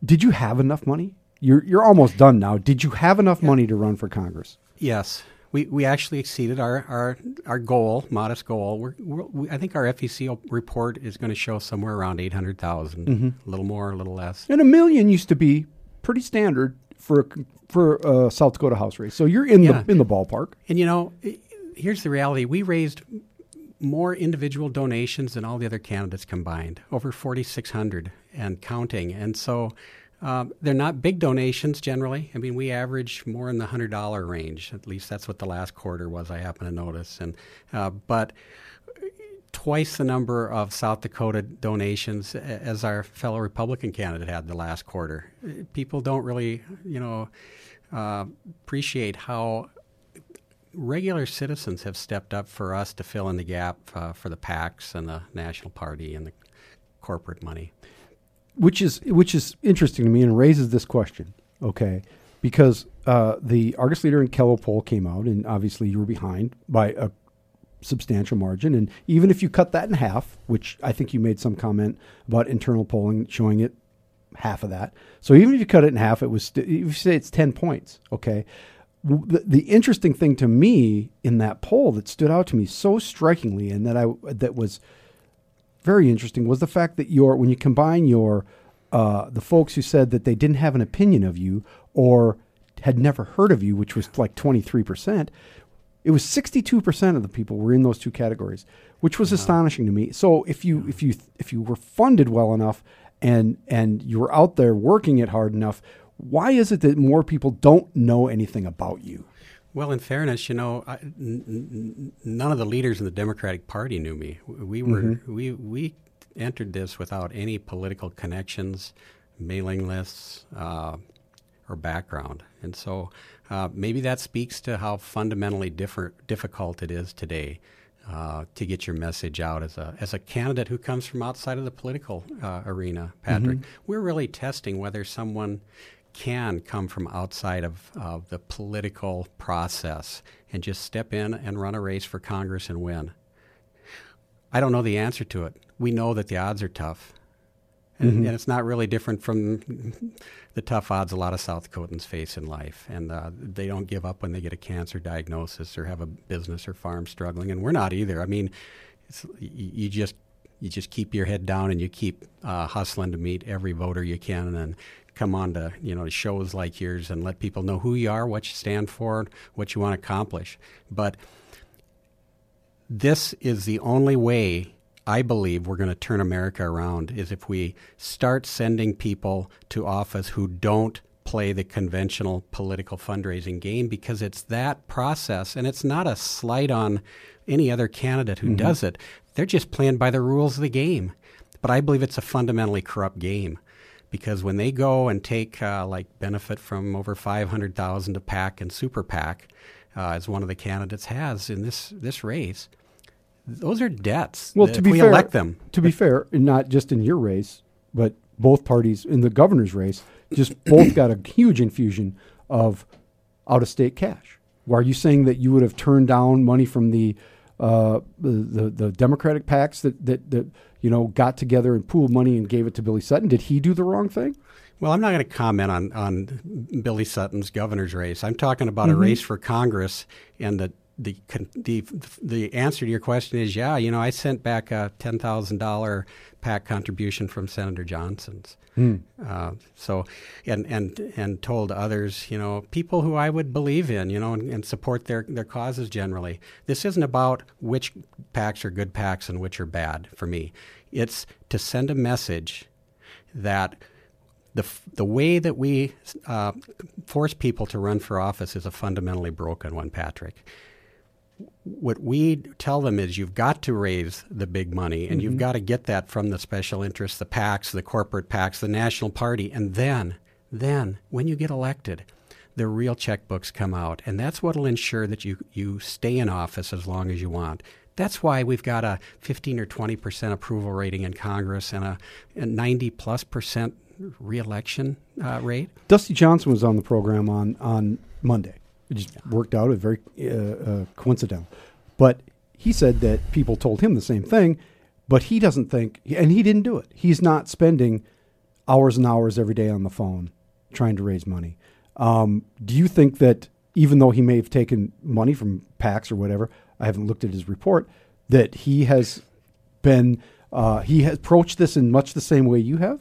Did 0.03 0.23
you 0.23 0.31
have 0.31 0.59
enough 0.59 0.87
money? 0.87 1.13
You're 1.39 1.63
you're 1.63 1.83
almost 1.83 2.17
done 2.17 2.39
now. 2.39 2.57
Did 2.57 2.83
you 2.83 2.91
have 2.91 3.19
enough 3.19 3.41
money 3.43 3.67
to 3.67 3.75
run 3.75 3.95
for 3.95 4.07
Congress? 4.09 4.57
Yes, 4.77 5.23
we, 5.51 5.65
we 5.65 5.85
actually 5.85 6.19
exceeded 6.19 6.59
our, 6.59 6.85
our, 6.87 7.17
our 7.45 7.59
goal, 7.59 8.05
modest 8.09 8.45
goal. 8.45 8.79
We're, 8.79 8.93
we're, 8.99 9.23
we, 9.23 9.49
I 9.49 9.57
think 9.57 9.75
our 9.75 9.83
FEC 9.85 10.37
report 10.51 10.97
is 10.97 11.17
going 11.17 11.29
to 11.29 11.35
show 11.35 11.57
somewhere 11.59 11.95
around 11.95 12.19
800,000, 12.19 13.07
mm-hmm. 13.07 13.27
a 13.27 13.49
little 13.49 13.65
more, 13.65 13.91
a 13.91 13.95
little 13.95 14.13
less. 14.13 14.45
And 14.49 14.61
a 14.61 14.65
million 14.65 15.09
used 15.09 15.29
to 15.29 15.35
be 15.35 15.65
pretty 16.03 16.21
standard 16.21 16.77
for 16.97 17.21
a, 17.21 17.25
for 17.69 17.95
a 17.97 18.29
South 18.29 18.53
Dakota 18.53 18.75
House 18.75 18.99
race. 18.99 19.15
So 19.15 19.25
you're 19.25 19.47
in 19.47 19.63
Yeah. 19.63 19.81
the 19.83 19.91
in 19.91 19.97
the 19.97 20.05
ballpark. 20.05 20.53
And 20.69 20.77
you 20.77 20.85
know, 20.85 21.13
here's 21.75 22.03
the 22.03 22.09
reality: 22.09 22.45
we 22.45 22.61
raised 22.61 23.01
more 23.79 24.15
individual 24.15 24.69
donations 24.69 25.35
than 25.35 25.45
all 25.45 25.57
the 25.57 25.65
other 25.65 25.79
candidates 25.79 26.25
combined, 26.25 26.81
over 26.91 27.11
4,600 27.11 28.11
and 28.33 28.59
counting. 28.61 29.13
And 29.13 29.37
so, 29.37 29.73
um, 30.21 30.51
they're 30.61 30.73
not 30.73 31.01
big 31.01 31.19
donations 31.19 31.79
generally. 31.79 32.31
I 32.33 32.39
mean, 32.39 32.55
we 32.55 32.71
average 32.71 33.25
more 33.25 33.49
in 33.49 33.57
the 33.57 33.67
hundred 33.67 33.91
dollar 33.91 34.25
range. 34.25 34.71
At 34.73 34.87
least 34.87 35.09
that's 35.09 35.27
what 35.27 35.39
the 35.39 35.45
last 35.45 35.75
quarter 35.75 36.09
was. 36.09 36.31
I 36.31 36.39
happen 36.39 36.65
to 36.65 36.71
notice, 36.73 37.19
and 37.19 37.35
uh, 37.71 37.91
but 37.91 38.33
twice 39.51 39.97
the 39.97 40.03
number 40.03 40.49
of 40.49 40.73
South 40.73 41.01
Dakota 41.01 41.41
donations 41.41 42.35
as 42.35 42.83
our 42.83 43.03
fellow 43.03 43.39
Republican 43.39 43.91
candidate 43.91 44.29
had 44.29 44.47
the 44.47 44.55
last 44.55 44.85
quarter. 44.85 45.31
People 45.73 46.01
don't 46.01 46.23
really, 46.23 46.63
you 46.83 46.99
know, 46.99 47.29
uh, 47.91 48.25
appreciate 48.63 49.15
how 49.15 49.69
regular 50.73 51.25
citizens 51.25 51.83
have 51.83 51.97
stepped 51.97 52.33
up 52.33 52.47
for 52.47 52.75
us 52.75 52.93
to 52.93 53.03
fill 53.03 53.29
in 53.29 53.37
the 53.37 53.43
gap 53.43 53.77
uh, 53.95 54.13
for 54.13 54.29
the 54.29 54.37
PACs 54.37 54.93
and 54.93 55.09
the 55.09 55.23
National 55.33 55.71
Party 55.71 56.13
and 56.13 56.27
the 56.27 56.33
corporate 57.01 57.41
money. 57.41 57.71
Which 58.57 58.81
is 58.81 59.01
which 59.05 59.33
is 59.33 59.55
interesting 59.63 60.05
to 60.05 60.11
me 60.11 60.21
and 60.21 60.37
raises 60.37 60.69
this 60.69 60.85
question. 60.85 61.33
Okay, 61.61 62.01
because 62.41 62.85
uh, 63.05 63.35
the 63.41 63.75
Argus 63.77 64.03
Leader 64.03 64.21
and 64.21 64.31
Kello 64.31 64.61
poll 64.61 64.81
came 64.81 65.07
out, 65.07 65.25
and 65.25 65.45
obviously 65.45 65.89
you 65.89 65.99
were 65.99 66.05
behind 66.05 66.55
by 66.67 66.89
a 66.91 67.09
substantial 67.81 68.37
margin. 68.37 68.75
And 68.75 68.89
even 69.07 69.29
if 69.31 69.41
you 69.41 69.49
cut 69.49 69.71
that 69.71 69.87
in 69.87 69.95
half, 69.95 70.37
which 70.47 70.77
I 70.83 70.91
think 70.91 71.13
you 71.13 71.19
made 71.19 71.39
some 71.39 71.55
comment 71.55 71.97
about 72.27 72.47
internal 72.47 72.85
polling 72.85 73.27
showing 73.27 73.59
it 73.59 73.73
half 74.35 74.63
of 74.63 74.69
that. 74.71 74.93
So 75.21 75.33
even 75.33 75.53
if 75.53 75.59
you 75.59 75.65
cut 75.65 75.83
it 75.83 75.87
in 75.87 75.95
half, 75.95 76.21
it 76.21 76.27
was 76.27 76.45
st- 76.45 76.67
if 76.67 76.71
you 76.71 76.91
say 76.91 77.15
it's 77.15 77.31
ten 77.31 77.53
points. 77.53 77.99
Okay. 78.11 78.45
The, 79.03 79.43
the 79.45 79.61
interesting 79.61 80.13
thing 80.13 80.35
to 80.37 80.47
me 80.47 81.11
in 81.23 81.37
that 81.37 81.61
poll 81.61 81.91
that 81.93 82.07
stood 82.07 82.29
out 82.29 82.47
to 82.47 82.55
me 82.55 82.65
so 82.65 82.99
strikingly, 82.99 83.69
and 83.69 83.85
that 83.85 83.95
I 83.95 84.05
that 84.23 84.55
was 84.55 84.79
very 85.91 86.07
interesting 86.13 86.47
was 86.47 86.59
the 86.59 86.73
fact 86.77 86.93
that 86.97 87.09
your 87.17 87.31
when 87.39 87.49
you 87.49 87.55
combine 87.55 88.05
your 88.07 88.45
uh, 88.91 89.23
the 89.37 89.45
folks 89.53 89.75
who 89.75 89.81
said 89.81 90.11
that 90.11 90.23
they 90.25 90.35
didn't 90.35 90.63
have 90.65 90.75
an 90.75 90.81
opinion 90.89 91.23
of 91.23 91.37
you 91.37 91.63
or 91.93 92.37
had 92.81 92.97
never 92.99 93.23
heard 93.35 93.51
of 93.51 93.63
you, 93.63 93.73
which 93.75 93.95
was 93.95 94.05
like 94.17 94.33
twenty 94.35 94.61
three 94.61 94.83
percent, 94.83 95.31
it 96.03 96.11
was 96.11 96.23
sixty 96.23 96.61
two 96.61 96.81
percent 96.81 97.17
of 97.17 97.23
the 97.23 97.35
people 97.37 97.57
were 97.57 97.73
in 97.73 97.83
those 97.83 97.99
two 97.99 98.11
categories, 98.11 98.65
which 99.03 99.19
was 99.19 99.31
astonishing 99.31 99.85
to 99.85 99.91
me. 99.99 100.11
So 100.11 100.43
if 100.43 100.59
you 100.67 100.85
if 100.87 101.01
you 101.01 101.11
if 101.39 101.53
you 101.53 101.61
were 101.61 101.79
funded 101.99 102.29
well 102.29 102.53
enough 102.53 102.83
and 103.21 103.57
and 103.67 104.03
you 104.03 104.19
were 104.19 104.33
out 104.41 104.55
there 104.55 104.75
working 104.75 105.17
it 105.19 105.29
hard 105.29 105.53
enough, 105.53 105.81
why 106.17 106.51
is 106.51 106.71
it 106.71 106.81
that 106.81 106.97
more 106.97 107.23
people 107.23 107.51
don't 107.51 107.87
know 107.95 108.27
anything 108.27 108.65
about 108.65 109.03
you? 109.03 109.25
Well, 109.77 109.91
in 109.91 109.99
fairness, 109.99 110.49
you 110.49 110.55
know, 110.55 110.83
I, 110.87 110.95
n- 110.95 111.11
n- 111.47 112.11
none 112.25 112.51
of 112.51 112.57
the 112.57 112.65
leaders 112.65 112.97
in 112.97 113.05
the 113.05 113.11
Democratic 113.11 113.67
Party 113.67 113.99
knew 113.99 114.15
me. 114.15 114.39
We 114.47 114.81
were 114.81 115.21
we 115.27 115.51
we 115.51 115.93
entered 116.35 116.73
this 116.73 116.97
without 116.97 117.29
any 117.31 117.59
political 117.59 118.09
connections, 118.09 118.95
mailing 119.37 119.87
lists, 119.87 120.45
uh, 120.55 120.97
or 121.69 121.75
background, 121.75 122.41
and 122.63 122.75
so 122.75 123.11
uh, 123.51 123.69
maybe 123.71 124.01
that 124.01 124.19
speaks 124.19 124.59
to 124.61 124.77
how 124.77 124.97
fundamentally 124.97 125.69
different 125.69 126.25
difficult 126.25 126.81
it 126.81 126.89
is 126.89 127.13
today. 127.13 127.59
Uh, 128.09 128.45
to 128.55 128.65
get 128.65 128.87
your 128.87 128.95
message 128.95 129.41
out 129.41 129.61
as 129.61 129.77
a 129.77 129.93
as 129.99 130.13
a 130.13 130.19
candidate 130.19 130.69
who 130.69 130.77
comes 130.77 131.05
from 131.05 131.21
outside 131.21 131.57
of 131.57 131.65
the 131.65 131.71
political 131.71 132.23
uh, 132.41 132.61
arena, 132.65 133.13
Patrick, 133.21 133.59
we're 133.85 133.99
really 133.99 134.27
testing 134.29 134.79
whether 134.79 135.03
someone 135.03 135.59
can 136.17 136.59
come 136.59 136.87
from 136.87 137.07
outside 137.09 137.63
of, 137.63 137.91
of 137.95 138.27
the 138.29 138.39
political 138.39 139.27
process 139.37 140.23
and 140.51 140.63
just 140.63 140.81
step 140.81 141.13
in 141.13 141.31
and 141.31 141.61
run 141.61 141.75
a 141.75 141.79
race 141.79 142.05
for 142.05 142.19
Congress 142.19 142.69
and 142.69 142.81
win. 142.81 143.11
I 144.51 144.59
don't 144.59 144.71
know 144.71 144.81
the 144.81 144.97
answer 144.97 145.23
to 145.25 145.45
it. 145.45 145.55
We 145.77 145.91
know 145.91 146.15
that 146.15 146.27
the 146.27 146.37
odds 146.37 146.63
are 146.63 146.67
tough. 146.67 147.13
And, 147.99 148.25
and 148.25 148.35
it's 148.35 148.47
not 148.47 148.65
really 148.65 148.87
different 148.87 149.21
from 149.21 149.93
the 150.55 150.61
tough 150.63 150.89
odds 150.89 151.11
a 151.11 151.15
lot 151.15 151.33
of 151.33 151.39
South 151.39 151.71
Dakotans 151.71 152.03
face 152.03 152.35
in 152.35 152.47
life. 152.47 152.87
And 152.89 153.11
uh, 153.11 153.29
they 153.39 153.67
don't 153.67 153.85
give 153.85 154.03
up 154.03 154.23
when 154.23 154.31
they 154.31 154.41
get 154.41 154.53
a 154.53 154.57
cancer 154.57 154.97
diagnosis 154.97 155.77
or 155.77 155.85
have 155.85 156.01
a 156.01 156.07
business 156.07 156.67
or 156.67 156.73
farm 156.73 157.05
struggling. 157.05 157.51
And 157.51 157.61
we're 157.61 157.71
not 157.71 157.93
either. 157.93 158.23
I 158.23 158.25
mean, 158.25 158.49
you 159.39 159.87
just 159.89 160.15
you 160.59 160.69
just 160.69 160.89
keep 160.89 161.13
your 161.13 161.25
head 161.25 161.45
down 161.45 161.69
and 161.69 161.79
you 161.79 161.89
keep 161.89 162.25
uh, 162.43 162.65
hustling 162.65 163.11
to 163.11 163.17
meet 163.17 163.43
every 163.45 163.73
voter 163.73 164.03
you 164.03 164.17
can 164.17 164.55
and 164.55 164.75
come 165.17 165.33
on 165.33 165.53
to 165.53 165.73
you 165.81 165.95
know 165.95 166.07
shows 166.09 166.53
like 166.53 166.79
yours 166.79 167.09
and 167.09 167.23
let 167.23 167.39
people 167.39 167.63
know 167.63 167.79
who 167.79 167.95
you 167.95 168.09
are, 168.11 168.27
what 168.27 168.47
you 168.47 168.53
stand 168.53 168.89
for, 168.89 169.25
what 169.55 169.73
you 169.73 169.81
want 169.81 169.99
to 169.99 170.05
accomplish. 170.05 170.57
But 170.91 171.17
this 172.89 173.33
is 173.41 173.65
the 173.65 173.79
only 173.79 174.15
way 174.15 174.73
I 175.05 175.21
believe 175.21 175.67
we're 175.67 175.77
going 175.77 175.89
to 175.89 175.95
turn 175.95 176.21
America 176.21 176.63
around 176.63 177.11
is 177.11 177.31
if 177.31 177.49
we 177.49 177.75
start 177.97 178.45
sending 178.45 178.93
people 178.93 179.49
to 179.69 179.85
office 179.85 180.29
who 180.29 180.47
don't 180.47 181.01
play 181.23 181.51
the 181.51 181.63
conventional 181.63 182.45
political 182.51 182.97
fundraising 182.97 183.59
game 183.59 183.87
because 183.89 184.21
it's 184.21 184.43
that 184.43 184.87
process 184.87 185.55
and 185.57 185.67
it's 185.67 185.83
not 185.83 186.07
a 186.07 186.15
slight 186.15 186.71
on 186.71 187.01
any 187.47 187.69
other 187.69 187.87
candidate 187.87 188.39
who 188.39 188.47
mm-hmm. 188.47 188.55
does 188.55 188.83
it. 188.83 188.97
They're 189.33 189.45
just 189.45 189.71
playing 189.71 189.97
by 189.97 190.09
the 190.09 190.21
rules 190.21 190.57
of 190.57 190.61
the 190.61 190.69
game. 190.69 191.13
But 191.61 191.71
I 191.71 191.81
believe 191.81 192.03
it's 192.03 192.17
a 192.17 192.21
fundamentally 192.21 192.81
corrupt 192.81 193.19
game 193.19 193.59
because 194.17 194.43
when 194.43 194.57
they 194.57 194.71
go 194.71 195.07
and 195.07 195.23
take 195.23 195.61
uh, 195.61 195.85
like 195.85 196.07
benefit 196.19 196.59
from 196.59 196.95
over 196.95 197.13
500,000 197.13 198.13
to 198.13 198.19
PAC 198.19 198.61
and 198.61 198.71
Super 198.71 199.03
PAC, 199.03 199.47
uh, 199.95 200.11
as 200.11 200.27
one 200.27 200.41
of 200.41 200.47
the 200.47 200.55
candidates 200.55 201.05
has 201.05 201.49
in 201.49 201.61
this 201.61 201.93
this 201.95 202.23
race, 202.23 202.69
those 203.45 203.81
are 203.81 203.89
debts. 203.89 204.53
Well, 204.55 204.67
to 204.67 204.81
be 204.81 204.91
we 204.91 204.99
fair, 204.99 205.09
elect 205.09 205.31
them, 205.31 205.57
To 205.71 205.81
be 205.81 205.91
fair, 205.91 206.27
and 206.31 206.43
not 206.43 206.69
just 206.69 206.91
in 206.91 207.01
your 207.01 207.17
race, 207.17 207.61
but 207.93 208.13
both 208.37 208.65
parties 208.65 209.05
in 209.05 209.21
the 209.21 209.29
governor's 209.29 209.73
race, 209.73 210.03
just 210.33 210.63
both 210.65 210.93
got 210.93 211.11
a 211.11 211.19
huge 211.23 211.61
infusion 211.61 212.15
of 212.49 212.85
out-of-state 213.49 213.95
cash. 213.95 214.39
Are 214.69 214.81
you 214.81 214.93
saying 214.93 215.25
that 215.25 215.37
you 215.37 215.51
would 215.53 215.61
have 215.61 215.75
turned 215.75 216.07
down 216.07 216.43
money 216.43 216.65
from 216.65 216.91
the 216.91 217.15
uh, 217.59 218.01
the, 218.19 218.29
the 218.29 218.69
the 218.69 218.91
Democratic 218.91 219.45
PACs 219.45 219.81
that, 219.81 220.05
that 220.05 220.29
that 220.31 220.47
you 220.81 220.89
know 220.89 221.07
got 221.07 221.37
together 221.37 221.75
and 221.75 221.87
pooled 221.87 222.11
money 222.11 222.37
and 222.37 222.47
gave 222.49 222.67
it 222.67 222.75
to 222.75 222.81
Billy 222.81 223.01
Sutton? 223.01 223.27
Did 223.27 223.43
he 223.43 223.59
do 223.59 223.73
the 223.73 223.83
wrong 223.83 224.09
thing? 224.09 224.35
Well, 224.79 224.91
I'm 224.91 225.01
not 225.01 225.09
going 225.09 225.25
to 225.25 225.25
comment 225.25 225.71
on, 225.71 225.91
on 225.93 226.79
Billy 226.83 227.05
Sutton's 227.05 227.49
governor's 227.49 227.95
race. 227.95 228.23
I'm 228.23 228.35
talking 228.35 228.67
about 228.67 228.89
a 228.89 228.91
mm-hmm. 228.91 229.01
race 229.01 229.21
for 229.21 229.37
Congress, 229.37 230.05
and 230.39 230.59
the, 230.59 230.71
the 230.99 231.15
the 231.55 231.83
the 232.21 232.53
answer 232.53 232.85
to 232.85 232.91
your 232.91 232.99
question 232.99 233.39
is 233.39 233.55
yeah. 233.55 233.77
You 233.77 233.91
know, 233.91 233.99
I 233.99 234.11
sent 234.11 234.43
back 234.43 234.71
a 234.71 234.91
ten 234.99 235.17
thousand 235.17 235.57
dollar 235.57 236.05
PAC 236.47 236.63
contribution 236.63 237.27
from 237.27 237.47
Senator 237.47 237.83
Johnson's. 237.83 238.55
Uh, 239.27 239.51
so, 239.75 240.05
and 240.45 240.65
and 240.67 241.13
and 241.17 241.41
told 241.41 241.71
others, 241.71 242.31
you 242.31 242.37
know, 242.37 242.63
people 242.71 243.01
who 243.01 243.15
I 243.15 243.29
would 243.29 243.51
believe 243.51 243.91
in, 243.91 244.09
you 244.09 244.19
know, 244.19 244.33
and, 244.33 244.49
and 244.49 244.63
support 244.63 245.05
their 245.05 245.25
their 245.27 245.43
causes 245.43 245.89
generally. 245.89 246.39
This 246.65 246.85
isn't 246.85 247.03
about 247.03 247.43
which 247.59 247.93
PACs 248.33 248.63
are 248.63 248.69
good 248.69 248.93
PACs 248.93 249.27
and 249.27 249.41
which 249.41 249.59
are 249.59 249.65
bad 249.65 250.07
for 250.15 250.25
me. 250.25 250.53
It's 250.91 251.25
to 251.49 251.59
send 251.59 251.91
a 251.91 251.95
message 251.95 252.65
that 253.35 253.75
the, 254.53 254.63
f- 254.63 254.83
the 254.93 255.05
way 255.05 255.39
that 255.39 255.57
we 255.57 255.93
uh, 256.25 256.53
force 257.05 257.33
people 257.33 257.65
to 257.67 257.77
run 257.77 257.99
for 257.99 258.19
office 258.19 258.55
is 258.55 258.65
a 258.65 258.71
fundamentally 258.71 259.31
broken 259.31 259.75
one, 259.75 259.89
Patrick. 259.89 260.47
What 261.63 262.01
we 262.01 262.37
tell 262.57 262.81
them 262.81 262.99
is 262.99 263.17
you've 263.17 263.35
got 263.35 263.61
to 263.63 263.73
raise 263.73 264.23
the 264.31 264.47
big 264.47 264.73
money 264.73 265.07
and 265.07 265.21
you've 265.21 265.37
got 265.37 265.51
to 265.53 265.59
get 265.59 265.83
that 265.83 266.09
from 266.09 266.29
the 266.29 266.39
special 266.39 266.81
interests, 266.81 267.19
the 267.19 267.25
PACs, 267.25 267.71
the 267.71 267.83
corporate 267.83 268.29
PACs, 268.29 268.59
the 268.59 268.67
national 268.67 269.11
party. 269.11 269.51
And 269.51 269.75
then, 269.75 270.15
then, 270.51 270.99
when 271.09 271.27
you 271.27 271.35
get 271.35 271.49
elected, 271.49 272.03
the 272.55 272.67
real 272.67 272.95
checkbooks 272.95 273.53
come 273.53 273.73
out. 273.73 274.01
And 274.05 274.19
that's 274.19 274.41
what 274.41 274.55
will 274.55 274.65
ensure 274.65 275.05
that 275.07 275.23
you, 275.25 275.37
you 275.53 275.79
stay 275.79 276.17
in 276.17 276.29
office 276.29 276.73
as 276.73 276.87
long 276.87 277.11
as 277.11 277.21
you 277.21 277.29
want. 277.29 277.61
That's 277.95 278.21
why 278.23 278.43
we've 278.43 278.63
got 278.63 278.83
a 278.83 278.99
15 279.21 279.59
or 279.59 279.65
20 279.65 279.95
percent 279.95 280.33
approval 280.33 280.71
rating 280.71 281.01
in 281.03 281.13
Congress 281.13 281.73
and 281.73 281.83
a, 281.83 281.97
a 282.35 282.45
90 282.45 282.91
plus 282.91 283.23
percent 283.23 283.75
reelection 284.19 284.97
uh, 285.23 285.39
rate. 285.41 285.69
Dusty 285.87 286.13
Johnson 286.13 286.51
was 286.51 286.63
on 286.63 286.75
the 286.75 286.81
program 286.81 287.27
on 287.29 287.57
on 287.59 287.97
Monday. 288.21 288.55
It 288.89 288.95
just 288.95 289.25
worked 289.27 289.53
out. 289.53 289.71
It 289.71 289.77
very 289.77 289.99
uh, 290.21 290.71
uh, 290.71 290.85
coincidental, 290.95 291.47
but 291.97 292.21
he 292.57 292.73
said 292.73 293.01
that 293.01 293.31
people 293.31 293.55
told 293.55 293.81
him 293.81 293.95
the 293.95 294.01
same 294.01 294.23
thing, 294.23 294.57
but 295.07 295.23
he 295.23 295.39
doesn't 295.39 295.69
think, 295.69 296.01
and 296.05 296.31
he 296.31 296.41
didn't 296.41 296.63
do 296.63 296.77
it. 296.77 296.87
He's 296.93 297.21
not 297.21 297.47
spending 297.47 298.03
hours 298.67 298.97
and 298.97 299.05
hours 299.05 299.37
every 299.37 299.53
day 299.53 299.69
on 299.69 299.83
the 299.83 299.89
phone 299.89 300.31
trying 300.73 300.95
to 300.97 301.03
raise 301.03 301.25
money. 301.25 301.57
Um, 301.95 302.43
do 302.63 302.73
you 302.75 302.87
think 302.87 303.19
that 303.19 303.49
even 303.75 303.99
though 303.99 304.11
he 304.11 304.21
may 304.21 304.35
have 304.37 304.49
taken 304.49 304.91
money 305.03 305.33
from 305.33 305.63
PACs 305.79 306.11
or 306.11 306.15
whatever, 306.15 306.49
I 306.79 306.85
haven't 306.85 307.07
looked 307.07 307.23
at 307.23 307.31
his 307.31 307.47
report, 307.47 307.87
that 308.29 308.55
he 308.55 308.85
has 308.85 309.21
been 309.81 310.21
uh, 310.51 310.79
he 310.79 311.03
has 311.03 311.15
approached 311.15 311.57
this 311.57 311.75
in 311.77 311.91
much 311.91 312.13
the 312.13 312.21
same 312.21 312.45
way 312.45 312.59
you 312.59 312.77
have? 312.77 312.99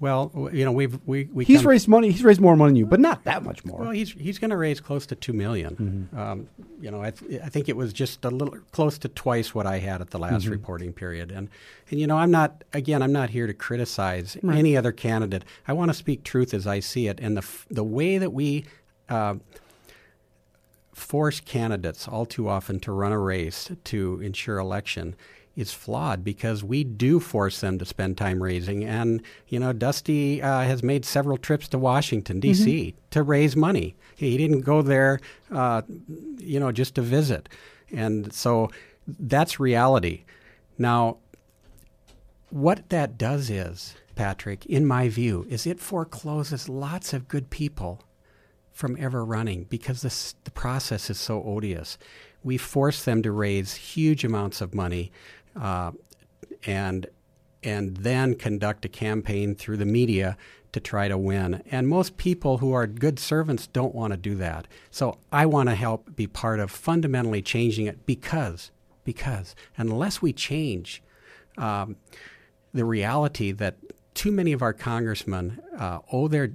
Well, 0.00 0.50
you 0.52 0.64
know, 0.64 0.70
we've 0.72 0.98
we 1.06 1.24
we 1.32 1.44
He's 1.44 1.64
raised 1.64 1.88
money. 1.88 2.10
He's 2.10 2.22
raised 2.22 2.40
more 2.40 2.54
money 2.56 2.70
than 2.70 2.76
you, 2.76 2.86
but 2.86 3.00
not 3.00 3.24
that 3.24 3.42
much 3.42 3.64
more. 3.64 3.80
Well, 3.80 3.90
he's 3.90 4.12
he's 4.12 4.38
going 4.38 4.50
to 4.50 4.56
raise 4.56 4.80
close 4.80 5.06
to 5.06 5.16
two 5.16 5.32
million. 5.32 6.08
Um, 6.16 6.48
you 6.80 6.90
know, 6.92 7.02
I, 7.02 7.10
th- 7.10 7.40
I 7.42 7.48
think 7.48 7.68
it 7.68 7.76
was 7.76 7.92
just 7.92 8.24
a 8.24 8.30
little 8.30 8.56
close 8.70 8.96
to 8.98 9.08
twice 9.08 9.54
what 9.56 9.66
I 9.66 9.78
had 9.78 10.00
at 10.00 10.10
the 10.10 10.18
last 10.18 10.46
reporting 10.46 10.92
period. 10.92 11.32
And 11.32 11.48
and 11.90 11.98
you 11.98 12.06
know, 12.06 12.16
I'm 12.16 12.30
not 12.30 12.62
again, 12.72 13.02
I'm 13.02 13.12
not 13.12 13.30
here 13.30 13.48
to 13.48 13.54
criticize 13.54 14.36
any 14.44 14.76
other 14.76 14.92
candidate. 14.92 15.44
I 15.66 15.72
want 15.72 15.88
to 15.90 15.94
speak 15.94 16.22
truth 16.22 16.54
as 16.54 16.66
I 16.66 16.78
see 16.80 17.08
it, 17.08 17.18
and 17.20 17.36
the 17.36 17.42
f- 17.42 17.66
the 17.70 17.84
way 17.84 18.18
that 18.18 18.32
we. 18.32 18.64
Uh, 19.08 19.36
force 20.94 21.38
candidates 21.40 22.08
all 22.08 22.26
too 22.26 22.48
often 22.48 22.80
to 22.80 22.90
run 22.90 23.12
a 23.12 23.18
race 23.18 23.70
to 23.84 24.20
ensure 24.20 24.58
election 24.58 25.14
is 25.58 25.72
flawed 25.72 26.22
because 26.22 26.62
we 26.62 26.84
do 26.84 27.18
force 27.18 27.60
them 27.60 27.78
to 27.78 27.84
spend 27.84 28.16
time 28.16 28.40
raising. 28.40 28.84
And, 28.84 29.20
you 29.48 29.58
know, 29.58 29.72
Dusty 29.72 30.40
uh, 30.40 30.62
has 30.62 30.84
made 30.84 31.04
several 31.04 31.36
trips 31.36 31.66
to 31.68 31.78
Washington, 31.78 32.38
D.C. 32.38 32.94
to 33.10 33.22
raise 33.24 33.56
money. 33.56 33.96
He 34.14 34.38
didn't 34.38 34.60
go 34.60 34.82
there, 34.82 35.18
uh, 35.50 35.82
you 36.38 36.60
know, 36.60 36.70
just 36.70 36.94
to 36.94 37.02
visit. 37.02 37.48
And 37.90 38.32
so 38.32 38.70
that's 39.08 39.58
reality. 39.58 40.24
Now, 40.78 41.16
what 42.50 42.88
that 42.90 43.18
does 43.18 43.50
is, 43.50 43.96
Patrick, 44.14 44.64
in 44.66 44.86
my 44.86 45.08
view, 45.08 45.44
is 45.48 45.66
it 45.66 45.80
forecloses 45.80 46.68
lots 46.68 47.12
of 47.12 47.26
good 47.26 47.50
people 47.50 48.00
from 48.72 48.96
ever 49.00 49.24
running 49.24 49.64
because 49.64 50.02
this, 50.02 50.36
the 50.44 50.52
process 50.52 51.10
is 51.10 51.18
so 51.18 51.42
odious. 51.42 51.98
We 52.44 52.56
force 52.58 53.04
them 53.04 53.22
to 53.24 53.32
raise 53.32 53.74
huge 53.74 54.24
amounts 54.24 54.60
of 54.60 54.72
money 54.72 55.10
uh, 55.60 55.92
and 56.66 57.06
and 57.62 57.98
then 57.98 58.34
conduct 58.34 58.84
a 58.84 58.88
campaign 58.88 59.54
through 59.54 59.76
the 59.76 59.84
media 59.84 60.36
to 60.72 60.80
try 60.80 61.08
to 61.08 61.18
win. 61.18 61.62
And 61.70 61.88
most 61.88 62.16
people 62.16 62.58
who 62.58 62.72
are 62.72 62.86
good 62.86 63.18
servants 63.18 63.66
don't 63.66 63.94
want 63.94 64.12
to 64.12 64.16
do 64.16 64.34
that. 64.36 64.68
So 64.90 65.18
I 65.32 65.46
want 65.46 65.68
to 65.68 65.74
help 65.74 66.14
be 66.14 66.26
part 66.26 66.60
of 66.60 66.70
fundamentally 66.70 67.42
changing 67.42 67.86
it 67.86 68.06
because 68.06 68.70
because 69.04 69.56
unless 69.76 70.20
we 70.20 70.32
change 70.32 71.02
um, 71.56 71.96
the 72.74 72.84
reality 72.84 73.52
that 73.52 73.76
too 74.18 74.32
many 74.32 74.52
of 74.52 74.62
our 74.62 74.72
congressmen 74.72 75.60
uh, 75.78 76.00
owe 76.10 76.26
their 76.26 76.50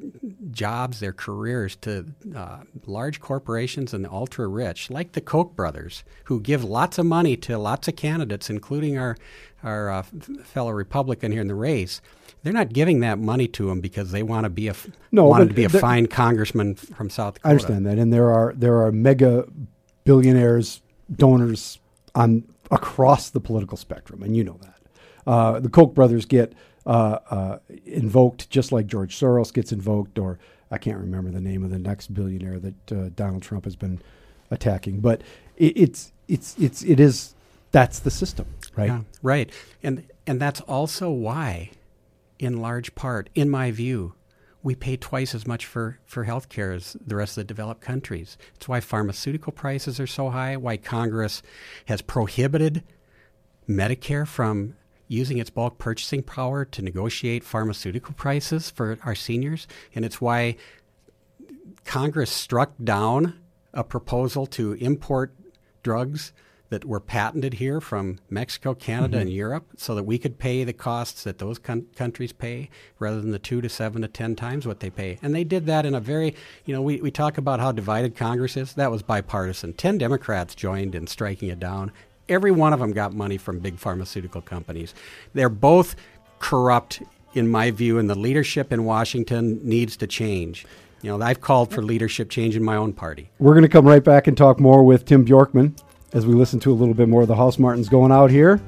jobs, 0.51 0.99
their 0.99 1.13
careers 1.13 1.77
to 1.77 2.05
uh, 2.35 2.57
large 2.85 3.21
corporations 3.21 3.93
and 3.93 4.03
the 4.03 4.11
ultra 4.11 4.45
rich, 4.47 4.89
like 4.91 5.13
the 5.13 5.21
Koch 5.21 5.55
brothers, 5.55 6.03
who 6.25 6.41
give 6.41 6.65
lots 6.65 6.97
of 6.97 7.05
money 7.05 7.37
to 7.37 7.57
lots 7.57 7.87
of 7.87 7.95
candidates, 7.95 8.49
including 8.49 8.97
our 8.97 9.15
our 9.63 9.89
uh, 9.89 9.99
f- 9.99 10.11
fellow 10.45 10.71
Republican 10.71 11.31
here 11.31 11.39
in 11.39 11.47
the 11.47 11.55
race. 11.55 12.01
They're 12.43 12.51
not 12.51 12.73
giving 12.73 12.99
that 12.99 13.17
money 13.17 13.47
to 13.47 13.67
them 13.67 13.79
because 13.79 14.11
they 14.11 14.23
want 14.23 14.43
to 14.43 14.49
be 14.49 14.67
a 14.67 14.71
f- 14.71 14.89
No, 15.13 15.23
wanted 15.23 15.47
to 15.47 15.55
be 15.55 15.63
a 15.63 15.69
fine 15.69 16.07
congressman 16.07 16.75
from 16.75 17.09
South 17.09 17.35
Dakota. 17.35 17.47
I 17.47 17.51
understand 17.51 17.85
that, 17.85 17.97
and 17.97 18.11
there 18.11 18.29
are 18.29 18.53
there 18.57 18.83
are 18.83 18.91
mega 18.91 19.47
billionaires, 20.03 20.81
donors 21.15 21.79
on 22.13 22.43
across 22.71 23.29
the 23.29 23.39
political 23.39 23.77
spectrum, 23.77 24.21
and 24.21 24.35
you 24.35 24.43
know 24.43 24.59
that. 24.61 24.69
Uh, 25.25 25.61
the 25.61 25.69
Koch 25.69 25.93
brothers 25.93 26.25
get 26.25 26.51
uh, 26.85 27.19
uh, 27.29 27.59
invoked 27.85 28.49
just 28.49 28.71
like 28.71 28.87
George 28.87 29.17
Soros 29.17 29.53
gets 29.53 29.71
invoked, 29.71 30.19
or 30.19 30.39
I 30.71 30.77
can't 30.77 30.99
remember 30.99 31.31
the 31.31 31.41
name 31.41 31.63
of 31.63 31.69
the 31.69 31.79
next 31.79 32.13
billionaire 32.13 32.59
that 32.59 32.91
uh, 32.91 33.09
Donald 33.15 33.43
Trump 33.43 33.65
has 33.65 33.75
been 33.75 34.01
attacking. 34.51 34.99
But 34.99 35.21
it, 35.57 35.77
it's 35.77 36.11
it's 36.27 36.57
it's 36.59 36.83
it 36.83 36.99
is 36.99 37.35
that's 37.71 37.99
the 37.99 38.11
system, 38.11 38.47
right? 38.75 38.87
Yeah, 38.87 39.01
right. 39.21 39.49
And 39.81 40.05
and 40.27 40.39
that's 40.39 40.61
also 40.61 41.09
why, 41.09 41.71
in 42.39 42.61
large 42.61 42.95
part, 42.95 43.29
in 43.35 43.49
my 43.49 43.71
view, 43.71 44.13
we 44.63 44.75
pay 44.75 44.95
twice 44.95 45.35
as 45.35 45.45
much 45.45 45.65
for, 45.65 45.99
for 46.05 46.23
health 46.23 46.47
care 46.47 46.71
as 46.71 46.95
the 47.05 47.17
rest 47.17 47.37
of 47.37 47.41
the 47.41 47.53
developed 47.53 47.81
countries. 47.81 48.37
It's 48.55 48.67
why 48.67 48.79
pharmaceutical 48.79 49.51
prices 49.51 49.99
are 49.99 50.07
so 50.07 50.29
high, 50.29 50.55
why 50.55 50.77
Congress 50.77 51.43
has 51.85 52.01
prohibited 52.01 52.81
Medicare 53.67 54.25
from 54.25 54.75
using 55.13 55.37
its 55.37 55.49
bulk 55.49 55.77
purchasing 55.77 56.23
power 56.23 56.65
to 56.65 56.81
negotiate 56.81 57.43
pharmaceutical 57.43 58.13
prices 58.13 58.69
for 58.69 58.97
our 59.03 59.15
seniors. 59.15 59.67
And 59.93 60.03
it's 60.03 60.19
why 60.19 60.57
Congress 61.85 62.31
struck 62.31 62.73
down 62.83 63.39
a 63.73 63.83
proposal 63.83 64.45
to 64.47 64.73
import 64.73 65.33
drugs 65.83 66.33
that 66.69 66.85
were 66.85 66.99
patented 66.99 67.55
here 67.55 67.79
from 67.79 68.17
Mexico, 68.31 68.73
Canada, 68.73 69.17
and 69.19 69.29
mm-hmm. 69.29 69.37
Europe 69.37 69.67
so 69.77 69.93
that 69.93 70.05
we 70.05 70.17
could 70.17 70.39
pay 70.39 70.63
the 70.63 70.73
costs 70.73 71.23
that 71.23 71.37
those 71.37 71.59
coun- 71.59 71.85
countries 71.95 72.33
pay 72.33 72.67
rather 72.97 73.21
than 73.21 73.29
the 73.29 73.37
two 73.37 73.61
to 73.61 73.69
seven 73.69 74.01
to 74.01 74.07
ten 74.07 74.35
times 74.35 74.65
what 74.65 74.79
they 74.79 74.89
pay. 74.89 75.19
And 75.21 75.35
they 75.35 75.43
did 75.43 75.67
that 75.67 75.85
in 75.85 75.93
a 75.93 75.99
very, 75.99 76.35
you 76.65 76.73
know, 76.73 76.81
we, 76.81 76.99
we 76.99 77.11
talk 77.11 77.37
about 77.37 77.59
how 77.59 77.71
divided 77.71 78.15
Congress 78.15 78.57
is. 78.57 78.73
That 78.73 78.89
was 78.89 79.03
bipartisan. 79.03 79.73
Ten 79.73 79.99
Democrats 79.99 80.55
joined 80.55 80.95
in 80.95 81.05
striking 81.05 81.49
it 81.49 81.59
down. 81.59 81.91
Every 82.29 82.51
one 82.51 82.71
of 82.71 82.79
them 82.79 82.93
got 82.93 83.13
money 83.13 83.37
from 83.37 83.59
big 83.59 83.77
pharmaceutical 83.77 84.41
companies. 84.41 84.93
They're 85.33 85.49
both 85.49 85.95
corrupt, 86.39 87.01
in 87.33 87.49
my 87.49 87.71
view, 87.71 87.99
and 87.99 88.09
the 88.09 88.15
leadership 88.15 88.71
in 88.71 88.85
Washington 88.85 89.59
needs 89.61 89.97
to 89.97 90.07
change. 90.07 90.65
You 91.01 91.17
know, 91.17 91.23
I've 91.23 91.41
called 91.41 91.73
for 91.73 91.81
leadership 91.81 92.29
change 92.29 92.55
in 92.55 92.63
my 92.63 92.77
own 92.77 92.93
party. 92.93 93.29
We're 93.39 93.53
going 93.53 93.63
to 93.63 93.69
come 93.69 93.85
right 93.85 94.03
back 94.03 94.27
and 94.27 94.37
talk 94.37 94.59
more 94.59 94.83
with 94.83 95.05
Tim 95.05 95.25
Bjorkman 95.25 95.77
as 96.13 96.25
we 96.25 96.33
listen 96.33 96.61
to 96.61 96.71
a 96.71 96.75
little 96.75 96.93
bit 96.93 97.09
more 97.09 97.23
of 97.23 97.27
the 97.27 97.35
House 97.35 97.59
Martins 97.59 97.89
going 97.89 98.11
out 98.11 98.31
here. 98.31 98.61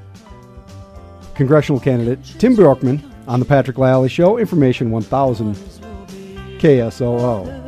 Congressional 1.36 1.80
candidate 1.80 2.20
Tim 2.40 2.58
Bjorkman 2.58 3.02
on 3.28 3.40
the 3.40 3.46
Patrick 3.46 3.78
Lally 3.78 4.10
Show, 4.10 4.38
Information 4.38 4.92
1000 4.92 5.56
KSOO. 6.60 7.66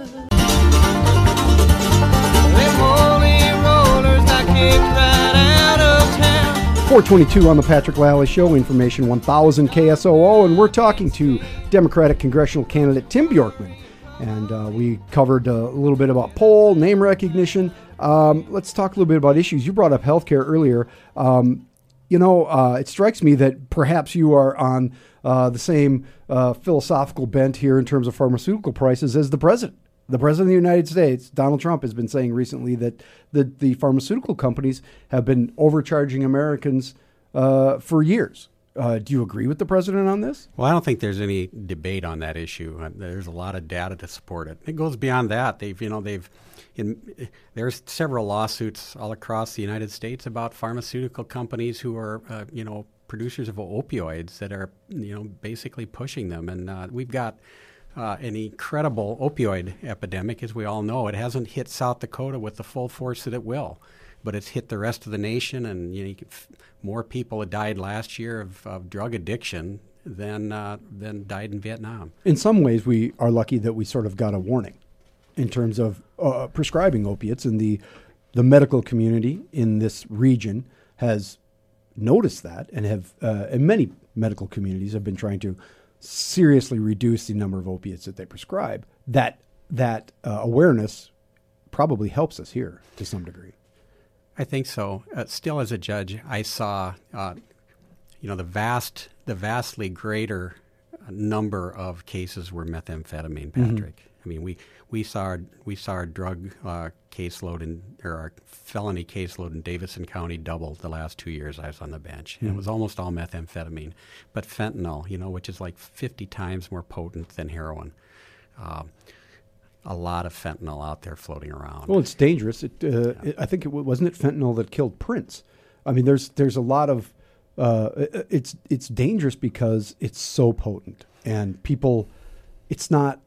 422 6.88 7.49
on 7.49 7.57
the 7.57 7.63
Patrick 7.63 7.97
Lally 7.97 8.25
Show, 8.25 8.55
Information 8.55 9.09
1000 9.09 9.67
KSOO, 9.67 10.45
and 10.45 10.57
we're 10.57 10.69
talking 10.69 11.11
to 11.11 11.38
Democratic 11.69 12.17
congressional 12.17 12.63
candidate 12.63 13.09
Tim 13.09 13.27
Bjorkman. 13.27 13.75
And 14.21 14.49
uh, 14.53 14.69
we 14.71 14.97
covered 15.11 15.49
uh, 15.49 15.51
a 15.51 15.75
little 15.75 15.97
bit 15.97 16.09
about 16.09 16.33
poll, 16.35 16.75
name 16.75 17.03
recognition, 17.03 17.73
Um, 17.99 18.45
let's 18.49 18.71
talk 18.71 18.91
a 18.91 18.93
little 18.93 19.05
bit 19.05 19.17
about 19.17 19.35
issues. 19.35 19.65
You 19.65 19.73
brought 19.73 19.91
up 19.91 20.01
healthcare 20.01 20.45
earlier. 20.47 20.88
Um, 21.17 21.67
you 22.07 22.19
know, 22.19 22.45
uh, 22.45 22.77
it 22.79 22.88
strikes 22.88 23.21
me 23.21 23.35
that 23.35 23.69
perhaps 23.69 24.15
you 24.15 24.33
are 24.33 24.55
on 24.55 24.93
uh, 25.25 25.49
the 25.49 25.59
same 25.59 26.05
uh, 26.29 26.53
philosophical 26.53 27.27
bent 27.27 27.57
here 27.57 27.77
in 27.77 27.83
terms 27.83 28.07
of 28.07 28.15
pharmaceutical 28.15 28.71
prices 28.71 29.17
as 29.17 29.29
the 29.29 29.38
president. 29.38 29.77
The 30.10 30.20
president 30.20 30.47
of 30.47 30.49
the 30.49 30.68
United 30.68 30.88
States, 30.88 31.30
Donald 31.30 31.60
Trump, 31.60 31.82
has 31.82 31.93
been 31.93 32.08
saying 32.08 32.34
recently 32.34 32.76
that 32.76 33.03
the, 33.34 33.43
the 33.43 33.74
pharmaceutical 33.74 34.36
companies 34.36 34.82
have 35.10 35.26
been 35.26 35.53
overcharging 35.58 36.24
Americans 36.24 36.95
uh, 37.36 37.80
for 37.80 38.01
years. 38.01 38.49
Uh, 38.76 38.99
do 38.99 39.12
you 39.12 39.24
agree 39.24 39.47
with 39.47 39.58
the 39.58 39.66
president 39.66 40.08
on 40.08 40.22
this? 40.22 40.49
Well, 40.55 40.68
I 40.68 40.72
don't 40.72 40.86
think 40.86 40.99
there's 40.99 41.20
any 41.20 41.49
debate 41.66 42.05
on 42.05 42.20
that 42.20 42.38
issue. 42.38 42.80
Uh, 42.80 42.89
There's 42.95 43.26
a 43.26 43.32
lot 43.32 43.55
of 43.55 43.68
data 43.68 43.95
to 43.95 44.08
support 44.08 44.47
it. 44.47 44.60
It 44.68 44.76
goes 44.76 44.95
beyond 44.95 45.32
that. 45.32 45.58
They've, 45.58 45.82
you 45.82 45.89
know, 45.89 45.99
they've, 45.99 46.30
in, 46.76 47.28
there's 47.55 47.82
several 47.88 48.28
lawsuits 48.28 48.95
all 48.95 49.12
across 49.12 49.55
the 49.55 49.64
United 49.64 49.89
States 49.91 50.28
about 50.28 50.53
pharmaceutical 50.53 51.24
companies 51.24 51.80
who 51.80 51.97
are, 51.97 52.22
uh, 52.30 52.45
you 52.51 52.64
know, 52.64 52.86
producers 53.08 53.49
of 53.49 53.55
opioids 53.55 54.38
that 54.38 54.51
are, 54.51 54.70
you 54.89 55.16
know, 55.16 55.24
basically 55.24 55.88
pushing 55.88 56.30
them. 56.30 56.47
And 56.47 56.70
uh, 56.70 56.88
we've 56.91 57.10
got 57.10 57.39
uh, 57.98 58.18
an 58.22 58.36
incredible 58.36 59.18
opioid 59.20 59.74
epidemic, 59.84 60.43
as 60.43 60.54
we 60.54 60.64
all 60.64 60.84
know. 60.84 61.08
It 61.08 61.16
hasn't 61.16 61.50
hit 61.50 61.68
South 61.68 62.00
Dakota 62.00 62.38
with 62.38 62.58
the 62.58 62.64
full 62.64 62.88
force 62.88 63.24
that 63.24 63.34
it 63.34 63.43
will, 63.43 63.82
but 64.24 64.36
it's 64.36 64.50
hit 64.50 64.70
the 64.70 64.78
rest 64.78 65.06
of 65.06 65.12
the 65.12 65.18
nation. 65.18 65.66
And 65.66 65.95
you 65.95 66.08
know, 66.08 66.16
more 66.84 67.04
people 67.04 67.39
had 67.39 67.50
died 67.50 67.78
last 67.78 68.20
year 68.20 68.39
of, 68.39 68.66
of 68.68 68.89
drug 68.89 69.16
addiction 69.16 69.80
than 70.06 70.52
uh, 70.52 70.78
than 70.95 71.26
died 71.28 71.52
in 71.52 71.60
Vietnam. 71.60 72.14
In 72.24 72.38
some 72.38 72.62
ways, 72.62 72.86
we 72.86 73.14
are 73.20 73.32
lucky 73.32 73.58
that 73.58 73.74
we 73.74 73.84
sort 73.84 74.06
of 74.06 74.16
got 74.16 74.34
a 74.34 74.39
warning 74.39 74.78
in 75.36 75.50
terms 75.50 75.80
of 75.80 76.02
uh, 76.20 76.48
prescribing 76.48 77.08
opiates, 77.08 77.45
and 77.45 77.60
the 77.60 77.82
the 78.34 78.43
medical 78.43 78.84
community 78.84 79.41
in 79.52 79.80
this 79.80 80.06
region 80.10 80.66
has 80.98 81.39
noticed 81.95 82.43
that, 82.43 82.70
and 82.72 82.86
have 82.86 83.16
uh, 83.24 83.48
and 83.50 83.66
many 83.66 83.89
medical 84.16 84.48
communities 84.48 84.93
have 84.93 85.04
been 85.04 85.16
trying 85.16 85.39
to 85.39 85.56
seriously 86.00 86.80
reduce 86.80 87.28
the 87.28 87.34
number 87.34 87.60
of 87.60 87.68
opiates 87.68 88.06
that 88.06 88.16
they 88.16 88.26
prescribe. 88.26 88.86
That 89.08 89.39
that 89.70 90.12
uh, 90.24 90.39
awareness 90.41 91.12
probably 91.72 92.10
helps 92.10 92.39
us 92.39 92.52
here 92.52 92.82
to 92.95 93.06
some 93.06 93.26
degree. 93.26 93.54
I 94.38 94.43
think 94.43 94.66
so. 94.68 95.04
Uh, 95.16 95.26
still, 95.26 95.60
as 95.60 95.72
a 95.72 95.78
judge, 95.78 96.20
I 96.28 96.43
saw, 96.43 96.93
uh, 97.14 97.34
you 98.22 98.30
know, 98.30 98.36
the 98.36 98.43
vast, 98.43 99.10
the 99.26 99.36
vastly 99.36 99.89
greater 99.89 100.56
number 101.10 101.72
of 101.72 102.06
cases 102.06 102.52
were 102.52 102.66
methamphetamine, 102.66 103.52
Patrick. 103.54 104.12
I 104.28 104.30
mean, 104.30 104.41
we, 104.41 104.57
we 104.89 105.03
saw 105.03 105.21
our, 105.21 105.41
we 105.65 105.75
saw 105.75 105.93
our 105.93 106.05
drug 106.05 106.51
uh, 106.65 106.89
caseload 107.11 107.61
in 107.61 107.82
or 108.03 108.11
our 108.11 108.34
felony 108.45 109.05
caseload 109.05 109.51
in 109.51 109.61
Davidson 109.61 110.05
County 110.05 110.38
double 110.38 110.75
the 110.75 110.89
last 110.89 111.17
two 111.17 111.32
years 111.32 111.59
I 111.59 111.67
was 111.67 111.82
on 111.82 111.91
the 111.91 111.99
bench. 111.99 112.38
And 112.41 112.49
it 112.49 112.55
was 112.55 112.67
almost 112.67 112.99
all 112.99 113.11
methamphetamine, 113.11 113.93
but 114.34 114.45
fentanyl, 114.45 115.09
you 115.09 115.17
know, 115.17 115.30
which 115.30 115.47
is 115.47 115.61
like 115.61 115.78
50 115.78 116.25
times 116.25 116.71
more 116.71 116.84
potent 116.84 117.30
than 117.30 117.49
heroin. 117.49 117.93
Um, 118.61 118.89
a 119.86 119.95
lot 119.95 120.25
of 120.25 120.34
fentanyl 120.34 120.86
out 120.86 121.03
there 121.03 121.15
floating 121.15 121.51
around. 121.51 121.88
Well, 121.88 121.99
it's 121.99 122.13
dangerous. 122.13 122.63
It, 122.63 122.84
uh, 122.84 123.13
it, 123.23 123.36
I 123.38 123.45
think 123.45 123.63
it 123.63 123.69
wasn't 123.69 124.09
it 124.09 124.15
fentanyl 124.15 124.55
that 124.57 124.69
killed 124.71 124.99
Prince. 124.99 125.43
I 125.86 125.93
mean, 125.93 126.03
there's 126.03 126.30
there's 126.30 126.57
a 126.57 126.61
lot 126.61 126.89
of 126.89 127.13
uh, 127.57 127.89
it's 128.30 128.57
it's 128.69 128.89
dangerous 128.89 129.36
because 129.36 129.95
it's 130.01 130.19
so 130.19 130.51
potent 130.51 131.05
and 131.23 131.63
people. 131.63 132.09
It's 132.69 132.91
not 132.91 133.21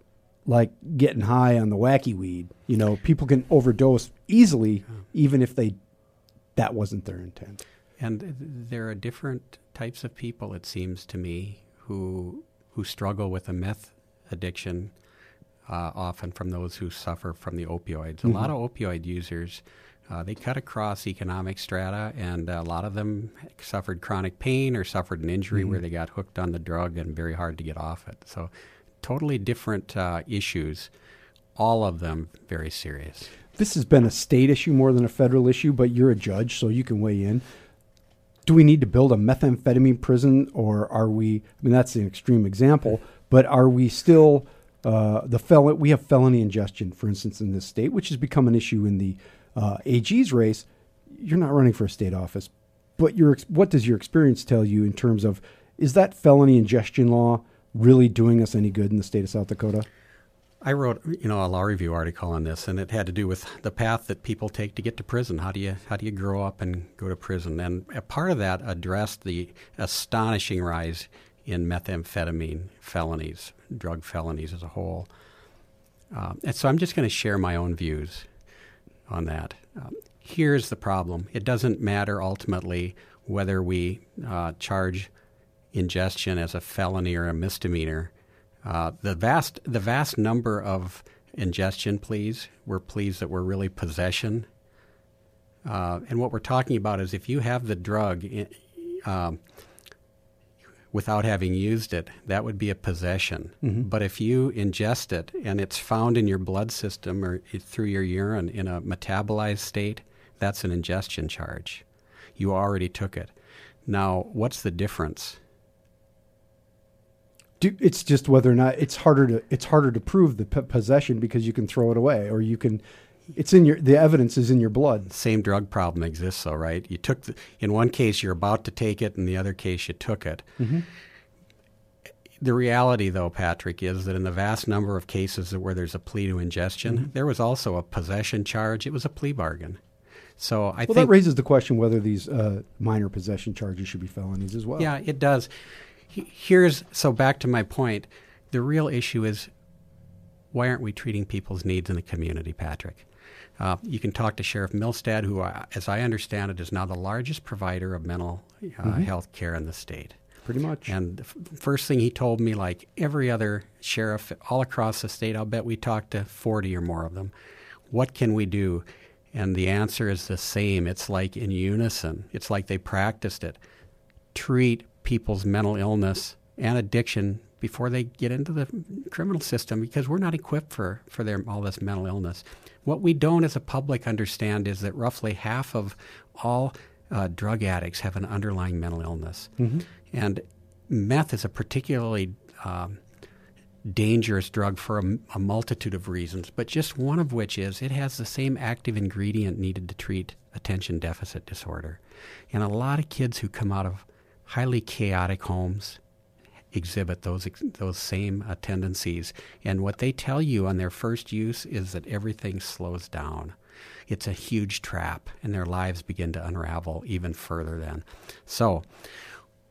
like 0.50 0.72
getting 0.96 1.20
high 1.22 1.56
on 1.60 1.70
the 1.70 1.76
wacky 1.76 2.14
weed. 2.14 2.48
You 2.66 2.76
know, 2.76 2.96
people 3.04 3.28
can 3.28 3.44
overdose 3.50 4.10
easily, 4.26 4.84
even 5.14 5.42
if 5.42 5.54
they 5.54 5.76
that 6.56 6.74
wasn't 6.74 7.04
their 7.04 7.20
intent. 7.20 7.64
And 8.00 8.66
there 8.68 8.88
are 8.88 8.94
different 8.94 9.58
types 9.74 10.02
of 10.02 10.14
people, 10.14 10.52
it 10.52 10.66
seems 10.66 11.06
to 11.06 11.16
me, 11.16 11.60
who 11.78 12.42
who 12.70 12.82
struggle 12.82 13.30
with 13.30 13.48
a 13.48 13.52
meth 13.52 13.92
addiction, 14.32 14.90
uh, 15.68 15.92
often 15.94 16.32
from 16.32 16.50
those 16.50 16.76
who 16.76 16.90
suffer 16.90 17.32
from 17.32 17.54
the 17.54 17.66
opioids. 17.66 18.24
A 18.24 18.28
lot 18.28 18.50
of 18.50 18.56
opioid 18.56 19.06
users, 19.06 19.62
uh, 20.10 20.24
they 20.24 20.34
cut 20.34 20.56
across 20.56 21.06
economic 21.06 21.58
strata, 21.58 22.12
and 22.16 22.48
a 22.48 22.62
lot 22.62 22.84
of 22.84 22.94
them 22.94 23.30
suffered 23.60 24.00
chronic 24.00 24.40
pain 24.40 24.76
or 24.76 24.82
suffered 24.82 25.22
an 25.22 25.30
injury 25.30 25.62
where 25.64 25.78
they 25.78 25.90
got 25.90 26.10
hooked 26.10 26.38
on 26.40 26.50
the 26.50 26.58
drug 26.58 26.98
and 26.98 27.14
very 27.14 27.34
hard 27.34 27.56
to 27.58 27.62
get 27.64 27.76
off 27.76 28.08
it. 28.08 28.18
So, 28.26 28.50
totally 29.02 29.38
different 29.38 29.96
uh, 29.96 30.22
issues. 30.26 30.90
All 31.56 31.84
of 31.84 32.00
them 32.00 32.30
very 32.48 32.70
serious. 32.70 33.28
This 33.56 33.74
has 33.74 33.84
been 33.84 34.06
a 34.06 34.10
state 34.10 34.48
issue 34.48 34.72
more 34.72 34.92
than 34.92 35.04
a 35.04 35.08
federal 35.08 35.46
issue, 35.46 35.72
but 35.72 35.90
you're 35.90 36.10
a 36.10 36.16
judge, 36.16 36.58
so 36.58 36.68
you 36.68 36.84
can 36.84 37.00
weigh 37.00 37.22
in. 37.22 37.42
Do 38.46 38.54
we 38.54 38.64
need 38.64 38.80
to 38.80 38.86
build 38.86 39.12
a 39.12 39.16
methamphetamine 39.16 40.00
prison, 40.00 40.50
or 40.54 40.90
are 40.90 41.08
we? 41.08 41.36
I 41.36 41.62
mean, 41.62 41.72
that's 41.72 41.94
an 41.94 42.06
extreme 42.06 42.46
example, 42.46 43.00
but 43.28 43.44
are 43.46 43.68
we 43.68 43.88
still 43.88 44.46
uh, 44.84 45.22
the 45.24 45.38
felon? 45.38 45.78
We 45.78 45.90
have 45.90 46.00
felony 46.00 46.40
ingestion, 46.40 46.92
for 46.92 47.08
instance, 47.08 47.40
in 47.40 47.52
this 47.52 47.66
state, 47.66 47.92
which 47.92 48.08
has 48.08 48.16
become 48.16 48.48
an 48.48 48.54
issue 48.54 48.86
in 48.86 48.98
the 48.98 49.16
uh, 49.54 49.76
AG's 49.84 50.32
race. 50.32 50.64
You're 51.18 51.38
not 51.38 51.52
running 51.52 51.74
for 51.74 51.84
a 51.84 51.90
state 51.90 52.14
office, 52.14 52.48
but 52.96 53.16
your 53.16 53.36
what 53.48 53.68
does 53.68 53.86
your 53.86 53.96
experience 53.96 54.42
tell 54.42 54.64
you 54.64 54.84
in 54.84 54.94
terms 54.94 55.24
of 55.24 55.42
is 55.76 55.92
that 55.94 56.14
felony 56.14 56.56
ingestion 56.56 57.08
law 57.08 57.42
really 57.74 58.08
doing 58.08 58.42
us 58.42 58.54
any 58.54 58.70
good 58.70 58.90
in 58.90 58.96
the 58.96 59.02
state 59.02 59.24
of 59.24 59.30
South 59.30 59.48
Dakota? 59.48 59.84
I 60.62 60.72
wrote, 60.74 61.00
you 61.06 61.26
know, 61.26 61.42
a 61.42 61.46
law 61.46 61.62
review 61.62 61.94
article 61.94 62.32
on 62.32 62.44
this, 62.44 62.68
and 62.68 62.78
it 62.78 62.90
had 62.90 63.06
to 63.06 63.12
do 63.12 63.26
with 63.26 63.46
the 63.62 63.70
path 63.70 64.08
that 64.08 64.22
people 64.22 64.50
take 64.50 64.74
to 64.74 64.82
get 64.82 64.98
to 64.98 65.02
prison. 65.02 65.38
How 65.38 65.52
do 65.52 65.60
you 65.60 65.76
how 65.88 65.96
do 65.96 66.04
you 66.04 66.12
grow 66.12 66.44
up 66.44 66.60
and 66.60 66.86
go 66.98 67.08
to 67.08 67.16
prison? 67.16 67.58
And 67.60 67.86
a 67.94 68.02
part 68.02 68.30
of 68.30 68.38
that 68.38 68.60
addressed 68.64 69.24
the 69.24 69.48
astonishing 69.78 70.62
rise 70.62 71.08
in 71.46 71.66
methamphetamine 71.66 72.68
felonies, 72.78 73.52
drug 73.74 74.04
felonies 74.04 74.52
as 74.52 74.62
a 74.62 74.68
whole. 74.68 75.08
Uh, 76.14 76.34
and 76.44 76.54
so 76.54 76.68
I'm 76.68 76.76
just 76.76 76.94
going 76.94 77.08
to 77.08 77.14
share 77.14 77.38
my 77.38 77.56
own 77.56 77.74
views 77.74 78.24
on 79.08 79.24
that. 79.24 79.54
Um, 79.80 79.94
here's 80.18 80.68
the 80.68 80.76
problem: 80.76 81.26
it 81.32 81.44
doesn't 81.44 81.80
matter 81.80 82.20
ultimately 82.20 82.94
whether 83.24 83.62
we 83.62 84.00
uh, 84.28 84.52
charge 84.58 85.10
ingestion 85.72 86.38
as 86.38 86.54
a 86.54 86.60
felony 86.60 87.14
or 87.14 87.28
a 87.28 87.34
misdemeanor. 87.34 88.10
Uh, 88.64 88.92
the 89.02 89.14
vast 89.14 89.60
the 89.64 89.80
vast 89.80 90.18
number 90.18 90.60
of 90.60 91.02
ingestion 91.34 91.98
pleas 91.98 92.48
were 92.66 92.80
pleas 92.80 93.18
that 93.20 93.30
were 93.30 93.42
really 93.42 93.68
possession. 93.68 94.46
Uh, 95.68 96.00
and 96.08 96.18
what 96.18 96.32
we're 96.32 96.38
talking 96.38 96.76
about 96.76 97.00
is 97.00 97.14
if 97.14 97.28
you 97.28 97.40
have 97.40 97.66
the 97.66 97.76
drug 97.76 98.24
i- 98.24 98.46
um, 99.10 99.38
without 100.92 101.24
having 101.24 101.54
used 101.54 101.94
it, 101.94 102.10
that 102.26 102.44
would 102.44 102.58
be 102.58 102.68
a 102.70 102.74
possession. 102.74 103.52
But 103.62 104.02
if 104.02 104.20
you 104.20 104.50
ingest 104.56 105.12
it 105.12 105.30
and 105.44 105.60
it's 105.60 105.78
found 105.78 106.16
in 106.18 106.26
your 106.26 106.38
blood 106.38 106.72
system 106.72 107.24
or 107.24 107.38
through 107.60 107.84
your 107.86 108.02
urine 108.02 108.48
in 108.48 108.66
a 108.66 108.80
metabolized 108.82 109.58
state, 109.58 110.00
that's 110.38 110.64
an 110.64 110.72
ingestion 110.72 111.28
charge. 111.28 111.84
You 112.34 112.52
already 112.52 112.88
took 112.88 113.16
it. 113.16 113.30
Now, 113.86 114.26
what's 114.32 114.62
the 114.62 114.70
difference? 114.70 115.38
Do, 117.60 117.76
it's 117.78 118.02
just 118.02 118.28
whether 118.28 118.50
or 118.50 118.54
not 118.54 118.78
it's 118.78 118.96
harder 118.96 119.26
to 119.26 119.42
it's 119.50 119.66
harder 119.66 119.92
to 119.92 120.00
prove 120.00 120.38
the 120.38 120.46
p- 120.46 120.62
possession 120.62 121.18
because 121.20 121.46
you 121.46 121.52
can 121.52 121.66
throw 121.66 121.90
it 121.90 121.96
away 121.98 122.30
or 122.30 122.40
you 122.40 122.56
can 122.56 122.80
it's 123.36 123.52
in 123.52 123.64
your 123.66 123.78
the 123.80 123.96
evidence 123.98 124.38
is 124.38 124.50
in 124.50 124.60
your 124.60 124.70
blood. 124.70 125.12
same 125.12 125.40
drug 125.42 125.68
problem 125.70 126.02
exists, 126.02 126.42
though, 126.44 126.54
right? 126.54 126.84
You 126.90 126.96
took 126.96 127.20
the, 127.22 127.34
in 127.60 127.72
one 127.72 127.90
case 127.90 128.22
you're 128.22 128.32
about 128.32 128.64
to 128.64 128.70
take 128.70 129.00
it, 129.02 129.16
in 129.16 129.24
the 129.26 129.36
other 129.36 129.52
case 129.52 129.86
you 129.88 129.94
took 129.94 130.24
it. 130.26 130.42
The 132.42 132.54
reality, 132.54 133.10
though, 133.10 133.28
Patrick, 133.28 133.82
is 133.82 134.06
that 134.06 134.16
in 134.16 134.24
the 134.24 134.30
vast 134.32 134.66
number 134.66 134.96
of 134.96 135.06
cases 135.06 135.54
where 135.54 135.74
there's 135.74 135.94
a 135.94 135.98
plea 135.98 136.26
to 136.28 136.38
ingestion, 136.38 137.10
there 137.12 137.26
was 137.26 137.38
also 137.38 137.76
a 137.76 137.82
possession 137.82 138.44
charge. 138.44 138.86
It 138.86 138.94
was 138.94 139.04
a 139.04 139.10
plea 139.10 139.32
bargain. 139.32 139.78
So 140.38 140.68
I 140.68 140.70
Well, 140.70 140.76
think 140.86 140.94
that 140.96 141.06
raises 141.08 141.34
the 141.34 141.42
question 141.42 141.76
whether 141.76 142.00
these 142.00 142.30
uh, 142.30 142.62
minor 142.78 143.10
possession 143.10 143.52
charges 143.52 143.88
should 143.88 144.00
be 144.00 144.06
felonies 144.06 144.54
as 144.54 144.64
well. 144.64 144.80
Yeah, 144.80 145.00
it 145.04 145.18
does. 145.18 145.50
He- 146.10 146.30
Here's 146.32 146.84
so 146.92 147.12
back 147.12 147.38
to 147.40 147.48
my 147.48 147.62
point. 147.62 148.06
The 148.50 148.60
real 148.60 148.88
issue 148.88 149.24
is 149.24 149.48
why 150.52 150.68
aren't 150.68 150.82
we 150.82 150.92
treating 150.92 151.24
people's 151.24 151.64
needs 151.64 151.88
in 151.90 151.96
the 151.96 152.02
community, 152.02 152.52
Patrick? 152.52 153.06
Uh, 153.60 153.76
you 153.82 153.98
can 153.98 154.10
talk 154.10 154.36
to 154.36 154.42
Sheriff 154.42 154.72
Milstead, 154.72 155.24
who, 155.24 155.40
uh, 155.40 155.64
as 155.74 155.86
I 155.88 156.00
understand 156.00 156.50
it, 156.50 156.58
is 156.60 156.72
now 156.72 156.86
the 156.86 156.94
largest 156.94 157.44
provider 157.44 157.94
of 157.94 158.04
mental 158.06 158.42
uh, 158.78 158.92
health 158.94 159.30
care 159.32 159.54
in 159.54 159.66
the 159.66 159.72
state. 159.72 160.14
pretty 160.44 160.60
much. 160.60 160.88
And 160.88 161.18
the 161.18 161.22
f- 161.22 161.34
first 161.58 161.86
thing 161.86 162.00
he 162.00 162.10
told 162.10 162.40
me, 162.40 162.54
like 162.54 162.88
every 162.96 163.30
other 163.30 163.64
sheriff 163.80 164.32
all 164.48 164.62
across 164.62 165.02
the 165.02 165.08
state, 165.10 165.36
I'll 165.36 165.44
bet 165.44 165.64
we 165.64 165.76
talked 165.76 166.10
to 166.12 166.24
40 166.24 166.74
or 166.76 166.80
more 166.80 167.04
of 167.04 167.14
them. 167.14 167.30
What 167.90 168.14
can 168.14 168.32
we 168.34 168.46
do? 168.46 168.82
And 169.34 169.54
the 169.54 169.68
answer 169.68 170.08
is 170.08 170.26
the 170.26 170.38
same. 170.38 170.86
It's 170.88 171.08
like 171.10 171.36
in 171.36 171.50
unison. 171.52 172.24
It's 172.32 172.50
like 172.50 172.66
they 172.66 172.78
practiced 172.78 173.44
it. 173.44 173.58
Treat 174.34 174.84
people's 175.10 175.44
mental 175.44 175.74
illness 175.74 176.36
and 176.56 176.78
addiction 176.78 177.40
before 177.58 177.90
they 177.90 178.04
get 178.04 178.30
into 178.30 178.52
the 178.52 178.68
criminal 179.10 179.40
system 179.40 179.80
because 179.80 180.08
we're 180.08 180.18
not 180.18 180.34
equipped 180.34 180.72
for, 180.72 181.02
for 181.10 181.24
their, 181.24 181.42
all 181.48 181.60
this 181.62 181.82
mental 181.82 182.06
illness. 182.06 182.44
What 182.84 183.00
we 183.00 183.12
don't 183.12 183.42
as 183.42 183.56
a 183.56 183.60
public 183.60 184.06
understand 184.06 184.68
is 184.68 184.82
that 184.82 184.94
roughly 184.94 185.34
half 185.34 185.74
of 185.74 185.96
all 186.44 186.74
uh, 187.10 187.26
drug 187.26 187.64
addicts 187.64 187.98
have 188.00 188.14
an 188.14 188.24
underlying 188.24 188.78
mental 188.78 189.00
illness. 189.00 189.48
And 190.12 190.42
meth 190.88 191.34
is 191.34 191.44
a 191.44 191.48
particularly 191.48 192.34
um, 192.64 192.98
dangerous 193.92 194.48
drug 194.48 194.78
for 194.78 195.00
a, 195.00 195.18
a 195.34 195.40
multitude 195.40 195.94
of 195.94 196.06
reasons, 196.08 196.50
but 196.50 196.68
just 196.68 196.96
one 196.96 197.18
of 197.18 197.32
which 197.32 197.58
is 197.58 197.82
it 197.82 197.90
has 197.90 198.16
the 198.16 198.24
same 198.24 198.56
active 198.56 198.96
ingredient 198.96 199.58
needed 199.58 199.88
to 199.88 199.94
treat 199.96 200.36
attention 200.54 201.00
deficit 201.00 201.46
disorder. 201.46 201.98
And 202.52 202.62
a 202.62 202.68
lot 202.68 203.00
of 203.00 203.08
kids 203.08 203.38
who 203.38 203.48
come 203.48 203.72
out 203.72 203.86
of 203.86 204.06
highly 204.50 204.80
chaotic 204.80 205.44
homes 205.44 206.00
exhibit 206.72 207.22
those 207.22 207.48
those 207.78 207.98
same 207.98 208.44
uh, 208.48 208.54
tendencies. 208.60 209.32
And 209.64 209.80
what 209.80 209.98
they 209.98 210.12
tell 210.12 210.42
you 210.42 210.66
on 210.66 210.76
their 210.76 210.90
first 210.90 211.32
use 211.32 211.66
is 211.66 211.92
that 211.92 212.06
everything 212.06 212.60
slows 212.60 213.08
down. 213.08 213.54
It's 214.08 214.26
a 214.26 214.32
huge 214.32 214.82
trap, 214.82 215.30
and 215.42 215.54
their 215.54 215.66
lives 215.66 216.02
begin 216.02 216.32
to 216.32 216.44
unravel 216.44 217.04
even 217.06 217.32
further. 217.32 217.78
Then, 217.78 218.04
so 218.44 218.82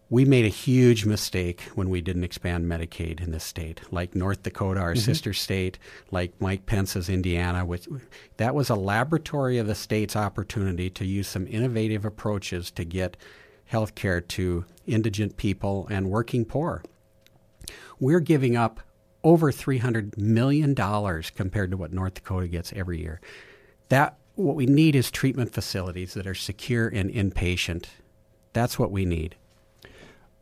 we 0.09 0.23
made 0.23 0.45
a 0.45 0.49
huge 0.49 1.05
mistake 1.05 1.61
when 1.75 1.89
we 1.89 1.99
didn't 1.99 2.23
expand 2.23 2.65
Medicaid 2.65 3.21
in 3.21 3.31
this 3.31 3.43
state, 3.43 3.81
like 3.91 4.15
North 4.15 4.43
Dakota, 4.43 4.79
our 4.79 4.95
sister 4.95 5.33
state, 5.33 5.77
like 6.09 6.39
Mike 6.39 6.65
Pence's 6.65 7.09
Indiana, 7.09 7.65
which 7.65 7.87
that 8.37 8.55
was 8.55 8.69
a 8.69 8.75
laboratory 8.75 9.57
of 9.57 9.67
the 9.67 9.75
state's 9.75 10.15
opportunity 10.15 10.89
to 10.89 11.05
use 11.05 11.27
some 11.27 11.45
innovative 11.47 12.05
approaches 12.05 12.71
to 12.71 12.85
get 12.85 13.17
health 13.69 13.93
care 13.93 14.19
to 14.19 14.65
indigent 14.87 15.37
people 15.37 15.87
and 15.91 16.09
working 16.09 16.43
poor. 16.43 16.83
We're 17.99 18.19
giving 18.19 18.57
up 18.57 18.79
over 19.23 19.51
$300 19.51 20.17
million 20.17 20.73
compared 20.73 21.69
to 21.69 21.77
what 21.77 21.93
North 21.93 22.15
Dakota 22.15 22.47
gets 22.47 22.73
every 22.73 22.99
year. 22.99 23.21
That 23.89 24.17
what 24.33 24.55
we 24.55 24.65
need 24.65 24.95
is 24.95 25.11
treatment 25.11 25.53
facilities 25.53 26.15
that 26.15 26.25
are 26.25 26.33
secure 26.33 26.87
and 26.87 27.11
inpatient. 27.11 27.85
That's 28.53 28.79
what 28.79 28.91
we 28.91 29.05
need. 29.05 29.35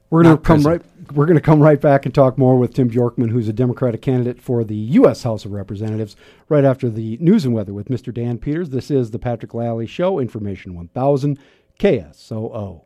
We're 0.09 0.23
going 0.23 0.37
to 0.37 0.41
come 0.41 0.63
prison. 0.63 0.71
right. 0.71 1.11
We're 1.13 1.25
going 1.25 1.35
to 1.35 1.41
come 1.41 1.61
right 1.61 1.81
back 1.81 2.05
and 2.05 2.15
talk 2.15 2.37
more 2.37 2.57
with 2.57 2.73
Tim 2.75 2.89
Bjorkman, 2.89 3.31
who's 3.31 3.49
a 3.49 3.53
Democratic 3.53 4.01
candidate 4.01 4.41
for 4.41 4.63
the 4.63 4.75
U.S. 4.75 5.23
House 5.23 5.43
of 5.43 5.51
Representatives. 5.51 6.15
Right 6.47 6.63
after 6.63 6.89
the 6.89 7.17
news 7.19 7.43
and 7.43 7.53
weather 7.53 7.73
with 7.73 7.89
Mr. 7.89 8.13
Dan 8.13 8.37
Peters. 8.37 8.69
This 8.69 8.89
is 8.89 9.11
the 9.11 9.19
Patrick 9.19 9.53
Lally 9.53 9.85
Show. 9.85 10.17
Information 10.17 10.75
1000 10.75 11.37
KSOO. 11.79 12.83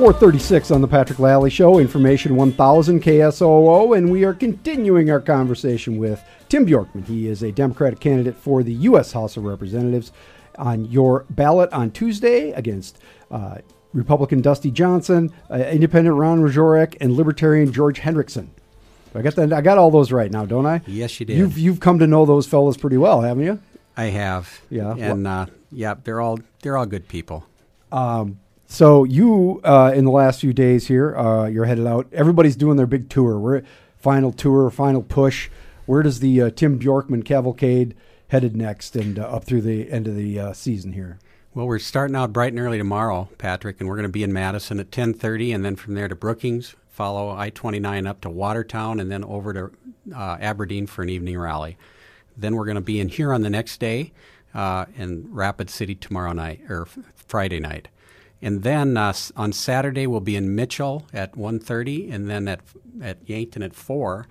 436 0.00 0.70
on 0.70 0.80
the 0.80 0.88
Patrick 0.88 1.18
Lally 1.18 1.50
Show, 1.50 1.78
information 1.78 2.34
1000 2.34 3.02
KSOO, 3.02 3.94
and 3.94 4.10
we 4.10 4.24
are 4.24 4.32
continuing 4.32 5.10
our 5.10 5.20
conversation 5.20 5.98
with 5.98 6.24
Tim 6.48 6.64
Bjorkman. 6.64 7.04
He 7.04 7.28
is 7.28 7.42
a 7.42 7.52
Democratic 7.52 8.00
candidate 8.00 8.34
for 8.34 8.62
the 8.62 8.72
U.S. 8.72 9.12
House 9.12 9.36
of 9.36 9.44
Representatives 9.44 10.10
on 10.56 10.86
your 10.86 11.26
ballot 11.28 11.70
on 11.74 11.90
Tuesday 11.90 12.52
against 12.52 12.98
uh, 13.30 13.58
Republican 13.92 14.40
Dusty 14.40 14.70
Johnson, 14.70 15.34
uh, 15.50 15.56
Independent 15.56 16.16
Ron 16.16 16.40
Rajorek, 16.40 16.96
and 17.02 17.12
Libertarian 17.12 17.70
George 17.70 18.00
Hendrickson. 18.00 18.48
I 19.14 19.20
got 19.20 19.34
that. 19.34 19.52
I 19.52 19.60
got 19.60 19.76
all 19.76 19.90
those 19.90 20.12
right 20.12 20.30
now, 20.30 20.46
don't 20.46 20.64
I? 20.64 20.80
Yes, 20.86 21.20
you 21.20 21.26
did. 21.26 21.36
You've 21.36 21.58
you've 21.58 21.80
come 21.80 21.98
to 21.98 22.06
know 22.06 22.24
those 22.24 22.46
fellas 22.46 22.78
pretty 22.78 22.96
well, 22.96 23.20
haven't 23.20 23.44
you? 23.44 23.60
I 23.98 24.04
have. 24.04 24.62
Yeah. 24.70 24.94
And 24.94 25.26
uh, 25.26 25.46
yeah, 25.70 25.96
they're 26.02 26.22
all 26.22 26.38
they're 26.62 26.78
all 26.78 26.86
good 26.86 27.06
people. 27.06 27.44
So 28.72 29.02
you, 29.02 29.60
uh, 29.64 29.90
in 29.96 30.04
the 30.04 30.12
last 30.12 30.40
few 30.40 30.52
days 30.52 30.86
here, 30.86 31.16
uh, 31.16 31.46
you're 31.46 31.64
headed 31.64 31.88
out. 31.88 32.06
Everybody's 32.12 32.54
doing 32.54 32.76
their 32.76 32.86
big 32.86 33.10
tour. 33.10 33.36
We're 33.36 33.62
final 33.96 34.30
tour, 34.30 34.70
final 34.70 35.02
push. 35.02 35.50
Where 35.86 36.04
does 36.04 36.20
the 36.20 36.40
uh, 36.40 36.50
Tim 36.50 36.78
Bjorkman 36.78 37.24
cavalcade 37.24 37.96
headed 38.28 38.54
next, 38.54 38.94
and 38.94 39.18
uh, 39.18 39.22
up 39.22 39.42
through 39.42 39.62
the 39.62 39.90
end 39.90 40.06
of 40.06 40.14
the 40.14 40.38
uh, 40.38 40.52
season 40.52 40.92
here? 40.92 41.18
Well, 41.52 41.66
we're 41.66 41.80
starting 41.80 42.14
out 42.14 42.32
bright 42.32 42.52
and 42.52 42.60
early 42.60 42.78
tomorrow, 42.78 43.28
Patrick, 43.38 43.80
and 43.80 43.88
we're 43.88 43.96
going 43.96 44.04
to 44.04 44.08
be 44.08 44.22
in 44.22 44.32
Madison 44.32 44.78
at 44.78 44.92
10:30, 44.92 45.52
and 45.52 45.64
then 45.64 45.74
from 45.74 45.94
there 45.94 46.06
to 46.06 46.14
Brookings, 46.14 46.76
follow 46.88 47.30
I-29 47.30 48.06
up 48.06 48.20
to 48.20 48.30
Watertown, 48.30 49.00
and 49.00 49.10
then 49.10 49.24
over 49.24 49.52
to 49.52 49.70
uh, 50.14 50.36
Aberdeen 50.40 50.86
for 50.86 51.02
an 51.02 51.08
evening 51.08 51.36
rally. 51.36 51.76
Then 52.36 52.54
we're 52.54 52.66
going 52.66 52.76
to 52.76 52.80
be 52.80 53.00
in 53.00 53.08
here 53.08 53.32
on 53.34 53.42
the 53.42 53.50
next 53.50 53.80
day, 53.80 54.12
and 54.54 55.26
Rapid 55.34 55.70
City 55.70 55.96
tomorrow 55.96 56.32
night 56.32 56.60
or 56.68 56.82
f- 56.82 56.98
Friday 57.26 57.58
night, 57.58 57.88
and 58.42 58.62
then 58.62 58.96
uh, 58.96 59.12
on 59.36 59.52
Saturday 59.52 60.06
we'll 60.06 60.20
be 60.20 60.36
in 60.36 60.54
Mitchell 60.54 61.06
at 61.12 61.32
1:30, 61.34 62.12
and 62.12 62.28
then 62.28 62.48
at 62.48 62.60
at 63.02 63.18
Yankton 63.28 63.62
at 63.62 63.74
four, 63.74 64.26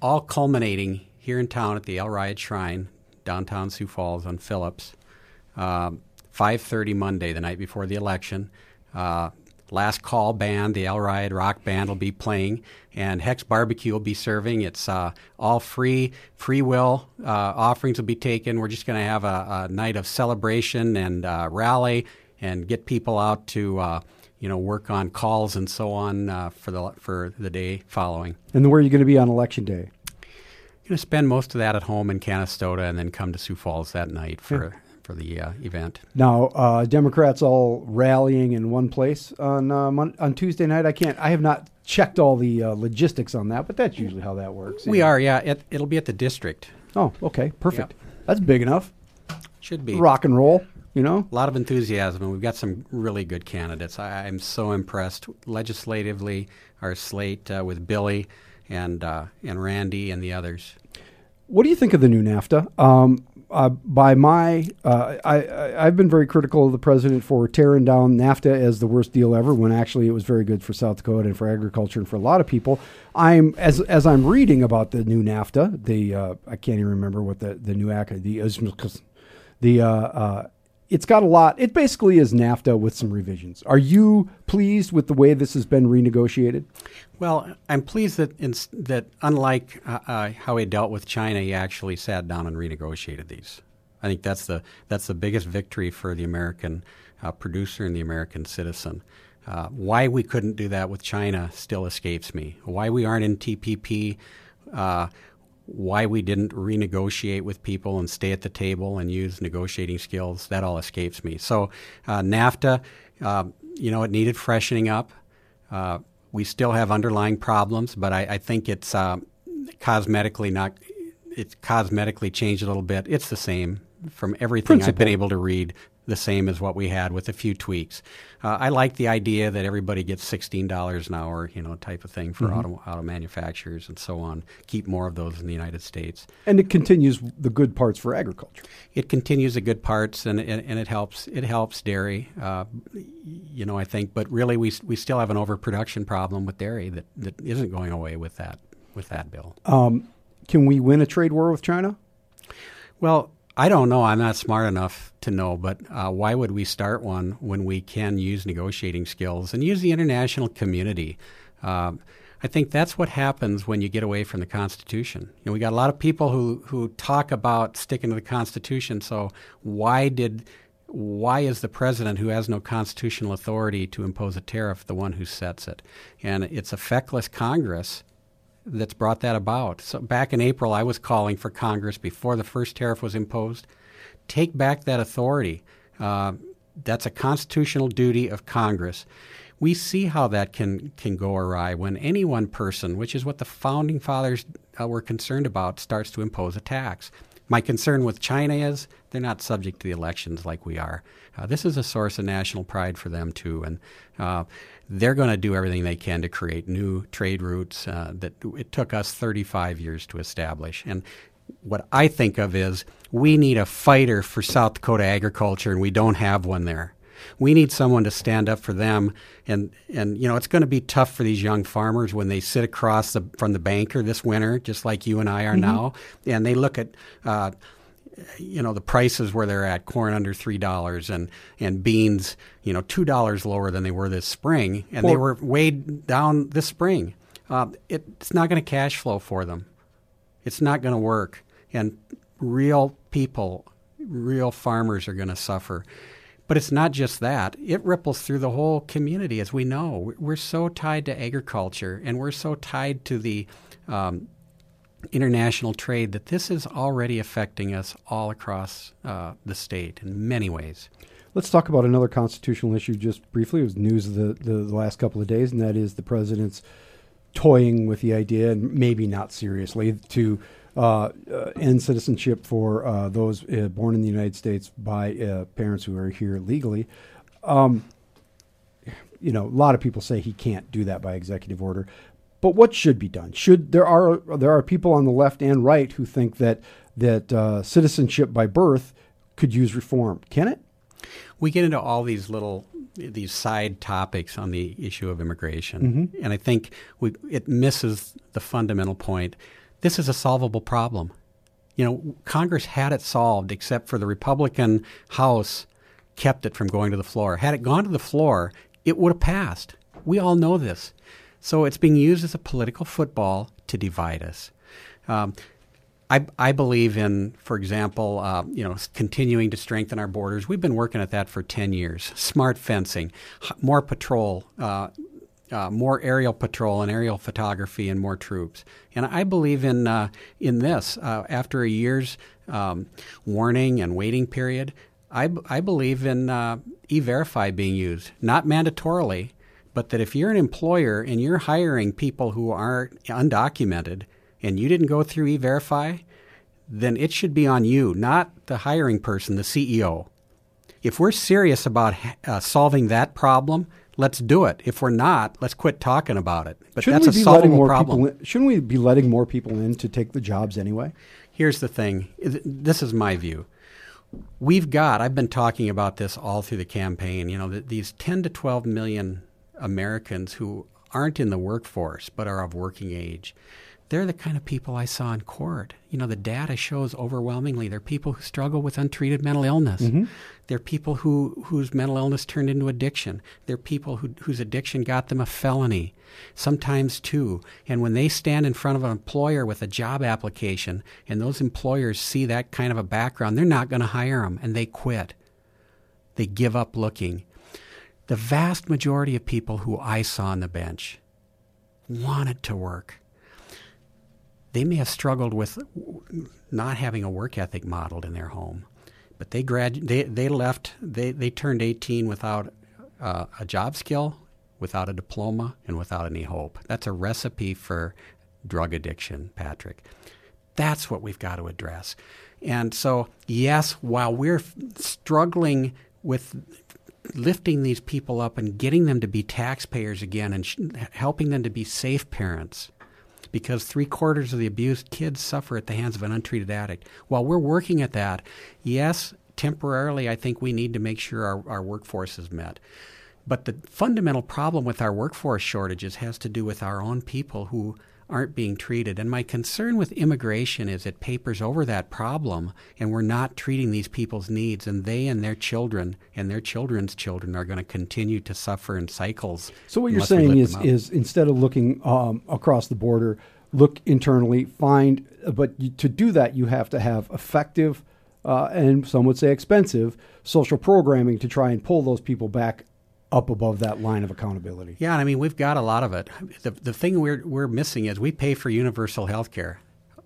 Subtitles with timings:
[0.00, 2.88] all culminating here in town at the El Riad Shrine,
[3.24, 4.94] downtown Sioux Falls on Phillips.
[5.56, 6.00] Um,
[6.32, 8.50] 5:30 Monday, the night before the election.
[8.92, 9.30] Uh,
[9.70, 12.62] last call band, the El Riad Rock Band, will be playing,
[12.94, 14.62] and Hex Barbecue will be serving.
[14.62, 18.60] It's uh, all free, free will uh, offerings will be taken.
[18.60, 22.06] We're just going to have a, a night of celebration and uh, rally,
[22.44, 23.78] and get people out to.
[23.78, 24.00] Uh,
[24.40, 28.36] you know, work on calls and so on uh, for the for the day following.
[28.52, 29.88] And where are you going to be on election day?
[30.20, 33.54] Going to spend most of that at home in Canastota, and then come to Sioux
[33.54, 36.00] Falls that night for for the uh, event.
[36.14, 40.84] Now, uh, Democrats all rallying in one place on uh, Mon- on Tuesday night.
[40.84, 41.18] I can't.
[41.18, 44.52] I have not checked all the uh, logistics on that, but that's usually how that
[44.52, 44.86] works.
[44.86, 45.06] We Yeah.
[45.06, 45.38] are, yeah.
[45.38, 46.68] It, it'll be at the district.
[46.94, 47.94] Oh, okay, perfect.
[47.98, 48.26] Yep.
[48.26, 48.92] That's big enough.
[49.60, 49.94] Should be.
[49.94, 50.62] Rock and roll.
[50.94, 51.26] You know.
[51.30, 53.98] A lot of enthusiasm, and we've got some really good candidates.
[53.98, 56.48] I, I'm so impressed legislatively.
[56.80, 58.26] Our slate uh, with Billy
[58.68, 60.74] and uh, and Randy and the others.
[61.46, 62.78] What do you think of the new NAFTA?
[62.78, 67.84] Um, uh, by my, uh, I, I've been very critical of the president for tearing
[67.84, 70.96] down NAFTA as the worst deal ever, when actually it was very good for South
[70.96, 72.80] Dakota and for agriculture and for a lot of people.
[73.14, 77.22] I'm as as I'm reading about the new NAFTA, the uh, I can't even remember
[77.22, 78.40] what the the new act the
[79.60, 80.48] the uh, uh,
[80.94, 81.58] it's got a lot.
[81.58, 83.64] It basically is NAFTA with some revisions.
[83.64, 86.66] Are you pleased with the way this has been renegotiated?
[87.18, 91.52] Well, I'm pleased that in, that unlike uh, uh, how he dealt with China, he
[91.52, 93.60] actually sat down and renegotiated these.
[94.04, 96.84] I think that's the that's the biggest victory for the American
[97.24, 99.02] uh, producer and the American citizen.
[99.48, 102.56] Uh, why we couldn't do that with China still escapes me.
[102.64, 104.16] Why we aren't in TPP,
[105.66, 110.48] why we didn't renegotiate with people and stay at the table and use negotiating skills,
[110.48, 111.38] that all escapes me.
[111.38, 111.70] So,
[112.06, 112.82] uh, NAFTA,
[113.22, 113.44] uh,
[113.76, 115.12] you know, it needed freshening up.
[115.70, 115.98] Uh,
[116.32, 119.16] we still have underlying problems, but I, I think it's uh,
[119.80, 120.76] cosmetically not.
[121.36, 123.06] It's cosmetically changed a little bit.
[123.08, 125.74] It's the same from everything I've been able to read.
[126.06, 128.02] The same as what we had with a few tweaks.
[128.42, 132.04] Uh, I like the idea that everybody gets sixteen dollars an hour, you know, type
[132.04, 134.44] of thing for auto auto manufacturers and so on.
[134.66, 136.26] Keep more of those in the United States.
[136.46, 138.64] And it continues the good parts for agriculture.
[138.94, 143.64] It continues the good parts and, and, and it helps it helps dairy, uh, you
[143.64, 143.78] know.
[143.78, 147.40] I think, but really we we still have an overproduction problem with dairy that, that
[147.40, 148.58] isn't going away with that
[148.94, 149.56] with that bill.
[150.46, 151.96] Can we win a trade war with China?
[153.00, 154.02] Well, I don't know.
[154.02, 157.80] I'm not smart enough to know, but uh, why would we start one when we
[157.80, 161.18] can use negotiating skills and use the international community?
[161.62, 162.00] Um,
[162.42, 165.30] I think that's what happens when you get away from the Constitution.
[165.32, 168.20] You know, we got a lot of people who, who talk about sticking to the
[168.20, 169.00] Constitution.
[169.00, 169.30] So
[169.62, 170.48] why did
[170.88, 175.12] why is the president who has no constitutional authority to impose a tariff the one
[175.12, 175.82] who sets it?
[176.22, 178.04] And it's a feckless Congress
[178.66, 179.80] that's brought that about.
[179.80, 183.66] So back in April, I was calling for Congress before the first tariff was imposed.
[184.28, 185.62] Take back that authority.
[186.00, 186.34] Uh,
[186.82, 189.06] that's a constitutional duty of Congress.
[189.60, 193.38] We see how that can can go awry when any one person, which is what
[193.38, 194.44] the founding fathers
[194.80, 197.12] uh, were concerned about, starts to impose a tax.
[197.48, 201.02] My concern with China is they're not subject to the elections like we are.
[201.36, 203.78] Uh, this is a source of national pride for them too, and
[204.18, 204.44] uh,
[204.88, 208.72] they're going to do everything they can to create new trade routes uh, that it
[208.72, 210.84] took us 35 years to establish.
[210.86, 211.02] And
[211.62, 215.90] what I think of is we need a fighter for South Dakota agriculture, and we
[215.90, 216.94] don't have one there.
[217.38, 219.14] We need someone to stand up for them,
[219.46, 222.40] and and you know it's going to be tough for these young farmers when they
[222.40, 225.94] sit across the, from the banker this winter, just like you and I are now,
[226.26, 226.88] and they look at.
[227.24, 227.52] Uh,
[228.38, 232.72] you know the prices where they're at corn under three dollars and and beans you
[232.72, 236.66] know two dollars lower than they were this spring and they were weighed down this
[236.66, 237.14] spring.
[237.50, 239.66] Uh, it, it's not going to cash flow for them.
[240.44, 241.44] It's not going to work.
[241.72, 241.98] And
[242.38, 243.66] real people
[243.98, 245.84] real farmers are going to suffer.
[246.46, 247.56] But it's not just that.
[247.64, 249.98] It ripples through the whole community as we know.
[249.98, 253.46] We're- we're so tied to agriculture and we're so tied to the
[253.88, 254.28] um,
[255.12, 260.48] international trade that this is already affecting us all across uh, the state in many
[260.48, 260.88] ways.
[261.34, 263.60] Let's talk about another constitutional issue just briefly.
[263.60, 266.02] It was news of the, the, the last couple of days, and that is the
[266.02, 266.62] president's
[267.34, 270.38] toying with the idea, and maybe not seriously, to
[270.76, 275.44] uh, uh, end citizenship for uh, those uh, born in the United States by uh,
[275.56, 276.86] parents who are here legally.
[277.42, 277.84] Um,
[279.20, 281.86] you know, a lot of people say he can't do that by executive order.
[282.44, 283.32] But what should be done?
[283.32, 286.60] Should there are there are people on the left and right who think that
[286.94, 288.92] that uh, citizenship by birth
[289.34, 290.20] could use reform?
[290.28, 290.60] Can it?
[291.40, 292.66] We get into all these little
[292.96, 296.68] these side topics on the issue of immigration, and I think
[297.00, 299.36] we, it misses the fundamental point.
[299.80, 301.12] This is a solvable problem.
[301.76, 305.66] You know, Congress had it solved, except for the Republican House
[306.16, 307.38] kept it from going to the floor.
[307.38, 308.52] Had it gone to the floor,
[308.84, 309.76] it would have passed.
[310.04, 310.92] We all know this.
[311.44, 314.50] So it's being used as a political football to divide us.
[315.06, 315.34] Um,
[316.08, 320.48] I, I believe in, for example, uh, you know, continuing to strengthen our borders.
[320.48, 322.12] We've been working at that for ten years.
[322.14, 323.12] Smart fencing,
[323.60, 324.88] more patrol, uh,
[325.52, 328.64] uh, more aerial patrol and aerial photography, and more troops.
[328.94, 330.08] And I believe in uh,
[330.40, 330.96] in this.
[330.96, 332.16] Uh, after a year's
[332.48, 332.86] um,
[333.26, 334.72] warning and waiting period,
[335.10, 336.56] I believe in uh,
[336.88, 339.32] e-verify being used, not mandatorily,
[339.74, 344.04] but that if you're an employer and you're hiring people who are undocumented
[344.42, 345.98] and you didn't go through e-verify,
[346.68, 350.06] then it should be on you, not the hiring person, the CEO.
[350.82, 351.94] If we're serious about
[352.24, 353.66] uh, solving that problem,
[353.96, 354.62] let's do it.
[354.64, 356.58] If we're not, let's quit talking about it.
[356.74, 358.06] But Shouldn't that's a solvable more problem.
[358.06, 360.92] In, shouldn't we be letting more people in to take the jobs anyway?
[361.30, 362.08] Here's the thing.
[362.18, 363.46] This is my view.
[364.38, 365.00] We've got.
[365.00, 367.28] I've been talking about this all through the campaign.
[367.28, 369.22] You know, these 10 to 12 million
[369.58, 373.34] Americans who aren't in the workforce but are of working age.
[373.90, 375.74] They're the kind of people I saw in court.
[375.90, 379.82] You know, the data shows overwhelmingly they're people who struggle with untreated mental illness.
[379.82, 380.04] Mm-hmm.
[380.46, 383.20] They're people who whose mental illness turned into addiction.
[383.44, 385.94] They're people who, whose addiction got them a felony,
[386.34, 387.42] sometimes two.
[387.68, 391.42] And when they stand in front of an employer with a job application, and those
[391.42, 394.66] employers see that kind of a background, they're not going to hire them, and they
[394.66, 395.12] quit.
[396.16, 397.24] They give up looking.
[398.06, 400.98] The vast majority of people who I saw on the bench
[401.88, 403.00] wanted to work.
[404.52, 405.58] They may have struggled with
[406.50, 408.66] not having a work ethic modeled in their home,
[409.18, 412.52] but they grad they they left they they turned 18 without
[413.00, 414.18] uh, a job skill,
[414.60, 416.58] without a diploma, and without any hope.
[416.68, 417.94] That's a recipe for
[418.46, 419.82] drug addiction, Patrick.
[420.56, 421.96] That's what we've got to address.
[422.40, 424.42] And so, yes, while we're
[424.76, 426.63] struggling with
[427.14, 430.56] lifting these people up and getting them to be taxpayers again and sh-
[430.92, 432.70] helping them to be safe parents
[433.30, 436.88] because three quarters of the abused kids suffer at the hands of an untreated addict.
[437.08, 438.22] While we're working at that,
[438.62, 442.60] yes, temporarily, I think we need to make sure our, our workforce is met.
[443.26, 447.46] But the fundamental problem with our workforce shortages has to do with our own people
[447.46, 447.76] who
[448.08, 448.98] aren't being treated.
[448.98, 453.70] And my concern with immigration is it papers over that problem and we're not treating
[453.70, 457.64] these people's needs and they and their children and their children's children are going to
[457.64, 459.52] continue to suffer in cycles.
[459.66, 463.18] So what you're saying is is instead of looking um, across the border,
[463.52, 465.06] look internally, find.
[465.32, 467.82] But you, to do that, you have to have effective
[468.24, 472.64] uh, and some would say expensive social programming to try and pull those people back
[473.12, 474.76] up above that line of accountability.
[474.78, 476.08] Yeah, and I mean we've got a lot of it.
[476.42, 479.60] The the thing we're we're missing is we pay for universal health care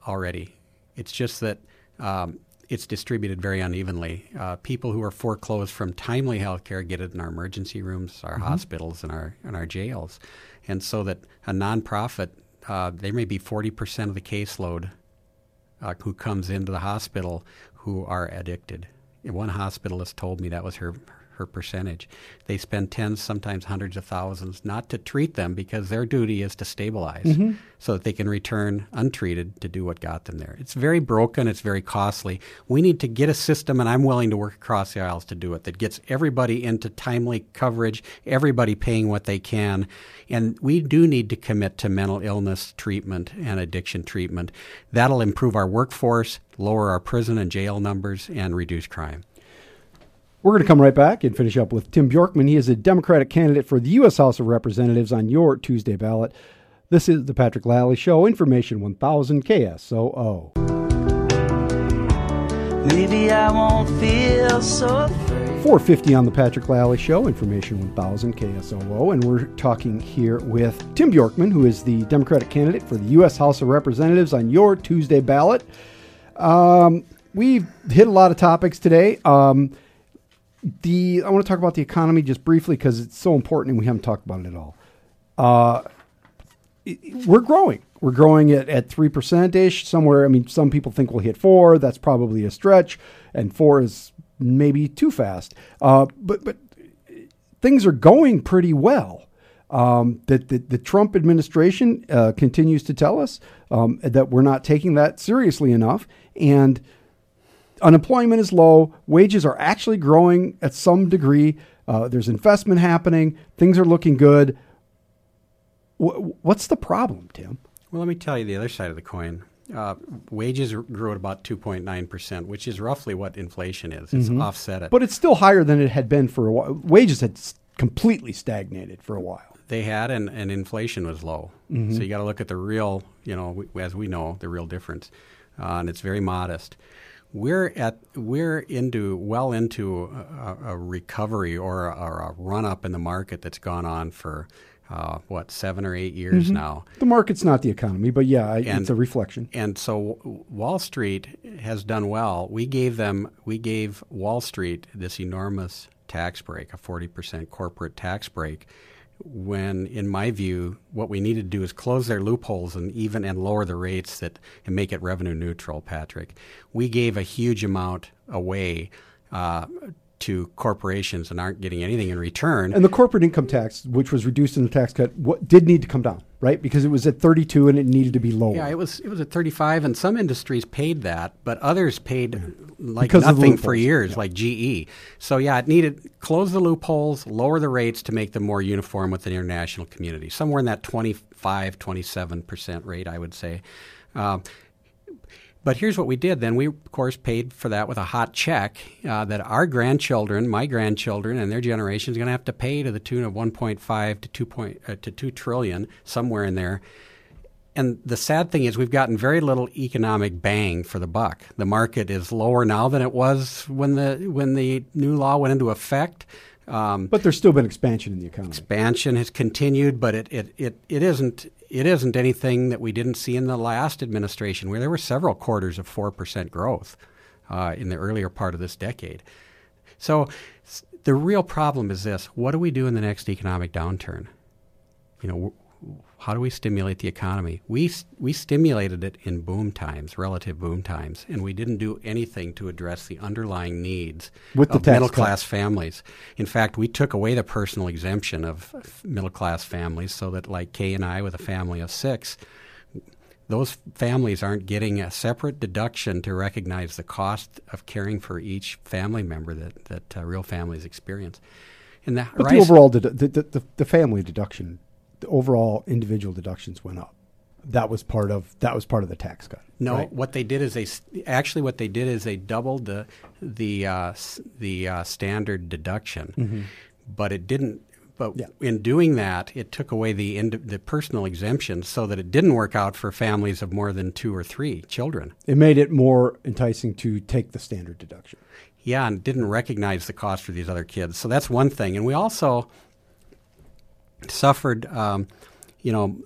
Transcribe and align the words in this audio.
already. 0.06 0.56
It's 0.96 1.12
just 1.12 1.40
that 1.40 1.58
um, 1.98 2.40
it's 2.68 2.86
distributed 2.86 3.40
very 3.40 3.60
unevenly. 3.60 4.30
Uh, 4.38 4.56
people 4.56 4.92
who 4.92 5.02
are 5.02 5.10
foreclosed 5.10 5.72
from 5.72 5.94
timely 5.94 6.38
health 6.38 6.64
care 6.64 6.82
get 6.82 7.00
it 7.00 7.14
in 7.14 7.20
our 7.20 7.28
emergency 7.28 7.82
rooms, 7.82 8.20
our 8.24 8.38
hospitals, 8.38 9.02
and 9.02 9.10
our 9.10 9.36
and 9.42 9.56
our 9.56 9.66
jails, 9.66 10.20
and 10.66 10.82
so 10.82 11.02
that 11.04 11.18
a 11.46 11.52
nonprofit 11.52 12.30
uh, 12.68 12.90
they 12.94 13.10
may 13.10 13.24
be 13.24 13.38
forty 13.38 13.70
percent 13.70 14.10
of 14.10 14.14
the 14.14 14.20
caseload 14.20 14.90
uh, 15.80 15.94
who 16.02 16.12
comes 16.12 16.50
into 16.50 16.72
the 16.72 16.80
hospital 16.80 17.44
who 17.74 18.04
are 18.04 18.28
addicted. 18.32 18.86
And 19.24 19.34
One 19.34 19.50
hospitalist 19.50 20.16
told 20.16 20.40
me 20.40 20.48
that 20.50 20.64
was 20.64 20.76
her 20.76 20.94
her 21.38 21.46
percentage. 21.46 22.08
They 22.46 22.58
spend 22.58 22.90
tens, 22.90 23.20
sometimes 23.20 23.64
hundreds 23.64 23.96
of 23.96 24.04
thousands, 24.04 24.64
not 24.64 24.88
to 24.90 24.98
treat 24.98 25.34
them 25.34 25.54
because 25.54 25.88
their 25.88 26.06
duty 26.06 26.42
is 26.42 26.54
to 26.56 26.64
stabilize, 26.64 27.24
mm-hmm. 27.24 27.52
so 27.78 27.94
that 27.94 28.04
they 28.04 28.12
can 28.12 28.28
return 28.28 28.86
untreated 28.92 29.60
to 29.60 29.68
do 29.68 29.84
what 29.84 30.00
got 30.00 30.26
them 30.26 30.38
there. 30.38 30.56
It's 30.60 30.74
very 30.74 30.98
broken. 31.00 31.48
It's 31.48 31.60
very 31.60 31.82
costly. 31.82 32.40
We 32.68 32.82
need 32.82 33.00
to 33.00 33.08
get 33.08 33.28
a 33.28 33.34
system, 33.34 33.80
and 33.80 33.88
I'm 33.88 34.04
willing 34.04 34.30
to 34.30 34.36
work 34.36 34.54
across 34.54 34.94
the 34.94 35.00
aisles 35.00 35.24
to 35.26 35.34
do 35.34 35.54
it. 35.54 35.64
That 35.64 35.78
gets 35.78 36.00
everybody 36.08 36.62
into 36.62 36.88
timely 36.90 37.46
coverage, 37.52 38.02
everybody 38.26 38.74
paying 38.74 39.08
what 39.08 39.24
they 39.24 39.38
can, 39.38 39.88
and 40.28 40.58
we 40.60 40.80
do 40.80 41.06
need 41.06 41.30
to 41.30 41.36
commit 41.36 41.78
to 41.78 41.88
mental 41.88 42.20
illness 42.20 42.74
treatment 42.76 43.32
and 43.34 43.58
addiction 43.58 44.02
treatment. 44.02 44.52
That'll 44.92 45.20
improve 45.20 45.56
our 45.56 45.66
workforce, 45.66 46.40
lower 46.58 46.90
our 46.90 47.00
prison 47.00 47.38
and 47.38 47.50
jail 47.50 47.80
numbers, 47.80 48.28
and 48.28 48.54
reduce 48.54 48.86
crime. 48.86 49.24
We're 50.40 50.52
going 50.52 50.62
to 50.62 50.68
come 50.68 50.80
right 50.80 50.94
back 50.94 51.24
and 51.24 51.36
finish 51.36 51.56
up 51.56 51.72
with 51.72 51.90
Tim 51.90 52.08
Bjorkman. 52.08 52.48
He 52.48 52.54
is 52.54 52.68
a 52.68 52.76
Democratic 52.76 53.28
candidate 53.28 53.66
for 53.66 53.80
the 53.80 53.90
U.S. 53.90 54.18
House 54.18 54.38
of 54.38 54.46
Representatives 54.46 55.12
on 55.12 55.28
your 55.28 55.56
Tuesday 55.56 55.96
ballot. 55.96 56.32
This 56.90 57.08
is 57.08 57.24
the 57.24 57.34
Patrick 57.34 57.64
Lalley 57.64 57.96
Show, 57.96 58.24
Information 58.24 58.80
1000 58.80 59.44
KSOO. 59.44 60.56
Maybe 62.86 63.32
I 63.32 63.50
won't 63.50 63.88
feel 63.98 64.62
so 64.62 65.06
afraid. 65.06 65.60
450 65.64 66.14
on 66.14 66.24
the 66.24 66.30
Patrick 66.30 66.68
Lalley 66.68 66.98
Show, 66.98 67.26
Information 67.26 67.80
1000 67.80 68.36
KSOO, 68.36 69.12
and 69.12 69.24
we're 69.24 69.46
talking 69.56 69.98
here 69.98 70.38
with 70.38 70.94
Tim 70.94 71.10
Bjorkman, 71.10 71.52
who 71.52 71.66
is 71.66 71.82
the 71.82 72.04
Democratic 72.04 72.48
candidate 72.48 72.84
for 72.84 72.96
the 72.96 73.06
U.S. 73.06 73.36
House 73.36 73.60
of 73.60 73.66
Representatives 73.66 74.32
on 74.32 74.50
your 74.50 74.76
Tuesday 74.76 75.18
ballot. 75.18 75.64
Um, 76.36 77.04
we've 77.34 77.66
hit 77.90 78.06
a 78.06 78.12
lot 78.12 78.30
of 78.30 78.36
topics 78.36 78.78
today. 78.78 79.18
Um, 79.24 79.72
the 80.82 81.22
I 81.24 81.30
want 81.30 81.44
to 81.44 81.48
talk 81.48 81.58
about 81.58 81.74
the 81.74 81.82
economy 81.82 82.22
just 82.22 82.44
briefly 82.44 82.76
because 82.76 83.00
it's 83.00 83.16
so 83.16 83.34
important 83.34 83.72
and 83.72 83.78
we 83.78 83.86
haven't 83.86 84.02
talked 84.02 84.26
about 84.26 84.40
it 84.40 84.46
at 84.46 84.54
all. 84.54 84.76
Uh, 85.36 85.82
it- 86.84 87.26
we're 87.26 87.40
growing. 87.40 87.82
We're 88.00 88.12
growing 88.12 88.50
at 88.52 88.68
at 88.68 88.88
three 88.88 89.08
percent 89.08 89.54
ish 89.56 89.86
somewhere. 89.86 90.24
I 90.24 90.28
mean, 90.28 90.46
some 90.48 90.70
people 90.70 90.92
think 90.92 91.10
we'll 91.10 91.20
hit 91.20 91.36
four. 91.36 91.78
That's 91.78 91.98
probably 91.98 92.44
a 92.44 92.50
stretch, 92.50 92.98
and 93.34 93.54
four 93.54 93.80
is 93.80 94.12
maybe 94.38 94.88
too 94.88 95.10
fast. 95.10 95.54
Uh, 95.82 96.06
but 96.16 96.44
but 96.44 96.56
things 97.60 97.84
are 97.86 97.92
going 97.92 98.40
pretty 98.42 98.72
well. 98.72 99.24
Um, 99.70 100.22
that 100.28 100.48
the, 100.48 100.56
the 100.58 100.78
Trump 100.78 101.14
administration 101.14 102.06
uh, 102.08 102.32
continues 102.34 102.82
to 102.84 102.94
tell 102.94 103.20
us 103.20 103.38
um, 103.70 103.98
that 104.02 104.30
we're 104.30 104.40
not 104.40 104.64
taking 104.64 104.94
that 104.94 105.20
seriously 105.20 105.72
enough, 105.72 106.08
and 106.36 106.80
unemployment 107.82 108.40
is 108.40 108.52
low. 108.52 108.94
Wages 109.06 109.44
are 109.44 109.58
actually 109.58 109.96
growing 109.96 110.56
at 110.62 110.74
some 110.74 111.08
degree. 111.08 111.56
Uh, 111.86 112.08
there's 112.08 112.28
investment 112.28 112.80
happening. 112.80 113.36
Things 113.56 113.78
are 113.78 113.84
looking 113.84 114.16
good. 114.16 114.56
Wh- 115.98 116.44
what's 116.44 116.66
the 116.66 116.76
problem, 116.76 117.28
Tim? 117.32 117.58
Well, 117.90 118.00
let 118.00 118.08
me 118.08 118.14
tell 118.14 118.38
you 118.38 118.44
the 118.44 118.56
other 118.56 118.68
side 118.68 118.90
of 118.90 118.96
the 118.96 119.02
coin. 119.02 119.44
Uh, 119.74 119.94
wages 120.30 120.72
grew 120.72 121.10
at 121.10 121.16
about 121.16 121.44
2.9%, 121.44 122.46
which 122.46 122.66
is 122.66 122.80
roughly 122.80 123.14
what 123.14 123.36
inflation 123.36 123.92
is. 123.92 124.12
It's 124.14 124.30
offset 124.30 124.82
it. 124.82 124.90
But 124.90 125.02
it's 125.02 125.14
still 125.14 125.36
higher 125.36 125.62
than 125.64 125.80
it 125.80 125.90
had 125.90 126.08
been 126.08 126.28
for 126.28 126.46
a 126.46 126.52
while. 126.52 126.72
Wages 126.84 127.20
had 127.20 127.38
completely 127.76 128.32
stagnated 128.32 129.02
for 129.02 129.14
a 129.16 129.20
while. 129.20 129.56
they 129.68 129.82
had, 129.82 130.10
and, 130.10 130.28
and 130.30 130.50
inflation 130.50 131.06
was 131.06 131.22
low. 131.22 131.50
So 131.70 131.74
you 132.02 132.08
got 132.08 132.16
to 132.18 132.24
look 132.24 132.40
at 132.40 132.48
the 132.48 132.56
real, 132.56 133.02
you 133.24 133.36
know, 133.36 133.50
we, 133.74 133.82
as 133.82 133.94
we 133.94 134.06
know, 134.06 134.36
the 134.40 134.48
real 134.48 134.64
difference, 134.64 135.10
uh, 135.60 135.74
and 135.80 135.90
it's 135.90 136.00
very 136.00 136.20
modest. 136.20 136.76
We're 137.32 137.72
at 137.76 137.98
we're 138.16 138.60
into 138.60 139.16
well 139.16 139.52
into 139.52 140.04
a, 140.04 140.56
a 140.72 140.76
recovery 140.78 141.56
or 141.56 141.88
a, 141.88 141.94
a 141.96 142.34
run 142.38 142.64
up 142.64 142.84
in 142.84 142.92
the 142.92 142.98
market 142.98 143.42
that's 143.42 143.58
gone 143.58 143.84
on 143.84 144.10
for 144.10 144.48
uh, 144.90 145.18
what 145.28 145.50
seven 145.50 145.84
or 145.84 145.94
eight 145.94 146.14
years 146.14 146.50
now. 146.50 146.86
The 146.98 147.04
market's 147.04 147.44
not 147.44 147.60
the 147.60 147.68
economy, 147.68 148.10
but 148.10 148.24
yeah, 148.24 148.50
I- 148.50 148.58
it's 148.60 148.88
a 148.88 148.94
reflection. 148.94 149.50
And 149.52 149.76
so 149.76 150.18
Wall 150.48 150.78
Street 150.78 151.38
has 151.60 151.84
done 151.84 152.08
well. 152.08 152.48
We 152.50 152.64
gave 152.64 152.96
them, 152.96 153.30
we 153.44 153.58
gave 153.58 154.02
Wall 154.08 154.40
Street 154.40 154.86
this 154.94 155.20
enormous 155.20 155.88
tax 156.08 156.40
break, 156.40 156.72
a 156.72 156.78
40% 156.78 157.50
corporate 157.50 157.94
tax 157.96 158.30
break, 158.30 158.66
when, 159.24 159.86
in 159.86 160.08
my 160.08 160.30
view, 160.30 160.78
what 160.92 161.08
we 161.08 161.20
need 161.20 161.34
to 161.34 161.42
do 161.42 161.62
is 161.62 161.72
close 161.72 162.06
their 162.06 162.20
loopholes 162.20 162.76
and 162.76 162.92
even 162.92 163.24
and 163.24 163.42
lower 163.42 163.64
the 163.64 163.74
rates 163.74 164.18
that 164.20 164.38
and 164.64 164.74
make 164.74 164.92
it 164.92 165.02
revenue 165.02 165.34
neutral, 165.34 165.80
Patrick. 165.80 166.36
We 166.72 166.88
gave 166.88 167.16
a 167.16 167.22
huge 167.22 167.64
amount 167.64 168.10
away 168.28 168.90
uh, 169.32 169.66
to 170.20 170.48
corporations 170.56 171.30
and 171.30 171.40
aren't 171.40 171.60
getting 171.60 171.82
anything 171.82 172.08
in 172.08 172.18
return. 172.18 172.72
And 172.72 172.84
the 172.84 172.88
corporate 172.88 173.22
income 173.22 173.46
tax, 173.46 173.84
which 173.84 174.10
was 174.10 174.26
reduced 174.26 174.56
in 174.56 174.64
the 174.64 174.68
tax 174.68 174.92
cut, 174.92 175.14
what, 175.16 175.46
did 175.46 175.66
need 175.66 175.82
to 175.82 175.88
come 175.88 176.02
down, 176.02 176.22
right? 176.40 176.60
Because 176.60 176.84
it 176.84 176.88
was 176.88 177.06
at 177.06 177.20
32 177.20 177.68
and 177.68 177.78
it 177.78 177.86
needed 177.86 178.12
to 178.14 178.20
be 178.20 178.32
lower. 178.32 178.56
Yeah, 178.56 178.68
it 178.68 178.76
was 178.76 179.00
it 179.00 179.08
was 179.08 179.20
at 179.20 179.30
35, 179.30 179.84
and 179.84 179.96
some 179.96 180.16
industries 180.16 180.64
paid 180.64 181.02
that, 181.02 181.34
but 181.44 181.58
others 181.58 181.98
paid 181.98 182.42
like 182.78 183.08
Because 183.08 183.24
nothing 183.24 183.56
for 183.56 183.74
years, 183.74 184.16
like 184.16 184.32
GE. 184.32 184.88
So 185.18 185.36
yeah, 185.36 185.58
it 185.58 185.68
needed 185.68 186.02
to 186.02 186.08
close 186.20 186.52
the 186.52 186.60
loopholes, 186.60 187.26
lower 187.26 187.60
the 187.60 187.68
rates 187.68 188.02
to 188.04 188.12
make 188.12 188.32
them 188.32 188.42
more 188.42 188.62
uniform 188.62 189.10
with 189.10 189.22
the 189.22 189.30
international 189.30 189.86
community, 189.86 190.28
somewhere 190.30 190.58
in 190.58 190.66
that 190.66 190.82
25, 190.82 191.78
27 191.78 192.42
percent 192.42 192.84
rate, 192.84 193.06
I 193.06 193.18
would 193.18 193.34
say. 193.34 193.62
Um, 194.14 194.42
but 195.64 195.76
here's 195.76 195.98
what 195.98 196.06
we 196.06 196.16
did 196.16 196.40
then. 196.40 196.56
We, 196.56 196.66
of 196.66 196.92
course, 196.92 197.16
paid 197.16 197.52
for 197.52 197.68
that 197.68 197.88
with 197.88 197.98
a 197.98 198.04
hot 198.04 198.32
check 198.32 198.78
uh, 199.06 199.24
that 199.26 199.40
our 199.40 199.66
grandchildren, 199.66 200.48
my 200.48 200.66
grandchildren, 200.66 201.38
and 201.38 201.50
their 201.50 201.60
generation 201.60 202.12
is 202.12 202.18
going 202.18 202.26
to 202.26 202.32
have 202.32 202.44
to 202.44 202.52
pay 202.52 202.82
to 202.82 202.92
the 202.92 203.00
tune 203.00 203.24
of 203.24 203.34
1.5 203.34 204.20
to 204.20 204.28
2, 204.28 204.46
point, 204.46 204.80
uh, 204.88 204.96
to 205.02 205.10
2 205.10 205.30
trillion, 205.30 205.88
somewhere 206.04 206.44
in 206.44 206.54
there. 206.54 206.80
And 207.76 208.00
the 208.04 208.16
sad 208.16 208.50
thing 208.50 208.64
is, 208.64 208.76
we've 208.76 208.90
gotten 208.90 209.16
very 209.16 209.40
little 209.40 209.68
economic 209.76 210.42
bang 210.42 210.82
for 210.82 210.98
the 210.98 211.06
buck. 211.06 211.42
The 211.56 211.66
market 211.66 212.10
is 212.10 212.32
lower 212.32 212.64
now 212.64 212.88
than 212.88 213.02
it 213.02 213.12
was 213.12 213.68
when 213.68 213.94
the 213.94 214.28
when 214.28 214.54
the 214.54 214.84
new 214.94 215.16
law 215.16 215.36
went 215.36 215.52
into 215.52 215.70
effect. 215.70 216.26
Um, 216.66 217.06
But 217.06 217.22
there's 217.22 217.36
still 217.36 217.52
been 217.52 217.64
expansion 217.64 218.14
in 218.14 218.18
the 218.18 218.26
economy. 218.26 218.50
expansion 218.50 219.16
has 219.16 219.30
continued, 219.30 220.00
but 220.00 220.14
it, 220.14 220.28
it, 220.30 220.54
it, 220.58 220.80
it 220.88 221.02
isn't 221.02 221.46
it 221.68 221.86
isn't 221.86 222.16
anything 222.16 222.70
that 222.70 222.80
we 222.80 222.92
didn't 222.92 223.16
see 223.16 223.36
in 223.36 223.46
the 223.46 223.56
last 223.58 224.02
administration, 224.02 224.70
where 224.70 224.80
there 224.80 224.90
were 224.90 224.98
several 224.98 225.34
quarters 225.34 225.78
of 225.78 225.86
four 225.86 226.10
percent 226.10 226.50
growth 226.50 226.96
uh, 227.50 227.74
in 227.76 227.88
the 227.88 227.96
earlier 227.96 228.28
part 228.28 228.54
of 228.54 228.60
this 228.60 228.76
decade. 228.76 229.22
So 229.98 230.28
the 231.04 231.14
real 231.14 231.42
problem 231.42 231.90
is 231.90 232.04
this: 232.04 232.26
what 232.34 232.52
do 232.52 232.58
we 232.58 232.70
do 232.70 232.86
in 232.86 232.94
the 232.94 233.00
next 233.00 233.28
economic 233.28 233.72
downturn? 233.72 234.26
You 235.22 235.28
know, 235.28 235.52
How 236.20 236.34
do 236.34 236.40
we 236.40 236.50
stimulate 236.50 236.98
the 236.98 237.08
economy? 237.08 237.62
We 237.68 237.92
we 238.18 238.32
stimulated 238.32 239.04
it 239.04 239.18
in 239.22 239.40
boom 239.42 239.70
times, 239.70 240.18
relative 240.18 240.58
boom 240.58 240.82
times, 240.82 241.24
and 241.28 241.42
we 241.42 241.52
didn't 241.52 241.76
do 241.76 242.00
anything 242.02 242.52
to 242.54 242.68
address 242.68 243.06
the 243.06 243.20
underlying 243.20 243.80
needs 243.80 244.32
With 244.54 244.70
the 244.70 244.76
of 244.76 244.86
middle 244.86 245.08
class 245.08 245.44
families. 245.44 246.02
In 246.36 246.46
fact, 246.46 246.76
we 246.76 246.88
took 246.88 247.14
away 247.14 247.34
the 247.34 247.44
personal 247.44 247.86
exemption 247.86 248.44
of 248.44 248.74
middle 249.04 249.30
class 249.30 249.62
families, 249.62 250.12
so 250.12 250.30
that 250.32 250.48
like 250.48 250.72
Kay 250.72 250.94
and 250.94 251.04
I, 251.04 251.22
with 251.22 251.34
a 251.34 251.38
family 251.38 251.78
of 251.78 251.90
six, 251.90 252.36
those 253.48 253.78
families 253.94 254.42
aren't 254.42 254.66
getting 254.66 255.00
a 255.00 255.10
separate 255.10 255.60
deduction 255.60 256.20
to 256.22 256.34
recognize 256.34 256.96
the 256.96 257.02
cost 257.02 257.60
of 257.72 257.86
caring 257.86 258.18
for 258.20 258.38
each 258.38 258.78
family 258.84 259.22
member 259.22 259.54
that, 259.54 259.84
that 259.86 260.16
uh, 260.16 260.24
real 260.24 260.42
families 260.42 260.84
experience. 260.84 261.40
And 262.04 262.16
the 262.16 262.28
But 262.36 262.50
the 262.50 262.58
overall, 262.58 262.90
dedu- 262.90 263.16
the, 263.16 263.42
the, 263.42 263.62
the 263.76 263.84
family 263.84 264.22
deduction, 264.22 264.78
the 265.20 265.26
overall 265.28 265.84
individual 265.86 266.32
deductions 266.34 266.84
went 266.84 266.98
up. 266.98 267.14
That 267.64 267.90
was 267.90 268.02
part 268.02 268.30
of 268.30 268.54
that 268.60 268.74
was 268.74 268.86
part 268.86 269.02
of 269.02 269.08
the 269.10 269.16
tax 269.16 269.48
cut. 269.48 269.60
No, 269.78 269.94
right? 269.94 270.12
what 270.12 270.32
they 270.32 270.42
did 270.44 270.62
is 270.62 270.74
they 270.74 270.86
actually 271.26 271.62
what 271.62 271.76
they 271.78 271.88
did 271.88 272.08
is 272.08 272.24
they 272.24 272.36
doubled 272.36 272.86
the 272.86 273.06
the 273.42 273.86
uh, 273.86 274.14
the 274.58 274.88
uh, 274.88 275.02
standard 275.04 275.68
deduction, 275.68 276.66
but 277.14 277.32
it 277.32 277.46
didn't. 277.46 277.82
But 278.16 278.32
Yeah. 278.36 278.46
in 278.60 278.78
doing 278.82 279.14
that, 279.14 279.52
it 279.54 279.70
took 279.70 279.92
away 279.92 280.12
the 280.12 280.38
ind- 280.38 280.62
the 280.64 280.78
personal 280.80 281.24
exemption, 281.24 281.82
so 281.84 282.04
that 282.06 282.18
it 282.18 282.30
didn't 282.32 282.54
work 282.54 282.74
out 282.74 282.96
for 282.96 283.12
families 283.12 283.62
of 283.62 283.72
more 283.72 283.92
than 283.92 284.10
two 284.12 284.34
or 284.34 284.42
three 284.42 284.82
children. 284.82 285.34
it 285.46 285.56
made 285.56 285.78
it 285.78 285.90
more 285.92 286.38
enticing 286.44 286.94
to 286.94 287.20
take 287.20 287.52
the 287.52 287.60
standard 287.60 287.98
deduction. 287.98 288.38
Yeah, 288.82 289.06
and 289.06 289.22
didn't 289.22 289.46
recognize 289.46 290.06
the 290.06 290.12
cost 290.12 290.42
for 290.42 290.50
these 290.52 290.68
other 290.68 290.82
kids. 290.84 291.16
So 291.18 291.28
that's 291.28 291.48
one 291.50 291.70
thing. 291.70 291.96
And 291.96 292.04
we 292.06 292.14
also 292.14 292.68
suffered, 294.28 294.86
um, 294.86 295.28
you 295.82 295.92
know, 295.92 296.16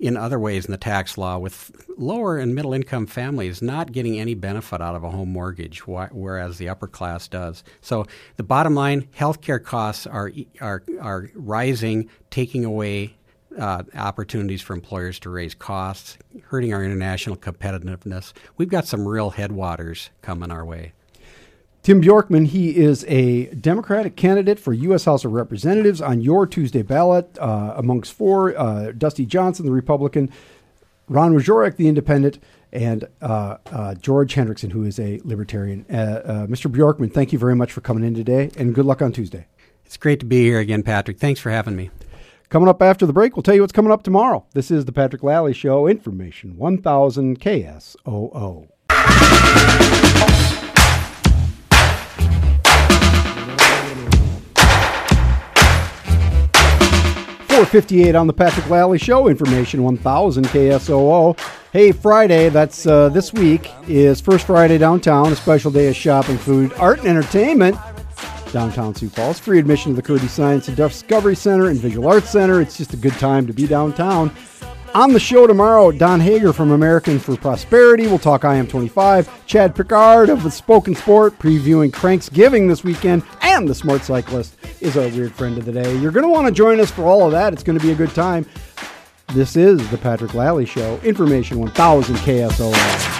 in 0.00 0.16
other 0.16 0.38
ways 0.38 0.64
in 0.66 0.72
the 0.72 0.76
tax 0.76 1.16
law 1.16 1.38
with 1.38 1.70
lower 1.96 2.36
and 2.36 2.54
middle 2.54 2.74
income 2.74 3.06
families 3.06 3.62
not 3.62 3.92
getting 3.92 4.18
any 4.18 4.34
benefit 4.34 4.80
out 4.80 4.94
of 4.94 5.04
a 5.04 5.10
home 5.10 5.30
mortgage, 5.30 5.80
wh- 5.80 6.12
whereas 6.12 6.58
the 6.58 6.68
upper 6.68 6.86
class 6.86 7.28
does. 7.28 7.62
So 7.80 8.06
the 8.36 8.42
bottom 8.42 8.74
line, 8.74 9.08
healthcare 9.16 9.62
costs 9.62 10.06
are 10.06 10.30
are 10.60 10.82
are 11.00 11.30
rising, 11.34 12.08
taking 12.30 12.64
away. 12.64 13.16
Uh, 13.56 13.84
opportunities 13.94 14.62
for 14.62 14.72
employers 14.72 15.20
to 15.20 15.30
raise 15.30 15.54
costs, 15.54 16.18
hurting 16.46 16.74
our 16.74 16.82
international 16.82 17.36
competitiveness. 17.36 18.32
We've 18.56 18.68
got 18.68 18.84
some 18.84 19.06
real 19.06 19.30
headwaters 19.30 20.10
coming 20.22 20.50
our 20.50 20.64
way. 20.64 20.92
Tim 21.84 22.00
Bjorkman, 22.00 22.46
he 22.46 22.78
is 22.78 23.04
a 23.08 23.44
Democratic 23.56 24.16
candidate 24.16 24.58
for 24.58 24.72
U.S. 24.72 25.04
House 25.04 25.22
of 25.26 25.32
Representatives 25.32 26.00
on 26.00 26.22
your 26.22 26.46
Tuesday 26.46 26.80
ballot, 26.80 27.36
uh, 27.38 27.74
amongst 27.76 28.14
four 28.14 28.58
uh, 28.58 28.92
Dusty 28.92 29.26
Johnson, 29.26 29.66
the 29.66 29.70
Republican, 29.70 30.30
Ron 31.10 31.34
Wieczorek, 31.34 31.76
the 31.76 31.86
Independent, 31.86 32.38
and 32.72 33.06
uh, 33.20 33.58
uh, 33.70 33.94
George 33.96 34.34
Hendrickson, 34.34 34.72
who 34.72 34.84
is 34.84 34.98
a 34.98 35.20
Libertarian. 35.24 35.84
Uh, 35.90 35.94
uh, 35.94 36.46
Mr. 36.46 36.72
Bjorkman, 36.72 37.12
thank 37.12 37.34
you 37.34 37.38
very 37.38 37.54
much 37.54 37.70
for 37.70 37.82
coming 37.82 38.02
in 38.02 38.14
today, 38.14 38.50
and 38.56 38.74
good 38.74 38.86
luck 38.86 39.02
on 39.02 39.12
Tuesday. 39.12 39.46
It's 39.84 39.98
great 39.98 40.20
to 40.20 40.26
be 40.26 40.42
here 40.42 40.60
again, 40.60 40.84
Patrick. 40.84 41.18
Thanks 41.18 41.38
for 41.38 41.50
having 41.50 41.76
me. 41.76 41.90
Coming 42.48 42.70
up 42.70 42.80
after 42.80 43.04
the 43.04 43.12
break, 43.12 43.36
we'll 43.36 43.42
tell 43.42 43.54
you 43.54 43.60
what's 43.60 43.74
coming 43.74 43.92
up 43.92 44.02
tomorrow. 44.02 44.46
This 44.54 44.70
is 44.70 44.86
the 44.86 44.92
Patrick 44.92 45.20
Lalley 45.20 45.54
Show, 45.54 45.86
information 45.86 46.56
1000 46.56 47.38
KSOO. 47.40 48.68
458 57.64 58.14
on 58.14 58.26
the 58.26 58.32
Patrick 58.34 58.66
Lalley 58.66 59.00
Show, 59.00 59.28
information 59.28 59.82
1000 59.82 60.44
KSOO. 60.44 61.38
Hey, 61.72 61.92
Friday, 61.92 62.50
that's 62.50 62.86
uh, 62.86 63.08
this 63.08 63.32
week, 63.32 63.70
is 63.88 64.20
First 64.20 64.46
Friday 64.46 64.76
downtown, 64.76 65.32
a 65.32 65.36
special 65.36 65.70
day 65.70 65.88
of 65.88 65.96
shopping, 65.96 66.36
food, 66.36 66.74
art, 66.74 66.98
and 66.98 67.08
entertainment. 67.08 67.78
Downtown 68.52 68.94
Sioux 68.94 69.08
Falls, 69.08 69.38
free 69.38 69.58
admission 69.58 69.92
to 69.92 69.96
the 69.96 70.02
Kirby 70.02 70.28
Science 70.28 70.68
and 70.68 70.76
Discovery 70.76 71.34
Center 71.34 71.70
and 71.70 71.80
Visual 71.80 72.06
Arts 72.06 72.28
Center. 72.28 72.60
It's 72.60 72.76
just 72.76 72.92
a 72.92 72.98
good 72.98 73.14
time 73.14 73.46
to 73.46 73.54
be 73.54 73.66
downtown. 73.66 74.30
On 74.94 75.12
the 75.12 75.18
show 75.18 75.48
tomorrow, 75.48 75.90
Don 75.90 76.20
Haggar 76.20 76.52
from 76.52 76.70
American 76.70 77.18
for 77.18 77.36
Prosperity. 77.36 78.06
We'll 78.06 78.20
talk 78.20 78.42
IM25. 78.42 79.28
Chad 79.44 79.74
Pickard 79.74 80.28
of 80.28 80.44
the 80.44 80.50
Spoken 80.52 80.94
Sport 80.94 81.36
previewing 81.40 81.90
Cranksgiving 81.90 82.68
this 82.68 82.84
weekend. 82.84 83.24
And 83.40 83.66
the 83.66 83.74
Smart 83.74 84.02
Cyclist 84.02 84.56
is 84.80 84.96
our 84.96 85.08
weird 85.08 85.32
friend 85.32 85.58
of 85.58 85.64
the 85.64 85.72
day. 85.72 85.96
You're 85.98 86.12
going 86.12 86.22
to 86.22 86.32
want 86.32 86.46
to 86.46 86.52
join 86.52 86.78
us 86.78 86.92
for 86.92 87.02
all 87.02 87.26
of 87.26 87.32
that. 87.32 87.52
It's 87.52 87.64
going 87.64 87.76
to 87.76 87.84
be 87.84 87.90
a 87.90 87.96
good 87.96 88.14
time. 88.14 88.46
This 89.32 89.56
is 89.56 89.90
the 89.90 89.98
Patrick 89.98 90.30
Lalley 90.30 90.64
Show, 90.64 91.00
information 91.02 91.58
1000 91.58 92.14
KSOO. 92.14 93.13